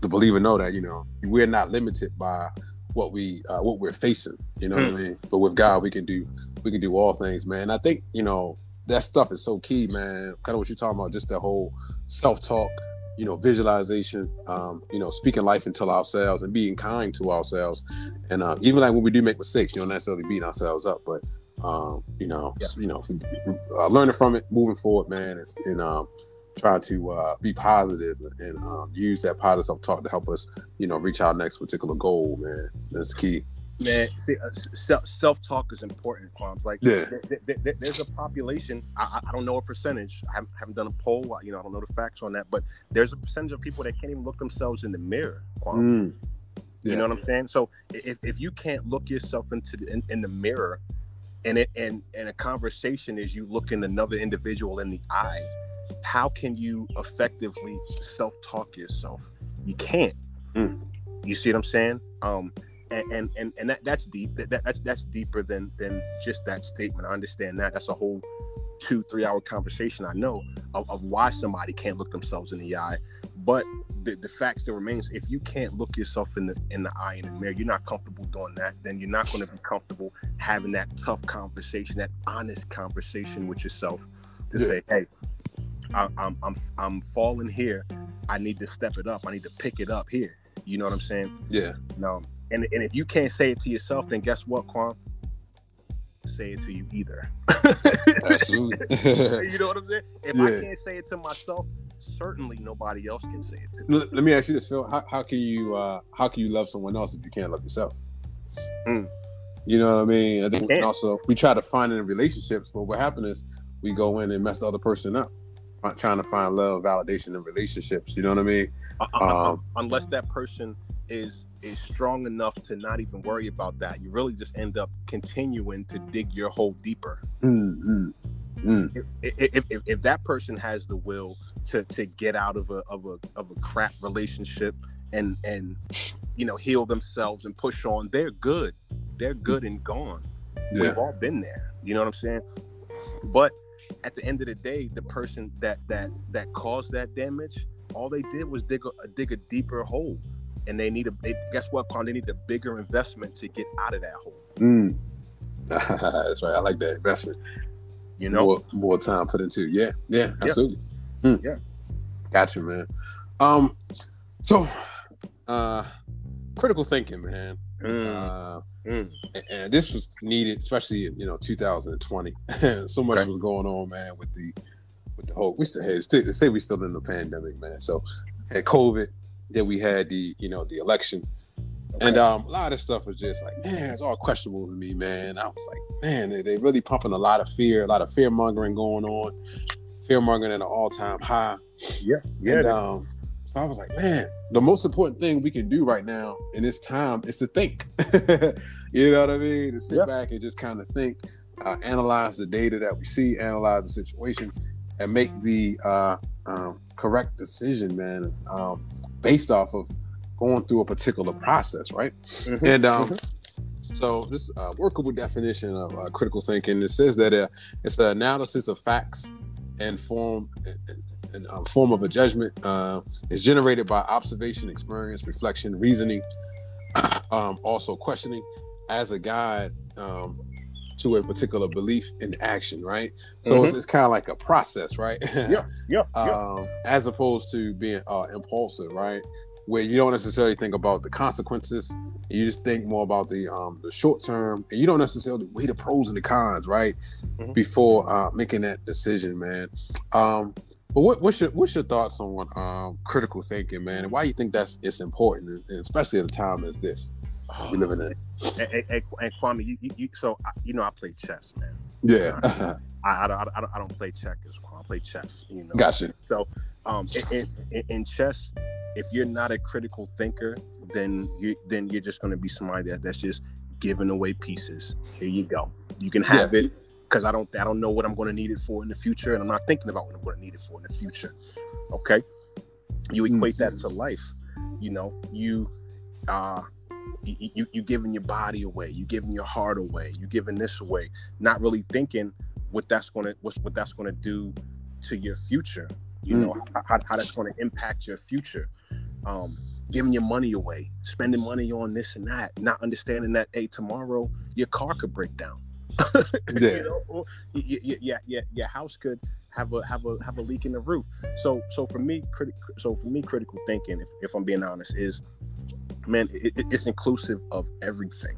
the 0.00 0.08
believer 0.08 0.40
know 0.40 0.58
that, 0.58 0.72
you 0.72 0.80
know, 0.80 1.06
we're 1.22 1.46
not 1.46 1.70
limited 1.70 2.16
by 2.18 2.48
what 2.94 3.12
we 3.12 3.42
uh, 3.48 3.60
what 3.60 3.78
we're 3.78 3.92
facing. 3.92 4.36
You 4.58 4.70
know 4.70 4.76
what 4.76 4.88
I 4.88 4.96
mean? 4.96 5.18
But 5.30 5.38
with 5.38 5.54
God, 5.54 5.82
we 5.82 5.90
can 5.90 6.04
do 6.04 6.26
we 6.62 6.70
can 6.70 6.80
do 6.80 6.96
all 6.96 7.12
things, 7.12 7.46
man. 7.46 7.70
I 7.70 7.78
think 7.78 8.02
you 8.12 8.22
know 8.22 8.58
that 8.86 9.02
stuff 9.02 9.30
is 9.30 9.44
so 9.44 9.58
key, 9.58 9.86
man. 9.86 10.34
Kind 10.42 10.54
of 10.54 10.58
what 10.58 10.68
you're 10.68 10.76
talking 10.76 10.98
about, 10.98 11.12
just 11.12 11.28
the 11.28 11.38
whole 11.38 11.74
self 12.06 12.40
talk, 12.40 12.70
you 13.18 13.26
know, 13.26 13.36
visualization, 13.36 14.30
um, 14.46 14.82
you 14.90 14.98
know, 14.98 15.10
speaking 15.10 15.42
life 15.42 15.66
into 15.66 15.84
ourselves 15.84 16.42
and 16.42 16.52
being 16.52 16.74
kind 16.74 17.14
to 17.16 17.30
ourselves, 17.30 17.84
and 18.30 18.42
uh, 18.42 18.56
even 18.62 18.80
like 18.80 18.92
when 18.92 19.02
we 19.02 19.10
do 19.10 19.20
make 19.22 19.38
mistakes, 19.38 19.74
you 19.74 19.82
don't 19.82 19.88
necessarily 19.88 20.22
beating 20.24 20.44
ourselves 20.44 20.86
up, 20.86 21.02
but 21.04 21.20
um, 21.62 22.02
you 22.18 22.26
know, 22.26 22.54
Yeah. 22.60 22.66
you 22.76 22.86
know, 22.86 23.02
uh, 23.78 23.86
learning 23.88 24.14
from 24.14 24.34
it, 24.36 24.44
moving 24.50 24.76
forward, 24.76 25.08
man, 25.08 25.38
and, 25.38 25.46
and 25.66 25.80
um, 25.80 26.08
trying 26.58 26.80
to 26.82 27.10
uh, 27.10 27.36
be 27.40 27.52
positive 27.52 28.18
and 28.38 28.56
um, 28.58 28.90
use 28.94 29.22
that 29.22 29.38
positive 29.38 29.66
self 29.66 29.80
talk 29.82 30.02
to 30.04 30.10
help 30.10 30.28
us, 30.28 30.46
you 30.78 30.86
know, 30.86 30.96
reach 30.96 31.20
our 31.20 31.34
next 31.34 31.58
particular 31.58 31.94
goal, 31.94 32.38
man. 32.40 32.70
That's 32.90 33.14
key. 33.14 33.44
Man, 33.78 34.08
see, 34.16 34.36
uh, 34.42 34.48
self 35.04 35.42
talk 35.42 35.70
is 35.70 35.82
important, 35.82 36.32
Quams. 36.34 36.64
Like, 36.64 36.78
Yeah. 36.80 37.04
th- 37.04 37.40
th- 37.46 37.62
th- 37.62 37.76
there's 37.78 38.00
a 38.00 38.10
population. 38.12 38.82
I, 38.96 39.20
I 39.26 39.32
don't 39.32 39.44
know 39.44 39.58
a 39.58 39.62
percentage. 39.62 40.22
I 40.30 40.34
haven't, 40.34 40.50
haven't 40.58 40.76
done 40.76 40.86
a 40.86 40.90
poll. 40.92 41.38
You 41.42 41.52
know, 41.52 41.58
I 41.58 41.62
don't 41.62 41.74
know 41.74 41.82
the 41.86 41.92
facts 41.92 42.22
on 42.22 42.32
that. 42.32 42.46
But 42.50 42.64
there's 42.90 43.12
a 43.12 43.16
percentage 43.16 43.52
of 43.52 43.60
people 43.60 43.84
that 43.84 43.92
can't 44.00 44.10
even 44.12 44.24
look 44.24 44.38
themselves 44.38 44.84
in 44.84 44.92
the 44.92 44.98
mirror, 44.98 45.42
Quam. 45.60 46.14
Mm. 46.16 46.28
You 46.84 46.96
know 46.96 47.02
what 47.02 47.18
I'm 47.18 47.24
saying? 47.24 47.48
So 47.48 47.68
if, 47.92 48.16
if 48.22 48.40
you 48.40 48.50
can't 48.52 48.88
look 48.88 49.10
yourself 49.10 49.46
into 49.52 49.76
the, 49.76 49.92
in, 49.92 50.02
in 50.08 50.20
the 50.22 50.28
mirror, 50.28 50.80
and 51.46 51.58
it 51.58 51.70
and 51.76 52.02
and 52.18 52.28
a 52.28 52.32
conversation 52.32 53.18
is 53.18 53.34
you 53.34 53.46
looking 53.46 53.84
another 53.84 54.18
individual 54.18 54.80
in 54.80 54.90
the 54.90 55.00
eye, 55.10 55.40
how 56.02 56.28
can 56.28 56.56
you 56.56 56.86
effectively 56.98 57.78
self 58.00 58.34
talk 58.42 58.76
yourself? 58.76 59.30
You 59.64 59.74
can't. 59.76 60.14
Mm. 60.54 60.82
You 61.24 61.34
see 61.34 61.50
what 61.50 61.56
I'm 61.56 61.62
saying? 61.62 62.00
Um, 62.22 62.52
and 62.90 63.12
and 63.12 63.30
and, 63.38 63.52
and 63.58 63.70
that, 63.70 63.84
that's 63.84 64.04
deep. 64.06 64.34
That, 64.34 64.50
that 64.50 64.64
that's 64.64 64.80
that's 64.80 65.04
deeper 65.04 65.42
than 65.42 65.70
than 65.78 66.02
just 66.24 66.44
that 66.46 66.64
statement. 66.64 67.06
I 67.08 67.12
understand 67.12 67.58
that. 67.60 67.72
That's 67.72 67.88
a 67.88 67.94
whole 67.94 68.20
two 68.80 69.04
three 69.04 69.24
hour 69.24 69.40
conversation. 69.40 70.04
I 70.04 70.12
know 70.14 70.42
of, 70.74 70.90
of 70.90 71.04
why 71.04 71.30
somebody 71.30 71.72
can't 71.72 71.96
look 71.96 72.10
themselves 72.10 72.52
in 72.52 72.58
the 72.58 72.76
eye, 72.76 72.98
but 73.46 73.64
the, 74.02 74.16
the 74.16 74.28
fact 74.28 74.60
still 74.60 74.74
remains: 74.74 75.08
if 75.10 75.30
you 75.30 75.38
can't 75.40 75.72
look 75.78 75.96
yourself 75.96 76.28
in 76.36 76.46
the 76.46 76.56
in 76.70 76.82
the 76.82 76.92
eye 77.00 77.20
in 77.22 77.26
the 77.30 77.40
mirror, 77.40 77.52
you're 77.52 77.66
not 77.66 77.84
comfortable 77.86 78.24
doing 78.24 78.54
that. 78.56 78.74
Then 78.82 78.98
you're 78.98 79.08
not 79.08 79.30
going 79.32 79.46
to 79.46 79.50
be 79.52 79.58
comfortable 79.62 80.12
having 80.38 80.72
that 80.72 80.88
tough 80.98 81.22
conversation, 81.22 81.96
that 81.98 82.10
honest 82.26 82.68
conversation 82.68 83.46
with 83.46 83.62
yourself 83.64 84.06
to 84.50 84.58
Yeah. 84.58 84.66
say, 84.66 84.82
"Hey, 84.88 85.06
I, 85.94 86.08
I'm 86.18 86.36
I'm 86.42 86.56
I'm 86.76 87.00
falling 87.00 87.48
here. 87.48 87.86
I 88.28 88.38
need 88.38 88.58
to 88.58 88.66
step 88.66 88.98
it 88.98 89.06
up. 89.06 89.22
I 89.26 89.30
need 89.30 89.44
to 89.44 89.50
pick 89.58 89.80
it 89.80 89.90
up 89.90 90.08
here." 90.10 90.36
You 90.64 90.78
know 90.78 90.84
what 90.84 90.94
I'm 90.94 91.00
saying? 91.00 91.38
Yeah. 91.48 91.74
No. 91.96 92.20
And 92.50 92.66
and 92.72 92.82
if 92.82 92.94
you 92.94 93.04
can't 93.04 93.30
say 93.30 93.52
it 93.52 93.60
to 93.60 93.70
yourself, 93.70 94.08
then 94.08 94.20
guess 94.20 94.46
what, 94.46 94.66
Quan? 94.66 94.94
Say 96.26 96.52
it 96.54 96.62
to 96.62 96.72
you 96.72 96.84
either. 96.92 97.30
Absolutely. 98.24 98.78
you 99.52 99.58
know 99.58 99.68
what 99.68 99.76
I'm 99.76 99.88
saying? 99.88 100.02
If 100.24 100.36
Yeah. 100.36 100.44
I 100.44 100.60
can't 100.60 100.78
say 100.80 100.96
it 100.98 101.06
to 101.06 101.16
myself, 101.18 101.66
certainly 102.16 102.58
nobody 102.60 103.08
else 103.08 103.22
can 103.22 103.42
say 103.42 103.56
it 103.56 103.72
to 103.74 103.84
me. 103.84 103.98
let, 103.98 104.12
let 104.12 104.24
me 104.24 104.32
ask 104.32 104.48
you 104.48 104.54
this, 104.54 104.68
Phil. 104.68 104.86
How, 104.88 105.04
how 105.10 105.22
can 105.22 105.38
you 105.38 105.74
uh, 105.74 106.00
how 106.14 106.28
can 106.28 106.42
you 106.42 106.48
love 106.48 106.68
someone 106.68 106.96
else 106.96 107.14
if 107.14 107.24
you 107.24 107.30
can't 107.30 107.50
love 107.50 107.62
yourself? 107.62 107.94
Mm. 108.86 109.08
You 109.66 109.78
know 109.78 109.96
what 109.96 110.02
I 110.02 110.04
mean? 110.04 110.44
I 110.44 110.48
think 110.48 110.68
we 110.68 110.80
also 110.80 111.18
we 111.26 111.34
try 111.34 111.54
to 111.54 111.62
find 111.62 111.92
it 111.92 111.96
in 111.96 112.06
relationships, 112.06 112.70
but 112.70 112.82
what 112.82 112.98
happens 112.98 113.26
is 113.26 113.44
we 113.82 113.92
go 113.92 114.20
in 114.20 114.30
and 114.30 114.42
mess 114.42 114.60
the 114.60 114.66
other 114.66 114.78
person 114.78 115.16
up, 115.16 115.30
trying 115.96 116.16
to 116.18 116.22
find 116.22 116.54
love, 116.54 116.82
validation 116.82 117.28
in 117.28 117.42
relationships. 117.42 118.16
You 118.16 118.22
know 118.22 118.30
what 118.30 118.38
I 118.38 118.42
mean? 118.42 118.72
Uh, 119.00 119.06
uh, 119.14 119.18
uh, 119.18 119.50
Um, 119.52 119.64
Unless 119.76 120.06
that 120.06 120.28
person 120.28 120.76
is 121.08 121.46
is 121.62 121.78
strong 121.80 122.26
enough 122.26 122.54
to 122.54 122.76
not 122.76 123.00
even 123.00 123.22
worry 123.22 123.48
about 123.48 123.78
that, 123.80 124.00
you 124.00 124.10
really 124.10 124.34
just 124.34 124.56
end 124.56 124.78
up 124.78 124.90
continuing 125.06 125.84
to 125.86 125.98
dig 125.98 126.32
your 126.32 126.48
hole 126.50 126.76
deeper. 126.82 127.20
Mm, 127.42 127.82
mm, 127.82 128.14
mm. 128.58 129.04
if, 129.22 129.34
if, 129.38 129.64
if, 129.68 129.82
if 129.86 130.02
that 130.02 130.22
person 130.24 130.56
has 130.56 130.86
the 130.86 130.96
will 130.96 131.36
to 131.66 131.84
to 131.84 132.06
get 132.06 132.36
out 132.36 132.56
of 132.56 132.70
a 132.70 132.82
of 132.88 133.06
a 133.06 133.18
of 133.36 133.50
a 133.50 133.60
crap 133.60 133.92
relationship 134.02 134.74
and 135.12 135.36
and 135.44 135.76
you 136.36 136.44
know 136.44 136.56
heal 136.56 136.86
themselves 136.86 137.44
and 137.44 137.56
push 137.56 137.84
on, 137.84 138.08
they're 138.12 138.30
good. 138.30 138.74
They're 139.16 139.34
good 139.34 139.64
and 139.64 139.82
gone. 139.82 140.22
Yeah. 140.72 140.82
We've 140.82 140.98
all 140.98 141.12
been 141.12 141.40
there. 141.40 141.72
You 141.82 141.94
know 141.94 142.00
what 142.00 142.08
I'm 142.08 142.14
saying? 142.14 142.42
But 143.24 143.52
at 144.04 144.14
the 144.16 144.24
end 144.24 144.40
of 144.40 144.48
the 144.48 144.54
day, 144.54 144.88
the 144.92 145.02
person 145.02 145.50
that 145.60 145.78
that 145.88 146.10
that 146.30 146.52
caused 146.52 146.92
that 146.92 147.14
damage, 147.14 147.66
all 147.94 148.08
they 148.08 148.22
did 148.22 148.44
was 148.44 148.62
dig 148.62 148.84
a 148.86 149.08
dig 149.08 149.32
a 149.32 149.36
deeper 149.36 149.82
hole. 149.82 150.18
And 150.68 150.80
they 150.80 150.90
need 150.90 151.06
a 151.06 151.12
they, 151.22 151.34
guess 151.52 151.68
what, 151.70 151.88
Con? 151.88 152.06
They 152.06 152.12
need 152.12 152.28
a 152.28 152.34
bigger 152.34 152.78
investment 152.78 153.36
to 153.36 153.46
get 153.46 153.66
out 153.78 153.94
of 153.94 154.02
that 154.02 154.14
hole. 154.14 154.34
Mm. 154.56 154.96
That's 155.68 156.42
right. 156.42 156.54
I 156.54 156.60
like 156.60 156.78
that 156.80 156.96
investment. 156.96 157.38
You 158.18 158.30
know? 158.30 158.44
more, 158.44 158.64
more 158.72 158.98
time 158.98 159.26
put 159.26 159.40
into. 159.40 159.64
it. 159.64 159.70
Yeah, 159.70 159.92
yeah, 160.08 160.32
absolutely. 160.42 160.78
Mm. 161.26 161.40
Yeah. 161.44 161.56
Gotcha, 162.30 162.60
man. 162.60 162.86
Um, 163.40 163.76
so, 164.42 164.66
uh, 165.48 165.84
critical 166.56 166.84
thinking, 166.84 167.22
man. 167.22 167.58
Mm, 167.82 168.06
Uh, 168.16 168.60
mm. 168.86 169.10
and, 169.34 169.44
and 169.50 169.72
this 169.72 169.92
was 169.92 170.10
needed, 170.22 170.58
especially 170.58 171.06
in 171.06 171.18
you 171.18 171.26
know 171.26 171.36
2020. 171.36 172.32
so 172.88 173.02
much 173.02 173.18
Okay. 173.18 173.28
was 173.30 173.40
going 173.40 173.66
on, 173.66 173.88
man, 173.88 174.16
with 174.16 174.32
the 174.34 174.52
with 175.16 175.26
the 175.26 175.34
whole. 175.34 175.54
We 175.58 175.64
still 175.66 175.82
had 175.82 176.02
still, 176.02 176.22
say 176.32 176.48
we 176.48 176.60
still 176.60 176.82
in 176.84 176.92
the 176.92 177.00
pandemic, 177.00 177.58
man. 177.60 177.80
So 177.80 178.02
had 178.50 178.64
COVID, 178.64 179.08
then 179.50 179.66
we 179.66 179.78
had 179.78 180.08
the 180.08 180.34
you 180.38 180.48
know 180.48 180.64
the 180.64 180.78
election, 180.78 181.26
and 182.00 182.16
um, 182.16 182.44
a 182.46 182.48
lot 182.48 182.72
of 182.72 182.80
stuff 182.80 183.06
was 183.06 183.18
just 183.18 183.44
like, 183.44 183.62
man, 183.64 183.90
it's 183.90 184.00
all 184.00 184.16
questionable 184.16 184.66
to 184.66 184.72
me, 184.72 184.94
man. 184.94 185.36
I 185.38 185.46
was 185.46 185.68
like, 185.68 186.02
man, 186.02 186.30
they, 186.30 186.42
they 186.42 186.56
really 186.56 186.80
pumping 186.80 187.12
a 187.12 187.18
lot 187.18 187.40
of 187.40 187.48
fear, 187.50 187.84
a 187.84 187.86
lot 187.86 188.00
of 188.02 188.12
fear 188.12 188.30
mongering 188.30 188.74
going 188.74 189.04
on, 189.04 189.34
fear 190.06 190.20
mongering 190.20 190.52
at 190.52 190.56
an 190.56 190.62
all 190.62 190.90
time 190.90 191.18
high. 191.20 191.56
Yeah, 192.00 192.16
yeah. 192.40 192.54
And 192.54 192.66
um, 192.66 193.08
so 193.46 193.60
I 193.60 193.64
was 193.64 193.78
like, 193.78 193.94
man, 193.96 194.26
the 194.52 194.60
most 194.60 194.84
important 194.84 195.20
thing 195.20 195.42
we 195.42 195.50
can 195.50 195.68
do 195.68 195.84
right 195.84 196.04
now 196.04 196.36
in 196.54 196.62
this 196.62 196.78
time 196.80 197.22
is 197.26 197.36
to 197.38 197.46
think. 197.46 197.86
you 198.92 199.10
know 199.10 199.20
what 199.20 199.30
I 199.30 199.38
mean? 199.38 199.72
To 199.74 199.80
sit 199.80 199.98
Yeah. 199.98 200.04
back 200.06 200.30
and 200.30 200.40
just 200.40 200.58
kind 200.58 200.80
of 200.80 200.86
think, 200.88 201.18
uh, 201.64 201.76
analyze 201.82 202.36
the 202.36 202.46
data 202.46 202.78
that 202.78 202.96
we 202.96 203.04
see, 203.04 203.38
analyze 203.38 203.84
the 203.84 203.90
situation, 203.90 204.50
and 205.00 205.12
make 205.12 205.32
the 205.40 205.78
uh, 205.84 206.16
um, 206.46 206.80
correct 206.96 207.36
decision, 207.36 207.96
man. 207.96 208.32
Um, 208.50 208.84
based 209.20 209.50
off 209.50 209.74
of 209.74 209.88
going 210.38 210.62
through 210.64 210.80
a 210.80 210.84
particular 210.84 211.32
process, 211.32 211.90
right? 211.92 212.12
Mhm. 212.44 212.62
And 212.62 212.84
um, 212.84 213.08
Mm-hmm. 213.08 213.94
so 213.94 214.26
this 214.26 214.50
uh, 214.56 214.72
workable 214.76 215.10
definition 215.12 215.74
of 215.74 215.96
uh, 215.98 216.10
critical 216.10 216.40
thinking 216.42 216.82
it 216.82 216.88
says 216.90 217.16
that 217.16 217.32
uh, 217.32 217.48
it's 217.84 217.98
an 217.98 218.06
analysis 218.16 218.68
of 218.68 218.78
facts 218.80 219.30
and 219.80 219.98
form 219.98 220.48
and 221.34 221.46
um, 221.48 221.64
form 221.66 221.92
of 221.92 222.02
a 222.02 222.08
judgment 222.08 222.52
uh, 222.64 223.00
is 223.30 223.42
generated 223.42 223.86
by 223.86 224.00
observation, 224.00 224.70
experience, 224.70 225.26
reflection, 225.26 225.78
reasoning, 225.78 226.22
um, 227.30 227.58
also 227.62 227.96
questioning 227.96 228.42
as 228.88 229.10
a 229.10 229.18
guide 229.18 229.72
um, 229.96 230.40
to 230.98 231.16
a 231.16 231.22
particular 231.22 231.68
belief 231.68 232.10
in 232.20 232.34
action, 232.40 232.82
right? 232.82 233.12
So 233.42 233.64
it's, 233.64 233.74
it's 233.74 233.86
kind 233.86 234.04
of 234.04 234.10
like 234.10 234.28
a 234.28 234.34
process, 234.34 234.96
right? 234.98 235.20
Mm-hmm. 235.20 235.52
Yeah, 235.52 235.64
yeah, 235.88 236.02
yeah. 236.14 236.32
um, 236.32 236.66
as 236.84 237.06
opposed 237.06 237.50
to 237.52 237.74
being 237.74 238.02
uh, 238.06 238.26
impulsive, 238.34 238.92
right? 238.92 239.22
Where 239.66 239.82
you 239.82 239.96
don't 239.96 240.12
necessarily 240.12 240.54
think 240.54 240.74
about 240.74 241.02
the 241.02 241.10
consequences, 241.10 241.94
you 242.30 242.44
just 242.44 242.62
think 242.64 242.84
more 242.86 243.02
about 243.02 243.28
the 243.28 243.48
um, 243.52 243.80
the 243.82 243.90
short 243.90 244.22
term, 244.22 244.64
and 244.70 244.80
you 244.80 244.86
don't 244.86 245.00
necessarily 245.00 245.48
weigh 245.52 245.66
the 245.66 245.74
pros 245.74 246.06
and 246.08 246.16
the 246.16 246.20
cons, 246.22 246.68
right, 246.68 246.94
Mhm. 247.38 247.52
before 247.52 248.08
uh, 248.10 248.30
making 248.30 248.60
that 248.62 248.84
decision, 248.84 249.36
man. 249.38 249.68
Um, 250.12 250.54
but 250.94 251.00
what, 251.00 251.20
what's 251.20 251.40
your 251.40 251.50
what's 251.50 251.74
your 251.74 251.82
thoughts 251.82 252.20
on 252.20 252.46
um, 252.54 252.96
critical 253.04 253.42
thinking, 253.42 253.82
man, 253.82 254.04
and 254.04 254.10
why 254.12 254.22
you 254.22 254.32
think 254.32 254.52
that's 254.52 254.78
it's 254.84 255.00
important, 255.00 255.68
especially 255.68 256.20
at 256.20 256.26
a 256.26 256.28
time 256.28 256.62
as 256.62 256.78
this 256.78 257.10
we 257.72 257.76
living 257.78 258.00
in? 258.00 258.12
and, 258.60 258.72
and, 258.72 258.84
and, 258.88 259.02
and 259.20 259.32
Kwame, 259.42 259.64
you, 259.66 259.76
you, 259.80 259.90
you 259.96 260.08
so 260.12 260.38
I- 260.46 260.50
you 260.62 260.74
know 260.74 260.82
I 260.82 260.90
play 260.90 261.12
chess, 261.12 261.52
man. 261.58 261.74
Yeah, 262.04 262.38
I, 263.04 263.24
I, 263.24 263.26
don't- 263.26 263.38
I, 263.56 263.60
don't, 263.60 263.70
I 263.74 263.78
don't 263.78 263.98
play 263.98 264.12
checkers. 264.12 264.60
I 264.78 264.82
play 264.84 265.00
chess. 265.00 265.44
You 265.48 265.64
know. 265.64 265.74
gotcha. 265.76 266.12
So, 266.22 266.46
um, 266.86 267.06
in, 267.32 267.46
in- 267.72 267.84
in 267.88 268.04
chess, 268.04 268.52
if 268.96 269.06
you're 269.12 269.26
not 269.26 269.52
a 269.52 269.58
critical 269.58 270.06
thinker, 270.18 270.56
then 270.92 271.28
you 271.38 271.54
then 271.66 271.88
you're 271.88 272.00
just 272.00 272.20
going 272.20 272.30
to 272.30 272.36
be 272.36 272.48
somebody 272.48 272.90
that, 272.90 273.02
that's 273.02 273.18
just 273.18 273.42
giving 273.78 274.10
away 274.10 274.32
pieces. 274.32 274.96
Here 275.18 275.28
you 275.28 275.44
go. 275.44 275.70
You 275.98 276.10
can 276.10 276.22
have 276.22 276.54
it 276.54 276.72
because 277.02 277.24
I 277.24 277.32
don't 277.32 277.48
I 277.56 277.64
don't 277.64 277.78
know 277.78 277.90
what 277.90 278.04
I'm 278.04 278.14
going 278.14 278.28
to 278.28 278.32
need 278.32 278.50
it 278.50 278.58
for 278.58 278.82
in 278.82 278.88
the 278.88 278.96
future, 278.96 279.34
and 279.34 279.42
I'm 279.42 279.48
not 279.48 279.66
thinking 279.66 279.90
about 279.90 280.06
what 280.06 280.16
I'm 280.16 280.24
going 280.24 280.36
to 280.36 280.42
need 280.42 280.54
it 280.54 280.60
for 280.60 280.78
in 280.78 280.86
the 280.88 280.94
future. 280.94 281.34
Okay. 281.92 282.22
You 283.12 283.24
equate 283.26 283.58
that 283.58 283.78
to 283.78 283.88
life. 283.88 284.32
You 284.80 284.90
know, 284.90 285.20
you 285.32 285.70
uh 286.28 286.62
you, 287.22 287.50
you 287.54 287.66
you 287.72 287.82
giving 287.82 288.12
your 288.12 288.22
body 288.22 288.62
away, 288.62 288.90
you 288.90 289.04
giving 289.04 289.32
your 289.32 289.44
heart 289.44 289.78
away, 289.78 290.12
you 290.18 290.26
giving 290.26 290.54
this 290.54 290.80
away, 290.80 291.10
not 291.38 291.60
really 291.60 291.84
thinking 291.90 292.32
what 292.70 292.88
that's 292.88 293.10
gonna 293.10 293.34
what's 293.42 293.58
what 293.58 293.74
that's 293.74 293.92
gonna 293.92 294.12
do 294.12 294.52
to 295.02 295.16
your 295.16 295.36
future. 295.36 295.88
You 296.22 296.36
know 296.36 296.54
how, 296.74 296.82
how, 296.84 296.98
how 297.08 297.16
that's 297.16 297.30
gonna 297.30 297.52
impact 297.58 298.06
your 298.06 298.16
future. 298.16 298.68
Um, 299.26 299.54
giving 299.90 300.12
your 300.12 300.22
money 300.22 300.52
away, 300.52 300.90
spending 301.02 301.40
money 301.44 301.70
on 301.72 301.92
this 301.94 302.16
and 302.16 302.26
that, 302.28 302.52
not 302.60 302.80
understanding 302.82 303.32
that 303.32 303.48
hey 303.52 303.66
tomorrow 303.66 304.30
your 304.54 304.66
car 304.68 304.94
could 304.94 305.12
break 305.12 305.36
down. 305.36 305.60
Yeah. 306.60 306.76
you 306.76 306.82
know, 306.84 307.02
or 307.08 307.24
y- 307.54 307.62
y- 307.68 307.78
y- 307.84 307.98
yeah, 308.00 308.18
yeah, 308.26 308.40
your 308.54 308.68
house 308.68 308.96
could 308.96 309.18
have 309.50 309.72
a 309.72 309.84
have 309.86 310.04
a 310.06 310.16
have 310.24 310.38
a 310.38 310.42
leak 310.42 310.64
in 310.64 310.72
the 310.72 310.78
roof. 310.80 311.06
So 311.42 311.60
so 311.74 311.86
for 311.86 311.98
me, 311.98 312.22
criti- 312.36 312.52
so 312.78 312.94
for 312.94 313.08
me, 313.08 313.20
critical 313.22 313.58
thinking, 313.66 314.00
if, 314.00 314.08
if 314.22 314.34
I'm 314.34 314.44
being 314.44 314.62
honest, 314.62 314.96
is 314.96 315.22
man, 316.06 316.28
it- 316.32 316.52
it's 316.70 316.86
inclusive 316.86 317.40
of 317.50 317.66
everything. 317.82 318.36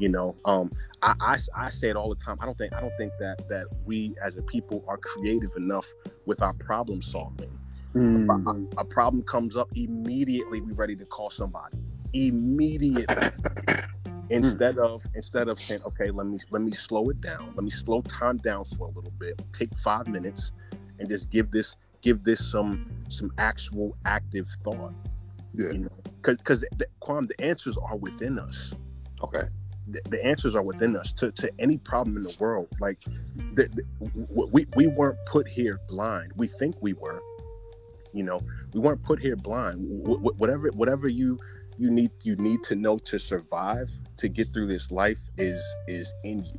You 0.00 0.08
know, 0.08 0.36
um, 0.44 0.72
I, 1.02 1.14
I 1.20 1.38
I 1.54 1.68
say 1.70 1.90
it 1.90 1.96
all 1.96 2.08
the 2.08 2.16
time. 2.16 2.36
I 2.40 2.46
don't 2.46 2.56
think 2.56 2.72
I 2.74 2.80
don't 2.80 2.96
think 2.96 3.12
that 3.20 3.46
that 3.48 3.66
we 3.84 4.14
as 4.22 4.36
a 4.36 4.42
people 4.42 4.84
are 4.88 4.96
creative 4.98 5.54
enough 5.56 5.86
with 6.26 6.40
our 6.42 6.54
problem 6.54 7.02
solving. 7.02 7.58
Mm. 7.94 8.72
A 8.78 8.84
problem 8.84 9.22
comes 9.24 9.56
up 9.56 9.68
immediately. 9.74 10.60
We're 10.60 10.74
ready 10.74 10.96
to 10.96 11.04
call 11.06 11.30
somebody 11.30 11.76
immediately 12.12 13.28
instead 14.30 14.78
of 14.78 15.04
instead 15.14 15.48
of 15.48 15.60
saying 15.60 15.80
okay 15.84 16.10
let 16.10 16.26
me 16.26 16.38
let 16.50 16.62
me 16.62 16.70
slow 16.70 17.08
it 17.10 17.20
down 17.20 17.52
let 17.54 17.64
me 17.64 17.70
slow 17.70 18.00
time 18.02 18.36
down 18.38 18.64
for 18.64 18.86
a 18.88 18.90
little 18.90 19.12
bit 19.18 19.40
take 19.52 19.72
five 19.76 20.06
minutes 20.06 20.52
and 20.98 21.08
just 21.08 21.30
give 21.30 21.50
this 21.50 21.76
give 22.02 22.24
this 22.24 22.44
some 22.50 22.86
some 23.08 23.30
actual 23.38 23.96
active 24.04 24.48
thought 24.62 24.92
Yeah. 25.54 25.72
you 25.72 25.78
know 25.80 25.88
because 26.22 26.64
the, 26.76 26.86
Kwame, 27.02 27.26
the 27.26 27.40
answers 27.42 27.76
are 27.76 27.96
within 27.96 28.38
us 28.38 28.72
Okay. 29.22 29.42
the, 29.88 30.00
the 30.10 30.24
answers 30.24 30.54
are 30.54 30.62
within 30.62 30.96
us 30.96 31.12
to, 31.14 31.30
to 31.32 31.50
any 31.58 31.78
problem 31.78 32.16
in 32.16 32.22
the 32.22 32.36
world 32.38 32.68
like 32.80 33.02
the, 33.54 33.66
the, 33.68 34.46
we, 34.52 34.66
we 34.76 34.86
weren't 34.86 35.18
put 35.26 35.48
here 35.48 35.80
blind 35.88 36.32
we 36.36 36.46
think 36.46 36.76
we 36.80 36.92
were 36.94 37.20
you 38.18 38.24
know 38.24 38.40
we 38.74 38.80
weren't 38.80 39.02
put 39.04 39.20
here 39.20 39.36
blind. 39.36 39.78
Wh- 40.04 40.18
wh- 40.18 40.40
whatever 40.40 40.68
whatever 40.70 41.06
you 41.08 41.38
you 41.78 41.88
need 41.88 42.10
you 42.24 42.34
need 42.34 42.64
to 42.64 42.74
know 42.74 42.98
to 42.98 43.16
survive 43.16 43.88
to 44.16 44.28
get 44.28 44.52
through 44.52 44.66
this 44.66 44.90
life 44.90 45.20
is 45.38 45.62
is 45.86 46.12
in 46.24 46.42
you. 46.42 46.58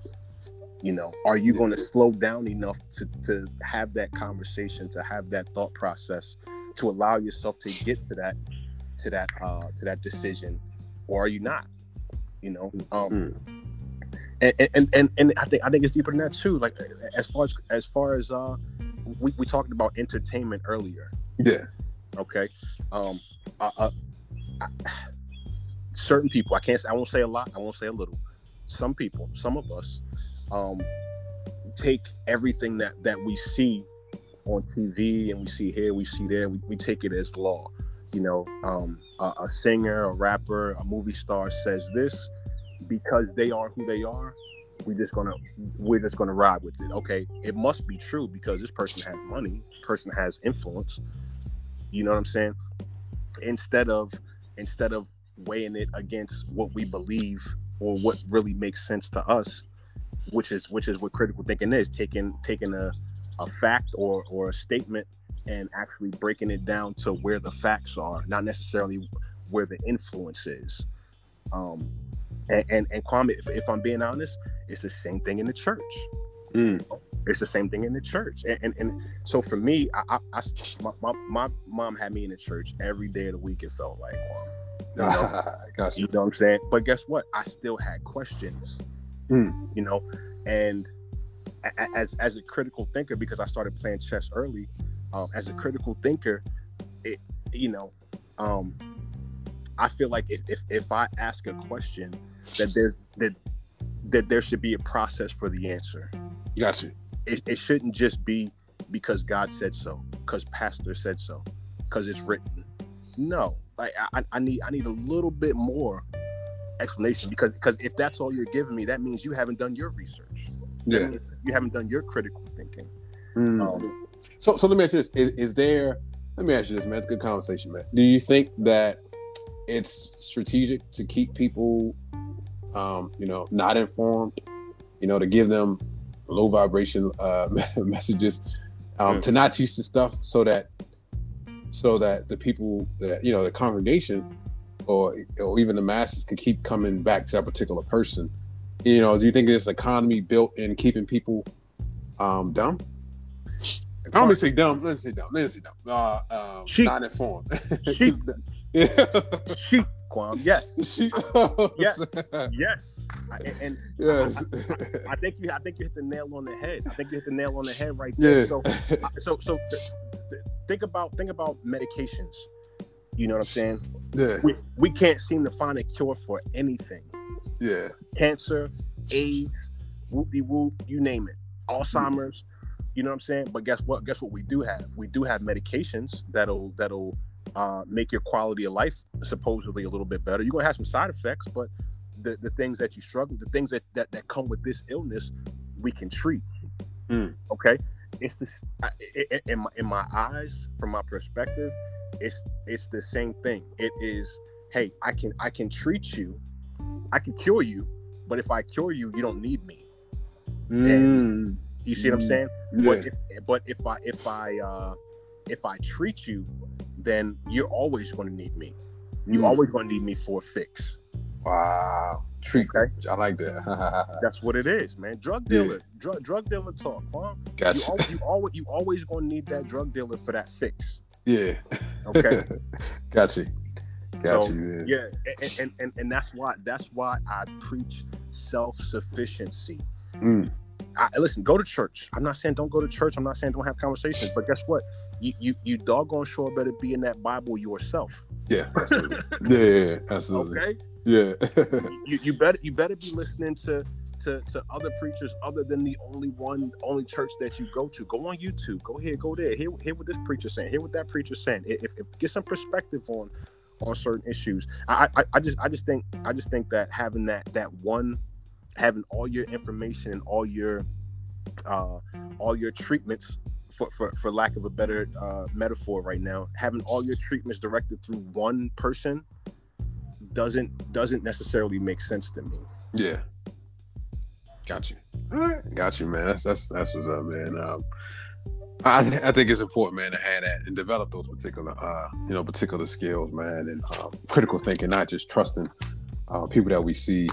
You 0.82 0.94
know 0.94 1.12
are 1.26 1.36
you 1.38 1.54
going 1.54 1.72
to 1.72 1.78
slow 1.78 2.12
down 2.12 2.48
enough 2.48 2.78
to 2.92 3.06
to 3.24 3.46
have 3.62 3.94
that 3.96 4.12
conversation 4.14 4.90
to 4.92 5.04
have 5.04 5.30
that 5.32 5.50
thought 5.54 5.74
process 5.74 6.38
to 6.78 6.90
allow 6.90 7.18
yourself 7.18 7.60
to 7.60 7.70
get 7.84 7.98
to 8.08 8.16
that 8.16 8.38
to 9.00 9.10
that 9.10 9.30
uh 9.42 9.64
to 9.76 9.84
that 9.84 10.02
decision 10.02 10.58
or 11.10 11.24
are 11.26 11.28
you 11.28 11.42
not? 11.42 11.68
You 12.42 12.52
know 12.52 12.72
um 12.94 13.10
Mm. 13.10 13.38
and, 14.42 14.70
and 14.74 14.96
and 14.96 15.10
and 15.18 15.34
i 15.36 15.44
think 15.44 15.62
i 15.66 15.70
think 15.70 15.84
it's 15.84 15.92
deeper 15.94 16.12
than 16.12 16.20
that 16.22 16.32
too. 16.32 16.58
Like 16.58 16.76
as 17.18 17.28
far 17.28 17.44
as 17.44 17.54
as 17.70 17.86
far 17.86 18.16
as 18.16 18.32
uh 18.32 18.56
we, 19.20 19.34
we 19.38 19.46
talked 19.46 19.74
about 19.74 19.92
entertainment 19.98 20.62
earlier 20.66 21.12
Yeah. 21.40 21.64
okay. 22.18 22.50
Um 22.92 23.20
uh, 23.60 23.72
uh, 23.78 23.92
I, 24.62 24.68
certain 25.94 26.30
people 26.30 26.56
i 26.56 26.60
can't 26.60 26.80
i 26.90 26.94
won't 26.94 27.10
say 27.10 27.22
a 27.22 27.28
lot 27.28 27.50
i 27.56 27.60
won't 27.60 27.76
say 27.76 27.88
a 27.88 27.92
little. 27.92 28.20
Some 28.68 28.94
people 28.94 29.30
some 29.34 29.58
of 29.58 29.72
us 29.72 30.02
um 30.52 30.80
take 31.76 32.02
everything 32.28 32.78
that 32.80 33.02
that 33.04 33.20
we 33.24 33.36
see 33.36 33.84
on 34.46 34.64
tv 34.64 35.32
and 35.32 35.40
we 35.40 35.46
see 35.48 35.72
here 35.72 35.94
we 35.94 36.06
see 36.06 36.28
there 36.28 36.50
we, 36.50 36.60
we 36.68 36.76
take 36.76 37.04
it 37.04 37.14
as 37.14 37.36
law. 37.36 37.68
You 38.14 38.22
know 38.22 38.46
um 38.64 39.00
a, 39.20 39.34
a 39.44 39.50
singer 39.50 40.04
a 40.06 40.14
rapper 40.14 40.74
a 40.74 40.84
movie 40.84 41.14
star 41.14 41.50
says 41.50 41.90
this 41.96 42.30
because 42.88 43.28
they 43.36 43.52
are 43.52 43.70
who 43.70 43.86
they 43.86 44.04
are 44.04 44.34
we 44.86 44.96
just 44.96 45.14
gonna 45.14 45.34
we're 45.78 46.00
just 46.00 46.16
gonna 46.16 46.34
ride 46.34 46.62
with 46.64 46.76
it. 46.82 46.92
Okay 46.92 47.28
it 47.44 47.56
must 47.56 47.88
be 47.88 47.98
true 47.98 48.28
because 48.28 48.62
this 48.62 48.72
person 48.72 49.02
has 49.02 49.16
money 49.28 49.62
person 49.84 50.12
has 50.12 50.40
influence 50.44 51.00
you 51.92 52.04
know 52.04 52.12
what 52.12 52.18
i'm 52.18 52.26
saying? 52.26 52.54
Instead 53.42 53.90
of 53.90 54.12
instead 54.58 54.94
of 54.94 55.08
weighing 55.46 55.76
it 55.76 55.90
against 55.94 56.48
what 56.50 56.74
we 56.74 56.84
believe 56.84 57.46
or 57.80 57.98
what 58.00 58.22
really 58.30 58.54
makes 58.54 58.86
sense 58.86 59.10
to 59.10 59.26
us 59.28 59.64
which 60.32 60.52
is 60.52 60.70
which 60.70 60.88
is 60.88 61.00
what 61.00 61.12
critical 61.12 61.44
thinking 61.44 61.74
is 61.74 61.88
taking 61.90 62.38
taking 62.44 62.74
a, 62.74 62.92
a 63.40 63.48
fact 63.62 63.90
or 63.96 64.24
or 64.30 64.50
a 64.50 64.54
statement 64.54 65.08
and 65.48 65.70
actually 65.74 66.10
breaking 66.10 66.52
it 66.52 66.66
down 66.66 66.94
to 66.94 67.14
where 67.14 67.40
the 67.40 67.52
facts 67.52 67.98
are 67.98 68.24
not 68.28 68.44
necessarily 68.44 69.10
where 69.50 69.66
the 69.66 69.78
influence 69.88 70.46
is. 70.46 70.86
Um 71.52 71.90
and 72.50 72.66
and, 72.70 72.88
and 72.92 73.04
Kwame, 73.06 73.32
if, 73.32 73.50
if 73.50 73.68
i'm 73.70 73.82
being 73.82 74.02
honest 74.02 74.38
it's 74.68 74.82
the 74.82 74.90
same 74.90 75.20
thing 75.22 75.40
in 75.40 75.46
the 75.46 75.54
church. 75.54 75.82
Mm. 76.54 76.82
It's 77.30 77.40
the 77.40 77.46
same 77.46 77.70
thing 77.70 77.84
in 77.84 77.94
the 77.94 78.02
church 78.02 78.44
and 78.48 78.58
and, 78.64 78.74
and 78.78 79.02
so 79.24 79.42
for 79.42 79.58
me 79.58 79.90
I, 79.94 80.16
I, 80.16 80.20
I 80.34 80.42
my, 80.82 80.92
my, 81.02 81.14
my 81.30 81.50
mom 81.68 81.96
had 81.96 82.14
me 82.14 82.24
in 82.24 82.32
the 82.32 82.38
church 82.38 82.74
every 82.82 83.08
day 83.08 83.28
of 83.28 83.34
the 83.34 83.38
week 83.38 83.64
it 83.64 83.72
felt 83.72 84.00
like 84.00 84.16
you 84.96 85.04
know? 85.04 85.42
gotcha. 85.78 86.00
You 86.00 86.08
know 86.12 86.20
what 86.22 86.28
I'm 86.28 86.34
saying? 86.34 86.60
But 86.70 86.84
guess 86.84 87.04
what? 87.08 87.26
I 87.34 87.44
still 87.44 87.78
had 87.78 88.04
questions. 88.04 88.78
Hmm. 89.30 89.66
You 89.76 89.84
know, 89.84 90.04
and 90.46 90.88
as 91.96 92.16
as 92.16 92.36
a 92.38 92.42
critical 92.42 92.90
thinker, 92.94 93.16
because 93.16 93.40
I 93.40 93.46
started 93.46 93.80
playing 93.80 94.00
chess 94.00 94.30
early, 94.34 94.68
um, 95.14 95.28
as 95.36 95.48
a 95.48 95.54
critical 95.54 95.98
thinker, 96.02 96.42
it 97.04 97.20
you 97.54 97.70
know, 97.70 97.92
um, 98.38 98.74
I 99.78 99.88
feel 99.88 100.10
like 100.10 100.26
if, 100.30 100.42
if 100.48 100.62
if 100.70 100.92
I 100.92 101.08
ask 101.20 101.46
a 101.48 101.54
question, 101.54 102.14
that 102.58 102.74
there 102.74 102.96
that 103.18 103.36
that 104.06 104.30
there 104.30 104.42
should 104.42 104.62
be 104.62 104.74
a 104.74 104.80
process 104.80 105.32
for 105.32 105.50
the 105.50 105.70
answer. 105.70 106.10
You 106.56 106.62
got 106.62 106.74
Gotcha. 106.74 106.92
It, 107.30 107.42
it 107.48 107.58
shouldn't 107.58 107.94
just 107.94 108.24
be 108.26 108.52
because 108.92 109.24
God 109.24 109.54
said 109.54 109.76
so, 109.76 110.04
because 110.26 110.44
Pastor 110.46 110.96
said 110.96 111.22
so, 111.22 111.44
because 111.78 112.08
it's 112.08 112.22
written. 112.22 112.64
No, 113.18 113.56
like 113.78 113.92
I, 114.14 114.24
I 114.32 114.40
need 114.40 114.62
I 114.66 114.72
need 114.72 114.86
a 114.86 114.92
little 114.92 115.32
bit 115.32 115.56
more 115.56 116.04
explanation 116.80 117.30
because 117.30 117.52
because 117.52 117.78
if 117.80 117.96
that's 117.98 118.20
all 118.20 118.34
you're 118.34 118.46
giving 118.46 118.76
me, 118.76 118.86
that 118.86 119.02
means 119.02 119.24
you 119.24 119.32
haven't 119.32 119.60
done 119.60 119.76
your 119.76 119.90
research. 119.90 120.50
Yeah. 120.86 121.12
you 121.46 121.54
haven't 121.54 121.74
done 121.74 121.88
your 121.88 122.02
critical 122.02 122.42
thinking. 122.42 122.90
Mm. 123.36 123.62
Um, 123.62 124.00
So, 124.40 124.56
so 124.56 124.68
let 124.68 124.78
me 124.78 124.86
ask 124.86 124.94
you 124.94 125.00
this: 125.00 125.10
is, 125.14 125.32
is 125.32 125.54
there? 125.54 125.98
Let 126.36 126.46
me 126.46 126.54
ask 126.54 126.70
you 126.70 126.78
this, 126.78 126.86
man. 126.86 126.98
It's 126.98 127.08
a 127.08 127.10
good 127.10 127.22
conversation, 127.22 127.72
man. 127.72 127.84
Do 127.94 128.02
you 128.02 128.20
think 128.20 128.50
that 128.60 129.02
it's 129.68 130.12
strategic 130.18 130.90
to 130.92 131.04
keep 131.04 131.34
people, 131.36 131.96
um, 132.74 133.12
you 133.20 133.28
know, 133.28 133.48
not 133.52 133.78
informed? 133.78 134.40
You 135.02 135.08
know, 135.08 135.20
to 135.20 135.28
give 135.28 135.50
them 135.50 135.78
low 136.30 136.48
vibration 136.50 137.12
uh, 137.20 137.50
messages, 137.78 138.42
um, 139.00 139.18
Mm. 139.18 139.22
to 139.24 139.32
not 139.32 139.54
teach 139.54 139.76
the 139.76 139.84
stuff 139.84 140.14
so 140.14 140.44
that 140.44 140.70
so 141.72 141.98
that 142.00 142.28
the 142.30 142.36
people 142.38 142.88
that 143.00 143.24
you 143.24 143.32
know 143.32 143.44
the 143.44 143.52
congregation 143.52 144.38
or 144.88 145.16
or 145.40 145.60
even 145.60 145.76
the 145.76 145.82
masses 145.82 146.24
can 146.24 146.36
keep 146.38 146.64
coming 146.64 147.02
back 147.04 147.28
to 147.28 147.36
that 147.38 147.46
particular 147.46 147.84
person. 147.84 148.30
You 148.84 149.02
know, 149.02 149.18
do 149.20 149.26
you 149.26 149.32
think 149.32 149.48
this 149.48 149.68
economy 149.68 150.22
built 150.22 150.58
in 150.58 150.76
keeping 150.76 151.06
people 151.06 151.44
um, 152.18 152.54
dumb? 152.54 152.80
I 154.06 154.12
don't 154.12 154.24
mean 154.24 154.30
to 154.30 154.36
say 154.38 154.52
dumb. 154.52 154.84
Let 154.84 154.94
me 154.94 154.98
say 154.98 155.12
dumb. 155.12 155.28
Let 155.32 155.44
me 155.44 155.48
say 155.50 155.60
dumb. 155.60 155.74
Uh, 155.86 156.20
um, 156.32 156.86
not 156.86 157.04
informed. 157.04 157.48
Sheep. 157.96 158.16
yeah. 158.74 159.16
Quam. 160.10 160.40
Yes, 160.44 160.76
Sheep. 160.96 161.14
Oh, 161.36 161.72
yes. 161.78 162.00
yes. 162.52 163.00
I, 163.32 163.38
and 163.62 163.78
yes. 164.00 164.44
I 165.08 165.16
think 165.16 165.36
you, 165.40 165.50
I 165.52 165.60
think 165.60 165.80
you 165.80 165.86
hit 165.86 165.96
the 165.96 166.02
nail 166.02 166.28
on 166.34 166.46
the 166.46 166.56
head. 166.58 166.84
I 166.90 166.94
think 166.96 167.12
you 167.12 167.18
hit 167.20 167.26
the 167.26 167.32
nail 167.32 167.58
on 167.58 167.64
the 167.66 167.74
head 167.74 167.98
right 167.98 168.14
there. 168.18 168.42
yeah. 168.42 168.46
So, 168.48 168.62
so, 169.20 169.38
so 169.40 169.58
th- 169.70 169.92
th- 170.30 170.42
think 170.68 170.82
about, 170.84 171.16
think 171.18 171.30
about 171.30 171.58
medications. 171.66 172.34
You 173.16 173.28
know 173.28 173.36
what 173.36 173.42
I'm 173.42 173.46
saying? 173.46 173.80
yeah. 174.16 174.38
We, 174.44 174.56
we 174.78 174.90
can't 174.90 175.20
seem 175.20 175.44
to 175.46 175.52
find 175.52 175.78
a 175.78 175.84
cure 175.84 176.16
for 176.16 176.42
anything. 176.54 177.04
Yeah. 177.60 177.90
Cancer, 178.18 178.70
AIDS, 179.12 179.70
whoop 180.10 180.32
de 180.32 180.42
whoop, 180.42 180.74
you 180.88 181.02
name 181.02 181.28
it. 181.30 181.36
Alzheimer's. 181.70 182.44
You 182.96 183.04
know 183.04 183.10
what 183.12 183.16
I'm 183.16 183.20
saying? 183.22 183.48
But 183.52 183.64
guess 183.64 183.82
what? 183.82 184.04
Guess 184.04 184.22
what 184.22 184.32
we 184.32 184.42
do 184.42 184.62
have? 184.62 184.86
We 184.96 185.08
do 185.08 185.24
have 185.24 185.42
medications 185.42 186.24
that'll 186.32 186.74
that'll 186.78 187.18
uh, 187.56 187.84
make 187.88 188.12
your 188.12 188.22
quality 188.22 188.66
of 188.66 188.74
life 188.74 188.96
supposedly 189.24 189.84
a 189.84 189.90
little 189.90 190.06
bit 190.06 190.24
better. 190.24 190.44
You're 190.44 190.52
gonna 190.52 190.66
have 190.66 190.76
some 190.76 190.86
side 190.86 191.10
effects, 191.10 191.48
but 191.48 191.70
the, 192.22 192.38
the 192.42 192.50
things 192.52 192.78
that 192.80 192.96
you 192.96 193.02
struggle, 193.02 193.38
the 193.40 193.50
things 193.50 193.72
that, 193.72 193.84
that 193.94 194.12
that 194.12 194.28
come 194.28 194.48
with 194.48 194.64
this 194.64 194.84
illness, 194.90 195.32
we 195.80 195.92
can 195.92 196.10
treat. 196.10 196.42
Mm. 197.10 197.34
Okay, 197.52 197.78
it's 198.20 198.36
this 198.36 198.62
I- 198.84 198.90
in 199.48 199.60
my 199.60 199.70
in 199.78 199.86
my 199.86 200.06
eyes, 200.14 200.70
from 200.80 200.92
my 200.92 201.02
perspective, 201.08 201.72
it's 202.20 202.44
it's 202.68 202.88
the 202.88 203.02
same 203.02 203.34
thing. 203.44 203.64
It 203.78 203.92
is, 204.02 204.30
hey, 204.72 204.92
I 205.02 205.12
can 205.14 205.32
I 205.40 205.50
can 205.50 205.70
treat 205.70 206.18
you, 206.18 206.40
I 207.12 207.20
can 207.20 207.34
cure 207.34 207.62
you, 207.62 207.88
but 208.28 208.40
if 208.40 208.52
I 208.52 208.62
cure 208.62 208.92
you, 208.92 209.12
you 209.16 209.22
don't 209.22 209.42
need 209.42 209.66
me. 209.66 209.86
Mm. 210.70 211.56
You 211.86 211.96
see 211.96 212.12
what 212.12 212.22
I'm 212.22 212.28
saying? 212.28 212.50
Yeah. 212.74 212.86
But 212.86 213.06
if, 213.08 213.46
but 213.48 213.62
if 213.66 213.88
I 213.88 213.98
if 214.04 214.28
I 214.28 214.60
uh 214.60 214.94
if 215.50 215.66
I 215.66 215.78
treat 215.78 216.28
you, 216.28 216.46
then 217.04 217.38
you're 217.50 217.68
always 217.68 218.12
going 218.12 218.28
to 218.28 218.34
need 218.34 218.56
me. 218.58 218.74
You're 219.26 219.44
Mm. 219.44 219.48
always 219.48 219.70
going 219.70 219.88
to 219.88 219.94
need 219.94 220.04
me 220.04 220.16
for 220.16 220.40
a 220.40 220.42
fix. 220.42 220.98
Wow. 221.46 222.26
Treat. 222.42 222.68
Okay. 222.76 222.92
I 223.10 223.16
like 223.16 223.38
that. 223.38 224.18
That's 224.22 224.42
what 224.42 224.56
it 224.56 224.66
is, 224.68 224.98
man. 224.98 225.18
Drug 225.20 225.46
Yeah. 225.50 225.64
dealer, 225.64 225.82
drug 225.98 226.24
drug 226.24 226.50
dealer 226.50 226.72
talk, 226.72 227.04
huh? 227.14 227.34
You 227.46 227.54
gotcha. 227.58 227.86
always, 227.88 228.10
you 228.10 228.18
always 228.24 228.56
you 228.56 228.66
always 228.68 229.04
going 229.04 229.30
to 229.30 229.36
need 229.36 229.46
that 229.48 229.68
drug 229.68 229.94
dealer 229.94 230.18
for 230.18 230.32
that 230.32 230.50
fix. 230.50 231.00
Yeah. 231.26 231.54
Okay. 232.06 232.42
gotcha. 233.12 233.46
Gotcha. 234.22 234.48
So, 234.48 234.54
man. 234.54 234.86
yeah, 234.88 235.08
and, 235.26 235.60
and 235.62 235.72
and 235.80 235.94
and 235.98 236.12
that's 236.12 236.34
why 236.34 236.54
that's 236.64 236.88
why 236.94 237.18
I 237.28 237.44
preach 237.60 238.04
self 238.32 238.76
sufficiency. 238.78 239.80
Mm. 240.16 240.50
I, 240.98 241.08
listen, 241.18 241.44
go 241.44 241.58
to 241.58 241.64
church. 241.64 242.10
I'm 242.14 242.24
not 242.24 242.36
saying 242.36 242.56
don't 242.56 242.70
go 242.72 242.82
to 242.82 242.88
church. 242.88 243.16
I'm 243.18 243.24
not 243.24 243.38
saying 243.38 243.54
don't 243.54 243.66
have 243.66 243.78
conversations. 243.78 244.32
But 244.36 244.48
guess 244.48 244.62
what? 244.68 244.84
You 245.20 245.34
you 245.40 245.56
you 245.64 245.78
doggone 245.78 246.26
sure 246.26 246.52
better 246.56 246.72
be 246.80 246.94
in 246.94 247.02
that 247.02 247.22
Bible 247.22 247.58
yourself. 247.58 248.24
Yeah. 248.48 248.70
Absolutely. 248.78 249.18
yeah. 249.50 249.90
yeah, 249.90 249.98
Absolutely. 250.10 250.60
Okay. 250.60 250.82
Yeah. 251.06 251.34
You 252.06 252.20
you 252.24 252.34
better 252.34 252.58
you 252.62 252.72
better 252.72 252.96
be 252.96 253.12
listening 253.12 253.56
to 253.56 253.84
to 254.24 254.42
to 254.52 254.64
other 254.70 254.90
preachers 255.00 255.34
other 255.44 255.64
than 255.64 255.84
the 255.84 255.98
only 256.14 256.30
one 256.30 256.72
only 256.84 257.04
church 257.04 257.30
that 257.40 257.60
you 257.60 257.68
go 257.74 257.88
to. 257.88 258.06
Go 258.06 258.28
on 258.28 258.38
YouTube. 258.38 258.82
Go 258.84 258.98
here. 258.98 259.16
Go 259.16 259.36
there. 259.36 259.56
Hear 259.56 259.70
hear 259.82 259.96
what 259.96 260.08
this 260.08 260.18
preacher 260.26 260.50
saying. 260.50 260.72
Hear 260.72 260.82
what 260.82 260.92
that 260.94 261.08
preacher 261.08 261.36
saying. 261.36 261.64
If, 261.66 261.94
if 261.98 262.06
get 262.18 262.32
some 262.32 262.44
perspective 262.44 263.04
on 263.08 263.30
on 263.82 263.96
certain 263.96 264.30
issues. 264.30 264.68
I, 264.88 265.08
I 265.16 265.24
I 265.34 265.40
just 265.40 265.60
I 265.60 265.70
just 265.70 265.86
think 265.86 266.04
I 266.26 266.34
just 266.34 266.50
think 266.50 266.70
that 266.70 266.92
having 266.92 267.26
that 267.28 267.46
that 267.54 267.72
one 267.76 268.20
having 268.76 269.04
all 269.10 269.28
your 269.28 269.46
information 269.46 270.12
and 270.14 270.22
all 270.26 270.46
your 270.46 270.86
uh 271.66 272.00
all 272.40 272.56
your 272.56 272.72
treatments 272.72 273.38
for 273.72 273.90
for, 273.92 274.12
for 274.14 274.32
lack 274.32 274.56
of 274.56 274.66
a 274.66 274.70
better 274.70 275.10
uh 275.20 275.46
metaphor 275.54 276.02
right 276.02 276.22
now 276.22 276.48
having 276.56 276.82
all 276.82 277.04
your 277.04 277.16
treatments 277.16 277.60
directed 277.60 278.04
through 278.04 278.20
one 278.34 278.70
person 278.76 279.24
doesn't 280.34 280.92
doesn't 280.92 281.24
necessarily 281.24 281.80
make 281.80 282.00
sense 282.02 282.32
to 282.32 282.42
me 282.42 282.60
yeah. 282.94 283.20
Got 284.68 284.90
you. 284.90 284.98
All 285.32 285.40
right. 285.40 285.76
Got 285.76 286.00
you, 286.00 286.08
man. 286.08 286.28
That's 286.28 286.44
that's 286.44 286.70
that's 286.70 286.94
what's 286.94 287.08
up, 287.08 287.24
man. 287.24 287.60
Um, 287.60 287.84
I, 288.86 289.04
th- 289.04 289.22
I 289.22 289.32
think 289.32 289.50
it's 289.50 289.60
important, 289.60 290.02
man, 290.02 290.12
to 290.12 290.18
have 290.18 290.44
that 290.44 290.60
and 290.66 290.76
develop 290.76 291.12
those 291.12 291.28
particular, 291.28 291.78
uh, 291.84 292.08
you 292.28 292.34
know, 292.34 292.46
particular 292.46 292.88
skills, 292.88 293.30
man, 293.34 293.68
and 293.68 293.84
um, 294.00 294.12
critical 294.30 294.58
thinking, 294.58 294.90
not 294.90 295.10
just 295.10 295.30
trusting 295.30 295.70
uh, 296.30 296.48
people 296.48 296.70
that 296.70 296.82
we 296.82 296.94
see, 296.94 297.28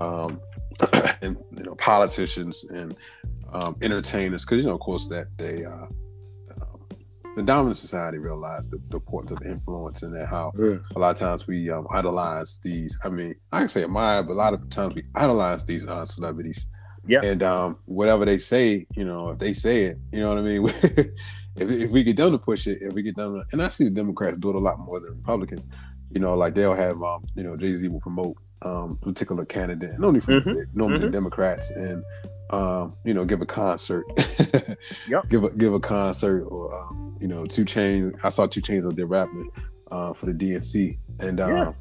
um, 0.00 0.40
and 1.22 1.36
you 1.56 1.62
know, 1.62 1.74
politicians 1.76 2.64
and 2.64 2.96
um, 3.52 3.76
entertainers, 3.82 4.44
because 4.44 4.58
you 4.58 4.64
know, 4.64 4.74
of 4.74 4.80
course, 4.80 5.08
that 5.08 5.26
they, 5.36 5.64
uh, 5.64 5.86
um, 6.62 6.80
the 7.36 7.42
dominant 7.42 7.76
society 7.76 8.18
realized 8.18 8.70
the, 8.70 8.78
the 8.88 8.96
importance 8.96 9.32
of 9.32 9.38
influence 9.46 10.02
and 10.02 10.14
that 10.16 10.26
how 10.26 10.52
a 10.96 10.98
lot 10.98 11.10
of 11.10 11.16
times 11.18 11.46
we 11.46 11.70
um, 11.70 11.86
idolize 11.90 12.58
these. 12.62 12.98
I 13.04 13.08
mean, 13.08 13.34
I 13.52 13.60
can 13.60 13.68
say 13.68 13.84
admire, 13.84 14.22
but 14.22 14.32
a 14.32 14.34
lot 14.34 14.54
of 14.54 14.68
times 14.70 14.94
we 14.94 15.02
idolize 15.14 15.64
these 15.64 15.86
uh, 15.86 16.04
celebrities. 16.04 16.66
Yeah. 17.06 17.22
And 17.24 17.42
um, 17.42 17.78
whatever 17.86 18.24
they 18.24 18.38
say, 18.38 18.86
you 18.94 19.04
know, 19.04 19.30
if 19.30 19.38
they 19.38 19.54
say 19.54 19.84
it, 19.84 19.98
you 20.12 20.20
know 20.20 20.28
what 20.28 20.38
I 20.38 20.42
mean. 20.42 20.66
if, 21.56 21.70
if 21.70 21.90
we 21.90 22.04
get 22.04 22.16
them 22.18 22.32
to 22.32 22.38
push 22.38 22.66
it, 22.66 22.78
if 22.82 22.92
we 22.92 23.02
get 23.02 23.16
them, 23.16 23.34
to, 23.40 23.44
and 23.52 23.62
I 23.62 23.68
see 23.68 23.84
the 23.84 23.90
Democrats 23.90 24.36
do 24.36 24.50
it 24.50 24.54
a 24.56 24.58
lot 24.58 24.78
more 24.78 25.00
than 25.00 25.16
Republicans. 25.16 25.66
You 26.12 26.20
know, 26.20 26.34
like 26.34 26.54
they'll 26.54 26.74
have, 26.74 27.02
um, 27.02 27.24
you 27.34 27.42
know, 27.42 27.56
Jay 27.56 27.72
Z 27.72 27.88
will 27.88 28.00
promote 28.00 28.36
um, 28.62 28.98
a 29.00 29.06
particular 29.06 29.44
candidate, 29.46 29.98
normally 29.98 30.20
from 30.20 30.40
Mhm. 30.40 30.76
normally 30.76 31.08
Mhm. 31.08 31.12
Democrats, 31.12 31.70
and 31.70 32.04
um, 32.52 32.94
you 33.04 33.14
know, 33.14 33.24
give 33.24 33.40
a 33.40 33.46
concert. 33.46 34.04
Yep. 35.08 35.28
Give 35.28 35.44
a 35.44 35.50
give 35.56 35.74
a 35.74 35.80
concert 35.80 36.44
or 36.44 36.74
um, 36.74 37.16
you 37.20 37.28
know, 37.28 37.44
2 37.44 37.64
Chainz. 37.64 38.18
I 38.24 38.30
saw 38.30 38.46
2 38.46 38.62
Chainz 38.62 38.88
up 38.88 38.96
there 38.96 39.06
rapping 39.06 39.50
uh, 39.90 40.14
for 40.14 40.26
the 40.26 40.32
DNC, 40.32 40.98
and 41.20 41.38
uh, 41.38 41.46
Yeah. 41.48 41.72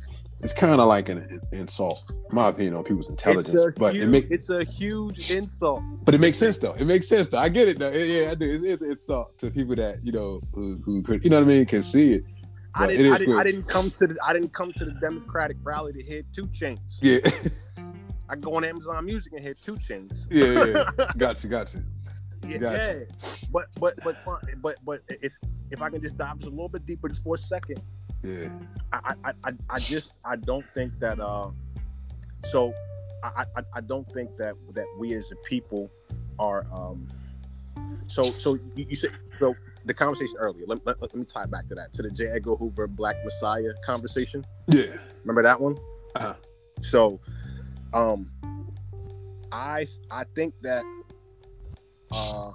it's 0.41 0.51
kind 0.51 0.79
of 0.81 0.87
like 0.87 1.07
an, 1.07 1.19
an 1.19 1.39
insult, 1.53 2.01
in 2.09 2.35
my 2.35 2.49
opinion, 2.49 2.75
on 2.75 2.83
people's 2.83 3.09
intelligence. 3.09 3.55
it's 3.55 3.63
a 3.63 3.79
but 3.79 3.93
huge, 3.95 4.03
it 4.03 4.07
make 4.09 4.27
it's 4.31 4.49
a 4.49 4.63
huge 4.65 5.31
insult 5.31 5.81
but 6.03 6.13
it 6.13 6.19
makes 6.19 6.37
sense 6.37 6.57
though. 6.57 6.73
It 6.73 6.85
makes 6.85 7.07
sense 7.07 7.29
though. 7.29 7.39
I 7.39 7.47
get 7.49 7.69
it 7.69 7.79
though. 7.79 7.91
Yeah, 7.91 8.31
I 8.31 8.35
do. 8.35 8.45
It's, 8.49 8.63
it's 8.63 8.81
an 8.81 8.91
insult 8.91 9.37
to 9.39 9.49
people 9.49 9.75
that 9.77 10.03
you 10.03 10.11
know 10.11 10.41
who, 10.53 10.81
who 10.83 11.01
could, 11.01 11.23
you 11.23 11.29
know 11.29 11.37
what 11.37 11.43
I 11.49 11.53
mean, 11.53 11.65
can 11.65 11.83
see 11.83 12.13
it. 12.13 12.23
I 12.75 12.87
didn't, 12.87 13.13
I 13.13 13.17
didn't, 13.17 13.39
I 13.39 13.43
didn't 13.43 13.63
come 13.67 13.89
to 13.91 14.07
the 14.07 14.17
I 14.25 14.33
didn't 14.33 14.53
come 14.53 14.71
to 14.73 14.85
the 14.85 14.93
Democratic 14.99 15.57
rally 15.63 15.93
to 15.93 16.03
hear 16.03 16.21
2 16.35 16.47
Chainz. 16.47 16.79
Yeah, 17.01 17.19
I 18.29 18.35
go 18.35 18.53
on 18.53 18.63
Amazon 18.63 19.05
Music 19.05 19.33
and 19.33 19.41
hear 19.41 19.53
2 19.55 19.73
Chainz. 19.77 20.27
yeah, 20.29 20.45
yeah. 20.45 20.89
yeah. 20.99 21.11
Got 21.17 21.43
you. 21.43 21.49
Yeah, 22.47 22.57
Gotcha. 22.57 23.05
yeah. 23.19 23.29
but 23.51 23.67
but 23.79 23.99
but 24.03 24.15
but 24.61 24.77
but 24.85 25.01
if 25.09 25.33
if 25.71 25.81
I 25.81 25.89
can 25.89 26.01
just 26.01 26.17
dive 26.17 26.37
just 26.37 26.47
a 26.47 26.49
little 26.51 26.69
bit 26.69 26.85
deeper 26.85 27.09
just 27.09 27.23
for 27.23 27.35
a 27.35 27.37
second, 27.37 27.81
Yeah, 28.23 28.49
I 28.93 29.13
I, 29.25 29.31
I, 29.43 29.51
I 29.69 29.77
just 29.77 30.21
I 30.25 30.35
don't 30.37 30.65
think 30.73 30.97
that 30.99 31.19
uh 31.19 31.49
so 32.49 32.73
I, 33.23 33.43
I 33.57 33.61
I 33.75 33.81
don't 33.81 34.07
think 34.07 34.37
that 34.37 34.55
that 34.73 34.85
we 34.97 35.13
as 35.13 35.31
a 35.31 35.35
people 35.47 35.91
are 36.39 36.65
um 36.71 37.07
so 38.07 38.23
so 38.23 38.55
you, 38.75 38.85
you 38.89 38.95
said 38.95 39.11
so 39.35 39.53
the 39.85 39.93
conversation 39.93 40.35
earlier 40.39 40.65
let, 40.65 40.85
let, 40.85 41.01
let 41.01 41.13
me 41.13 41.25
tie 41.25 41.45
back 41.45 41.67
to 41.67 41.75
that 41.75 41.91
to 41.93 42.01
the 42.01 42.09
J. 42.09 42.27
Edgar 42.27 42.55
Hoover 42.55 42.87
Black 42.87 43.17
Messiah 43.25 43.73
conversation 43.85 44.45
yeah. 44.67 44.95
remember 45.23 45.43
that 45.43 45.59
one 45.59 45.77
Uh-huh. 46.15 46.33
so 46.81 47.19
um 47.93 48.29
I 49.51 49.87
I 50.11 50.23
think 50.35 50.53
that 50.61 50.83
uh 52.11 52.51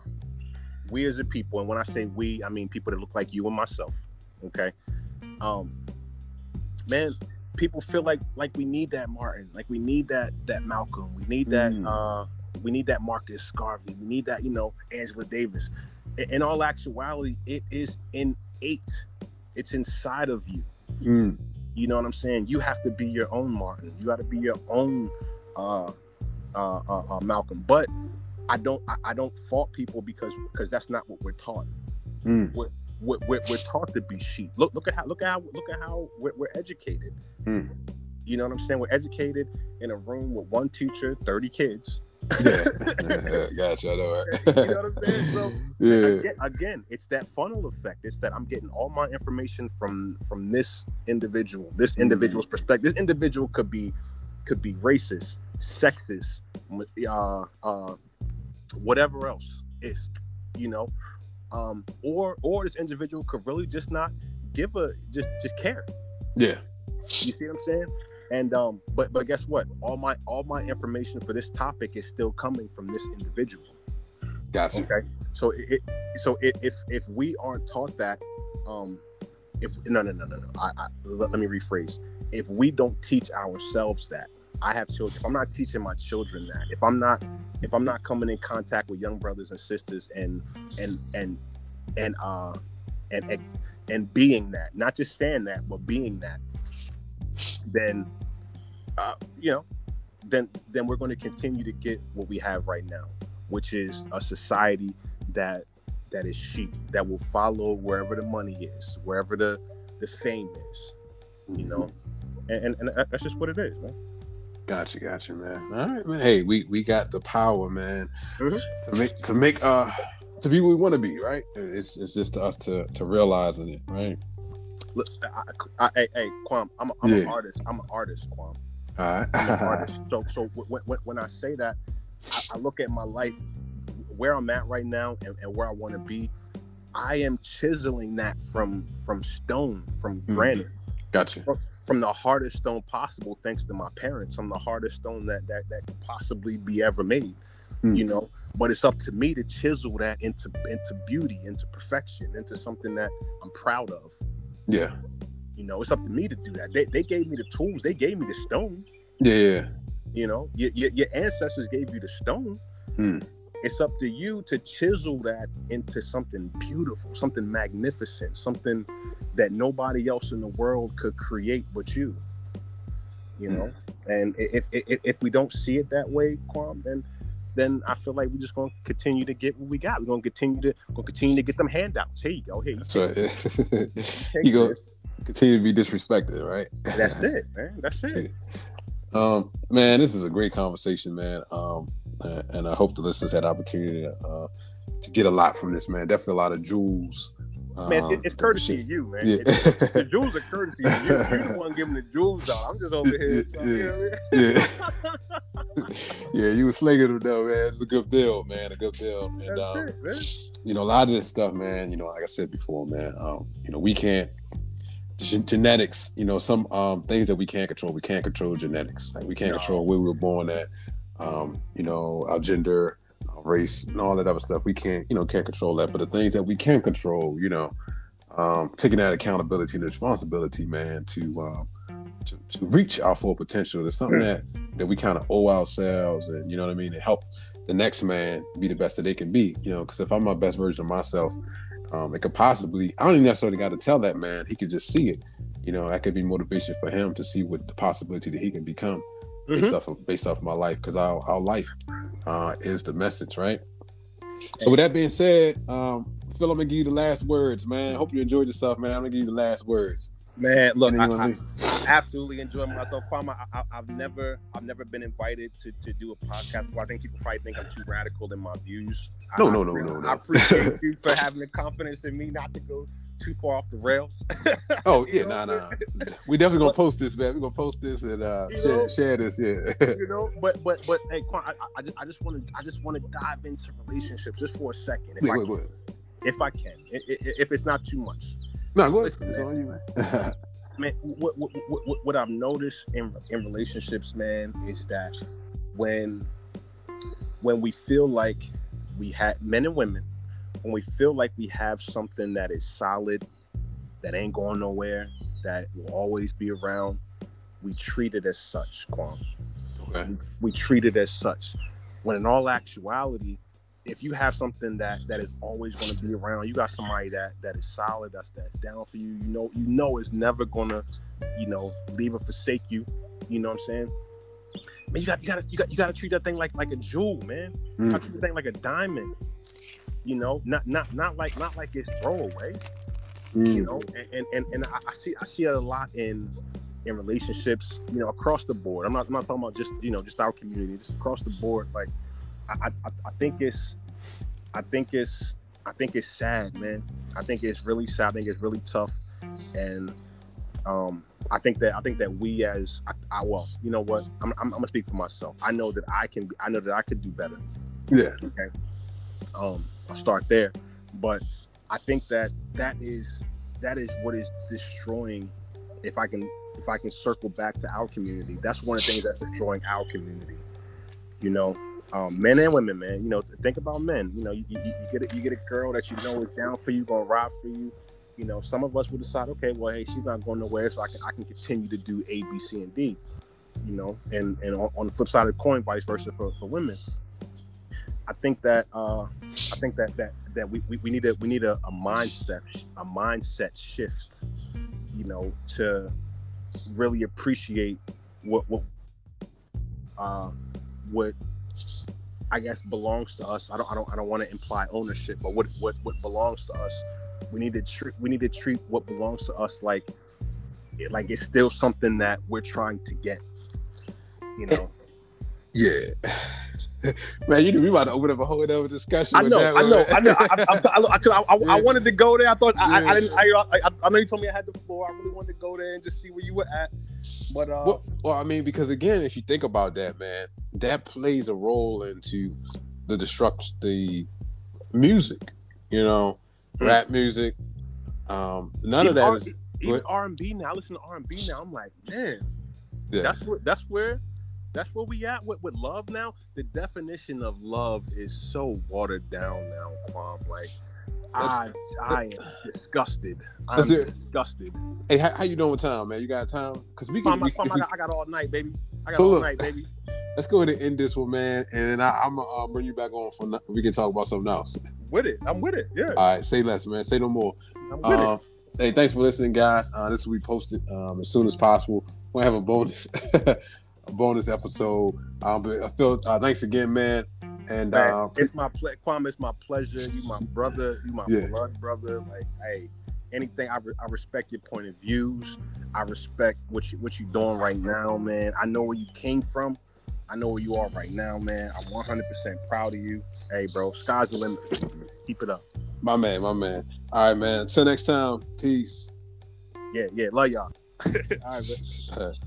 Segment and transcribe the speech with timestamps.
[0.90, 3.32] we as a people and when I say we I mean people that look like
[3.32, 3.94] you and myself
[4.46, 4.72] okay
[5.40, 5.72] um
[6.88, 7.12] man
[7.56, 11.24] people feel like like we need that Martin like we need that that Malcolm we
[11.26, 11.86] need that Mm.
[11.86, 12.26] uh
[12.62, 15.70] we need that Marcus Garvey we need that you know Angela Davis
[16.18, 19.06] in, in all actuality it is innate
[19.54, 20.64] it's inside of you
[21.02, 21.36] Mm.
[21.74, 22.46] You know what I'm saying?
[22.46, 23.92] You have to be your own Martin.
[24.00, 25.10] You got to be your own
[25.56, 25.90] uh,
[26.54, 27.64] uh, uh, uh, Malcolm.
[27.66, 27.86] But
[28.48, 31.66] I don't I, I don't fault people because because that's not what we're taught.
[32.24, 32.54] Mm.
[32.54, 32.68] We're,
[33.02, 34.52] we're, we're, we're taught to be sheep.
[34.56, 37.14] Look look at how look at how look at how we're, we're educated.
[37.44, 37.70] Mm.
[38.24, 38.80] You know what I'm saying?
[38.80, 39.48] We're educated
[39.80, 42.00] in a room with one teacher, 30 kids.
[42.44, 43.92] Yeah, gotcha.
[43.92, 44.40] I know, right?
[44.46, 45.24] you know what I'm saying?
[45.32, 46.06] So yeah.
[46.20, 48.00] Again, again, it's that funnel effect.
[48.04, 52.02] It's that I'm getting all my information from from this individual, this Mm-hmm.
[52.02, 52.82] individual's perspective.
[52.82, 53.92] This individual could be
[54.46, 56.42] could be racist, sexist,
[57.08, 57.94] uh, uh,
[58.74, 60.10] whatever else is,
[60.58, 60.92] you know,
[61.52, 64.10] um, or or this individual could really just not
[64.52, 65.84] give a just just care.
[66.36, 66.56] Yeah.
[67.04, 67.86] You see what I'm saying?
[68.30, 69.66] And um, but but guess what?
[69.80, 73.66] All my all my information for this topic is still coming from this individual.
[74.52, 74.82] Gotcha.
[74.82, 75.06] Okay.
[75.32, 75.82] So it,
[76.22, 78.20] so it, if if we aren't taught that,
[78.66, 78.98] um,
[79.60, 81.98] if no no no no no, I, I let, let me rephrase.
[82.32, 84.28] If we don't teach ourselves that,
[84.62, 85.16] I have children.
[85.18, 87.24] If I'm not teaching my children that, if I'm not
[87.62, 90.42] if I'm not coming in contact with young brothers and sisters and
[90.78, 91.38] and and
[91.96, 92.54] and uh
[93.10, 93.42] and and,
[93.90, 96.40] and being that, not just saying that, but being that,
[97.66, 98.06] then
[98.98, 99.64] uh, you know,
[100.26, 103.04] then then we're going to continue to get what we have right now,
[103.48, 104.94] which is a society
[105.30, 105.64] that
[106.10, 109.58] that is sheep that will follow wherever the money is, wherever the
[110.00, 110.94] the fame is,
[111.58, 111.90] you know,
[112.48, 113.94] and, and, and that's just what it is, man.
[114.66, 115.60] Gotcha, gotcha, man.
[115.74, 116.20] All right, man.
[116.20, 118.08] Hey, we we got the power, man,
[118.38, 118.60] Mhm.
[118.84, 119.90] to make to make uh
[120.40, 121.42] to be what we want to be, right?
[121.56, 124.18] It's it's just to us to to realizing it, right?
[124.94, 125.42] Look, I,
[125.80, 127.60] I, I, hey, hey, Quam, I'm, a, I'm an artist.
[127.66, 128.54] I'm an artist, Quam.
[128.98, 129.28] All right.
[129.34, 130.00] I'm an artist.
[130.10, 131.76] So, so when, when, when I say that,
[132.34, 133.34] I, I look at my life,
[134.16, 136.30] where I'm at right now, and, and where I want to be.
[136.94, 140.34] I am chiseling that from from stone, from Mhm.
[140.34, 140.68] granite,
[141.12, 141.44] gotcha.
[141.86, 144.38] from the hardest stone possible, thanks to my parents.
[144.38, 147.36] I'm the hardest stone that that that could possibly be ever made.
[147.84, 147.96] Mm.
[147.98, 152.34] You know, but it's up to me to chisel that into into beauty, into perfection,
[152.36, 153.10] into something that
[153.42, 154.12] I'm proud of.
[154.66, 154.92] Yeah.
[155.56, 156.72] You know, it's up to me to do that.
[156.72, 157.82] They, they gave me the tools.
[157.82, 158.84] They gave me the stone.
[159.20, 159.34] Yeah.
[159.34, 159.66] Yeah.
[160.12, 162.58] You know, your, your, your ancestors gave you the stone.
[162.96, 163.18] Hmm.
[163.64, 168.84] It's up to you to chisel that into something beautiful, something magnificent, something
[169.36, 172.14] that nobody else in the world could create but you.
[173.40, 173.72] You know,
[174.06, 177.04] and if, if if we don't see it that way, Kwam, then
[177.54, 180.00] then I feel like we're just gonna continue to get what we got.
[180.00, 182.22] We're gonna continue to gonna continue to get them handouts.
[182.22, 182.60] Here you go.
[182.60, 184.44] Here you That's right.
[184.44, 184.78] you go this.
[185.24, 186.68] continue to be disrespected, right?
[186.82, 187.78] That's it, man.
[187.80, 188.32] That's it.
[189.12, 191.42] Um, man, this is a great conversation, man.
[191.52, 191.90] Um,
[192.20, 194.48] and I hope the listeners had opportunity to, uh,
[195.02, 196.06] to get a lot from this, man.
[196.08, 197.32] Definitely a lot of jewels.
[197.76, 199.26] Man, um, it's courtesy of you, man.
[199.26, 199.36] Yeah.
[199.38, 201.08] The jewels are courtesy of you.
[201.08, 202.70] You're the one giving the jewels out.
[202.70, 203.44] I'm just over here.
[203.52, 204.54] Yeah, you know what I mean?
[204.54, 204.66] yeah.
[206.34, 207.68] yeah, you were slinging them though, man.
[207.68, 208.70] It's a good build, man.
[208.72, 209.32] A good build.
[209.42, 210.26] And um, it,
[210.62, 213.14] you know, a lot of this stuff, man, you know, like I said before, man,
[213.18, 214.30] um, you know, we can't
[215.18, 217.92] gen- genetics, you know, some um things that we can't control.
[217.92, 219.14] We can't control genetics.
[219.14, 219.58] Like we can't No.
[219.58, 220.68] control where we were born at,
[221.18, 222.98] um, you know, our gender,
[223.44, 224.64] race, and all that other stuff.
[224.64, 225.92] We can't, you know, can't control that.
[225.92, 227.72] But the things that we can control, you know,
[228.36, 231.68] um, taking that accountability and responsibility, man, to um
[232.26, 234.42] to, to reach our full potential is something that
[234.76, 237.24] that we kind of owe ourselves and you know what I mean, to help
[237.66, 239.56] the next man be the best that they can be.
[239.62, 241.32] You know, because if I'm my best version of myself,
[241.92, 244.46] um, it could possibly I don't even necessarily got to tell that man.
[244.48, 245.22] He could just see it.
[245.64, 248.50] You know, that could be motivation for him to see what the possibility that he
[248.50, 249.02] can become
[249.46, 249.76] based Mhm.
[249.76, 250.76] off of based off of my life.
[250.76, 251.68] Because our our life
[252.26, 253.60] uh, is the message, right?
[254.60, 257.94] So with that being said, um, Phil, I'm gonna give you the last words, man.
[257.94, 258.90] Hope you enjoyed yourself, man.
[258.92, 260.10] I'm gonna give you the last words.
[260.36, 261.34] Man, look, I, I
[261.86, 263.04] absolutely enjoy myself.
[263.10, 266.66] Kwame, I, I, I've never, I've never been invited to, to do a podcast.
[266.70, 266.82] before.
[266.82, 269.10] I think people probably think I'm too radical in my views.
[269.32, 270.08] I- No, I no, no, appre- no, no.
[270.08, 272.88] I appreciate you for having the confidence in me not to go
[273.20, 274.12] too far off the rails.
[274.86, 275.70] Oh yeah, nah, nah.
[276.28, 277.34] We definitely gonna But- post this, man.
[277.34, 278.88] We gonna post this and uh, share, know?
[278.88, 279.38] share this.
[279.38, 279.94] Yeah.
[279.98, 282.62] you know, but but but hey, Quan, I, I- just I just want to I
[282.62, 285.56] just want to dive into relationships just for a second, if wait, I wait, can,
[285.56, 285.66] wait.
[286.24, 288.36] if I can, if it's not too much.
[288.74, 289.12] No, go ahead.
[289.20, 289.46] It's man.
[289.46, 290.32] on you, man.
[290.78, 295.16] man what, what, what, what- what i've noticed in in relationships man is that
[295.76, 296.26] when
[297.42, 298.50] when we feel like
[298.98, 300.02] we had men and women
[300.64, 303.24] when we feel like we have something that is solid
[304.00, 305.06] that ain't going nowhere
[305.42, 306.98] that will always be around
[307.62, 309.22] we treat it as such Kwame.
[309.88, 310.16] okay.
[310.40, 311.54] we treat it as such
[312.02, 313.36] when in all actuality
[313.84, 317.10] if you have something that that is always going to be around you got somebody
[317.10, 320.46] that that is solid that's that's down for you you know you know is never
[320.46, 320.82] gonna
[321.38, 322.86] you know leave or forsake you
[323.28, 323.92] you know what i'm saying
[324.90, 326.70] man you got you got you got you got to treat that thing like like
[326.70, 328.12] a jewel man you got to Mm.
[328.12, 329.14] treat that thing like a diamond
[330.04, 332.52] you know not not not like not like it's throwaway
[333.34, 333.52] Mm.
[333.52, 336.30] you know and and, and, and I, I see i see it a lot in
[336.86, 339.90] in relationships you know across the board i'm not I'm not talking about just you
[339.90, 341.88] know just our community just across the board like
[342.48, 343.74] I, I, I think it's,
[344.52, 345.36] I think it's,
[345.66, 346.82] I think it's sad, man.
[347.16, 348.08] I think it's really sad.
[348.08, 348.92] I think it's really tough,
[349.54, 349.92] and
[350.66, 354.04] um, I think that I think that we as I, I well, you know what?
[354.20, 355.36] I'm, I'm, I'm, gonna speak for myself.
[355.42, 356.28] I know that I can.
[356.38, 357.38] I know that I could do better.
[357.90, 358.10] Yeah.
[358.22, 358.48] Okay.
[359.34, 360.52] Um, I'll start there,
[360.94, 361.22] but
[361.70, 363.22] I think that that is
[363.60, 365.30] that is what is destroying.
[365.82, 366.28] If I can
[366.58, 369.62] if I can circle back to our community, that's one of the things that's destroying
[369.66, 370.36] our community.
[371.20, 371.56] You know,
[371.92, 373.02] um, men and women, man.
[373.02, 374.12] You know, think about men.
[374.14, 376.28] You know, you, you, you get a, you get a girl that you know is
[376.30, 377.72] down for you, gonna ride for you.
[378.16, 380.80] You know, some of us will decide, okay, well, hey, she's not going nowhere, so
[380.80, 382.96] I can I can continue to do A, B, C, and D.
[383.64, 386.32] You know, and and on, on the flip side of the coin, vice versa for,
[386.38, 386.76] for women.
[388.06, 391.28] I think that uh, I think that that that we, we, we need a we
[391.28, 392.42] need a, a mindset
[392.76, 394.18] a mindset shift,
[394.96, 395.90] you know, to
[396.74, 397.78] really appreciate
[398.22, 398.62] what what
[399.98, 400.30] uh,
[400.90, 401.14] what
[402.30, 403.50] I guess belongs to us.
[403.50, 406.44] I don't I don't I don't want to imply ownership, but what what what belongs
[406.46, 406.72] to us,
[407.32, 409.88] we need to treat we need to treat what belongs to us like
[410.90, 413.20] like it's still something that we're trying to get.
[414.38, 414.70] You know.
[415.54, 416.10] Yeah.
[417.28, 419.16] Man, you know we about to open up a whole other discussion.
[419.16, 419.84] I know, that, I know.
[419.88, 420.14] I know.
[420.18, 422.28] I, I, I, I, I, I wanted to go there.
[422.28, 423.12] I thought I, I, I didn't.
[423.18, 423.24] I,
[423.64, 424.88] I, I know you told me I had the floor.
[424.88, 426.70] I really wanted to go there and just see where you were at.
[427.34, 430.84] But uh, Well, well, I mean, because again, if you think about that, man, that
[430.84, 432.30] plays a role into
[432.86, 434.06] the destruction, the
[434.72, 435.32] music,
[435.70, 436.18] you know,
[436.58, 436.66] Hmm.
[436.66, 437.34] rap music.
[438.08, 439.34] Um, none of even that R- is
[439.86, 440.50] R and B now.
[440.50, 441.38] I listen to R and B now.
[441.40, 442.20] I'm like, man,
[442.92, 443.02] Yeah.
[443.02, 444.00] that's where that's where
[444.54, 446.14] that's where we at with, with love now.
[446.36, 450.26] The definition of love is so watered down now, Kwam.
[450.28, 450.46] Like,
[451.12, 451.50] I
[451.82, 452.10] I am
[452.44, 453.20] disgusted.
[453.48, 453.92] I'm it.
[453.94, 454.52] disgusted.
[454.88, 456.00] Hey, how, how you doing with time, man?
[456.00, 456.54] You got time?
[456.70, 457.20] Because we can.
[457.20, 458.52] We- I, we- got, I got all night, baby.
[458.86, 459.22] I got So all look.
[459.22, 459.66] night, baby.
[460.16, 462.64] let's go ahead and end this one, man, and then I, I'm gonna uh, bring
[462.66, 463.26] you back on for.
[463.26, 464.56] no- We can talk about something else.
[464.92, 465.66] With it, I'm with it.
[465.74, 466.84] Yeah, All right, say less, man.
[466.84, 467.34] Say no more.
[467.72, 468.20] I'm with Um,
[468.58, 469.70] hey, thanks for listening, guys.
[469.74, 471.84] Uh, this will be posted um, as soon as possible.
[472.12, 472.86] We'll have a bonus,
[473.88, 474.94] a bonus episode.
[475.22, 477.04] Um, but I feel uh, thanks again, man.
[477.48, 479.06] And Man, uh, it's my ple- Kwame.
[479.06, 479.78] It's my pleasure.
[479.90, 480.78] You my brother.
[480.86, 481.26] You my Yeah.
[481.28, 482.00] blood brother.
[482.00, 482.70] Like, hey,
[483.12, 483.48] anything.
[483.50, 485.36] I, re- I respect your point of views.
[485.74, 488.32] I respect what you what you doing right now, man.
[488.40, 489.58] I know where you came from.
[490.08, 491.50] I know where you are right now, man.
[491.56, 493.02] I'm 100 percent proud of you.
[493.30, 494.38] Hey, bro, sky's the limit.
[495.06, 495.40] Keep it up.
[495.82, 496.64] my man, my man.
[496.92, 497.40] All right, man.
[497.42, 498.20] Until next time.
[498.40, 498.90] Peace.
[499.74, 500.08] Yeah, yeah.
[500.12, 500.52] Love y'all.
[500.86, 501.42] All right,
[501.98, 502.12] man.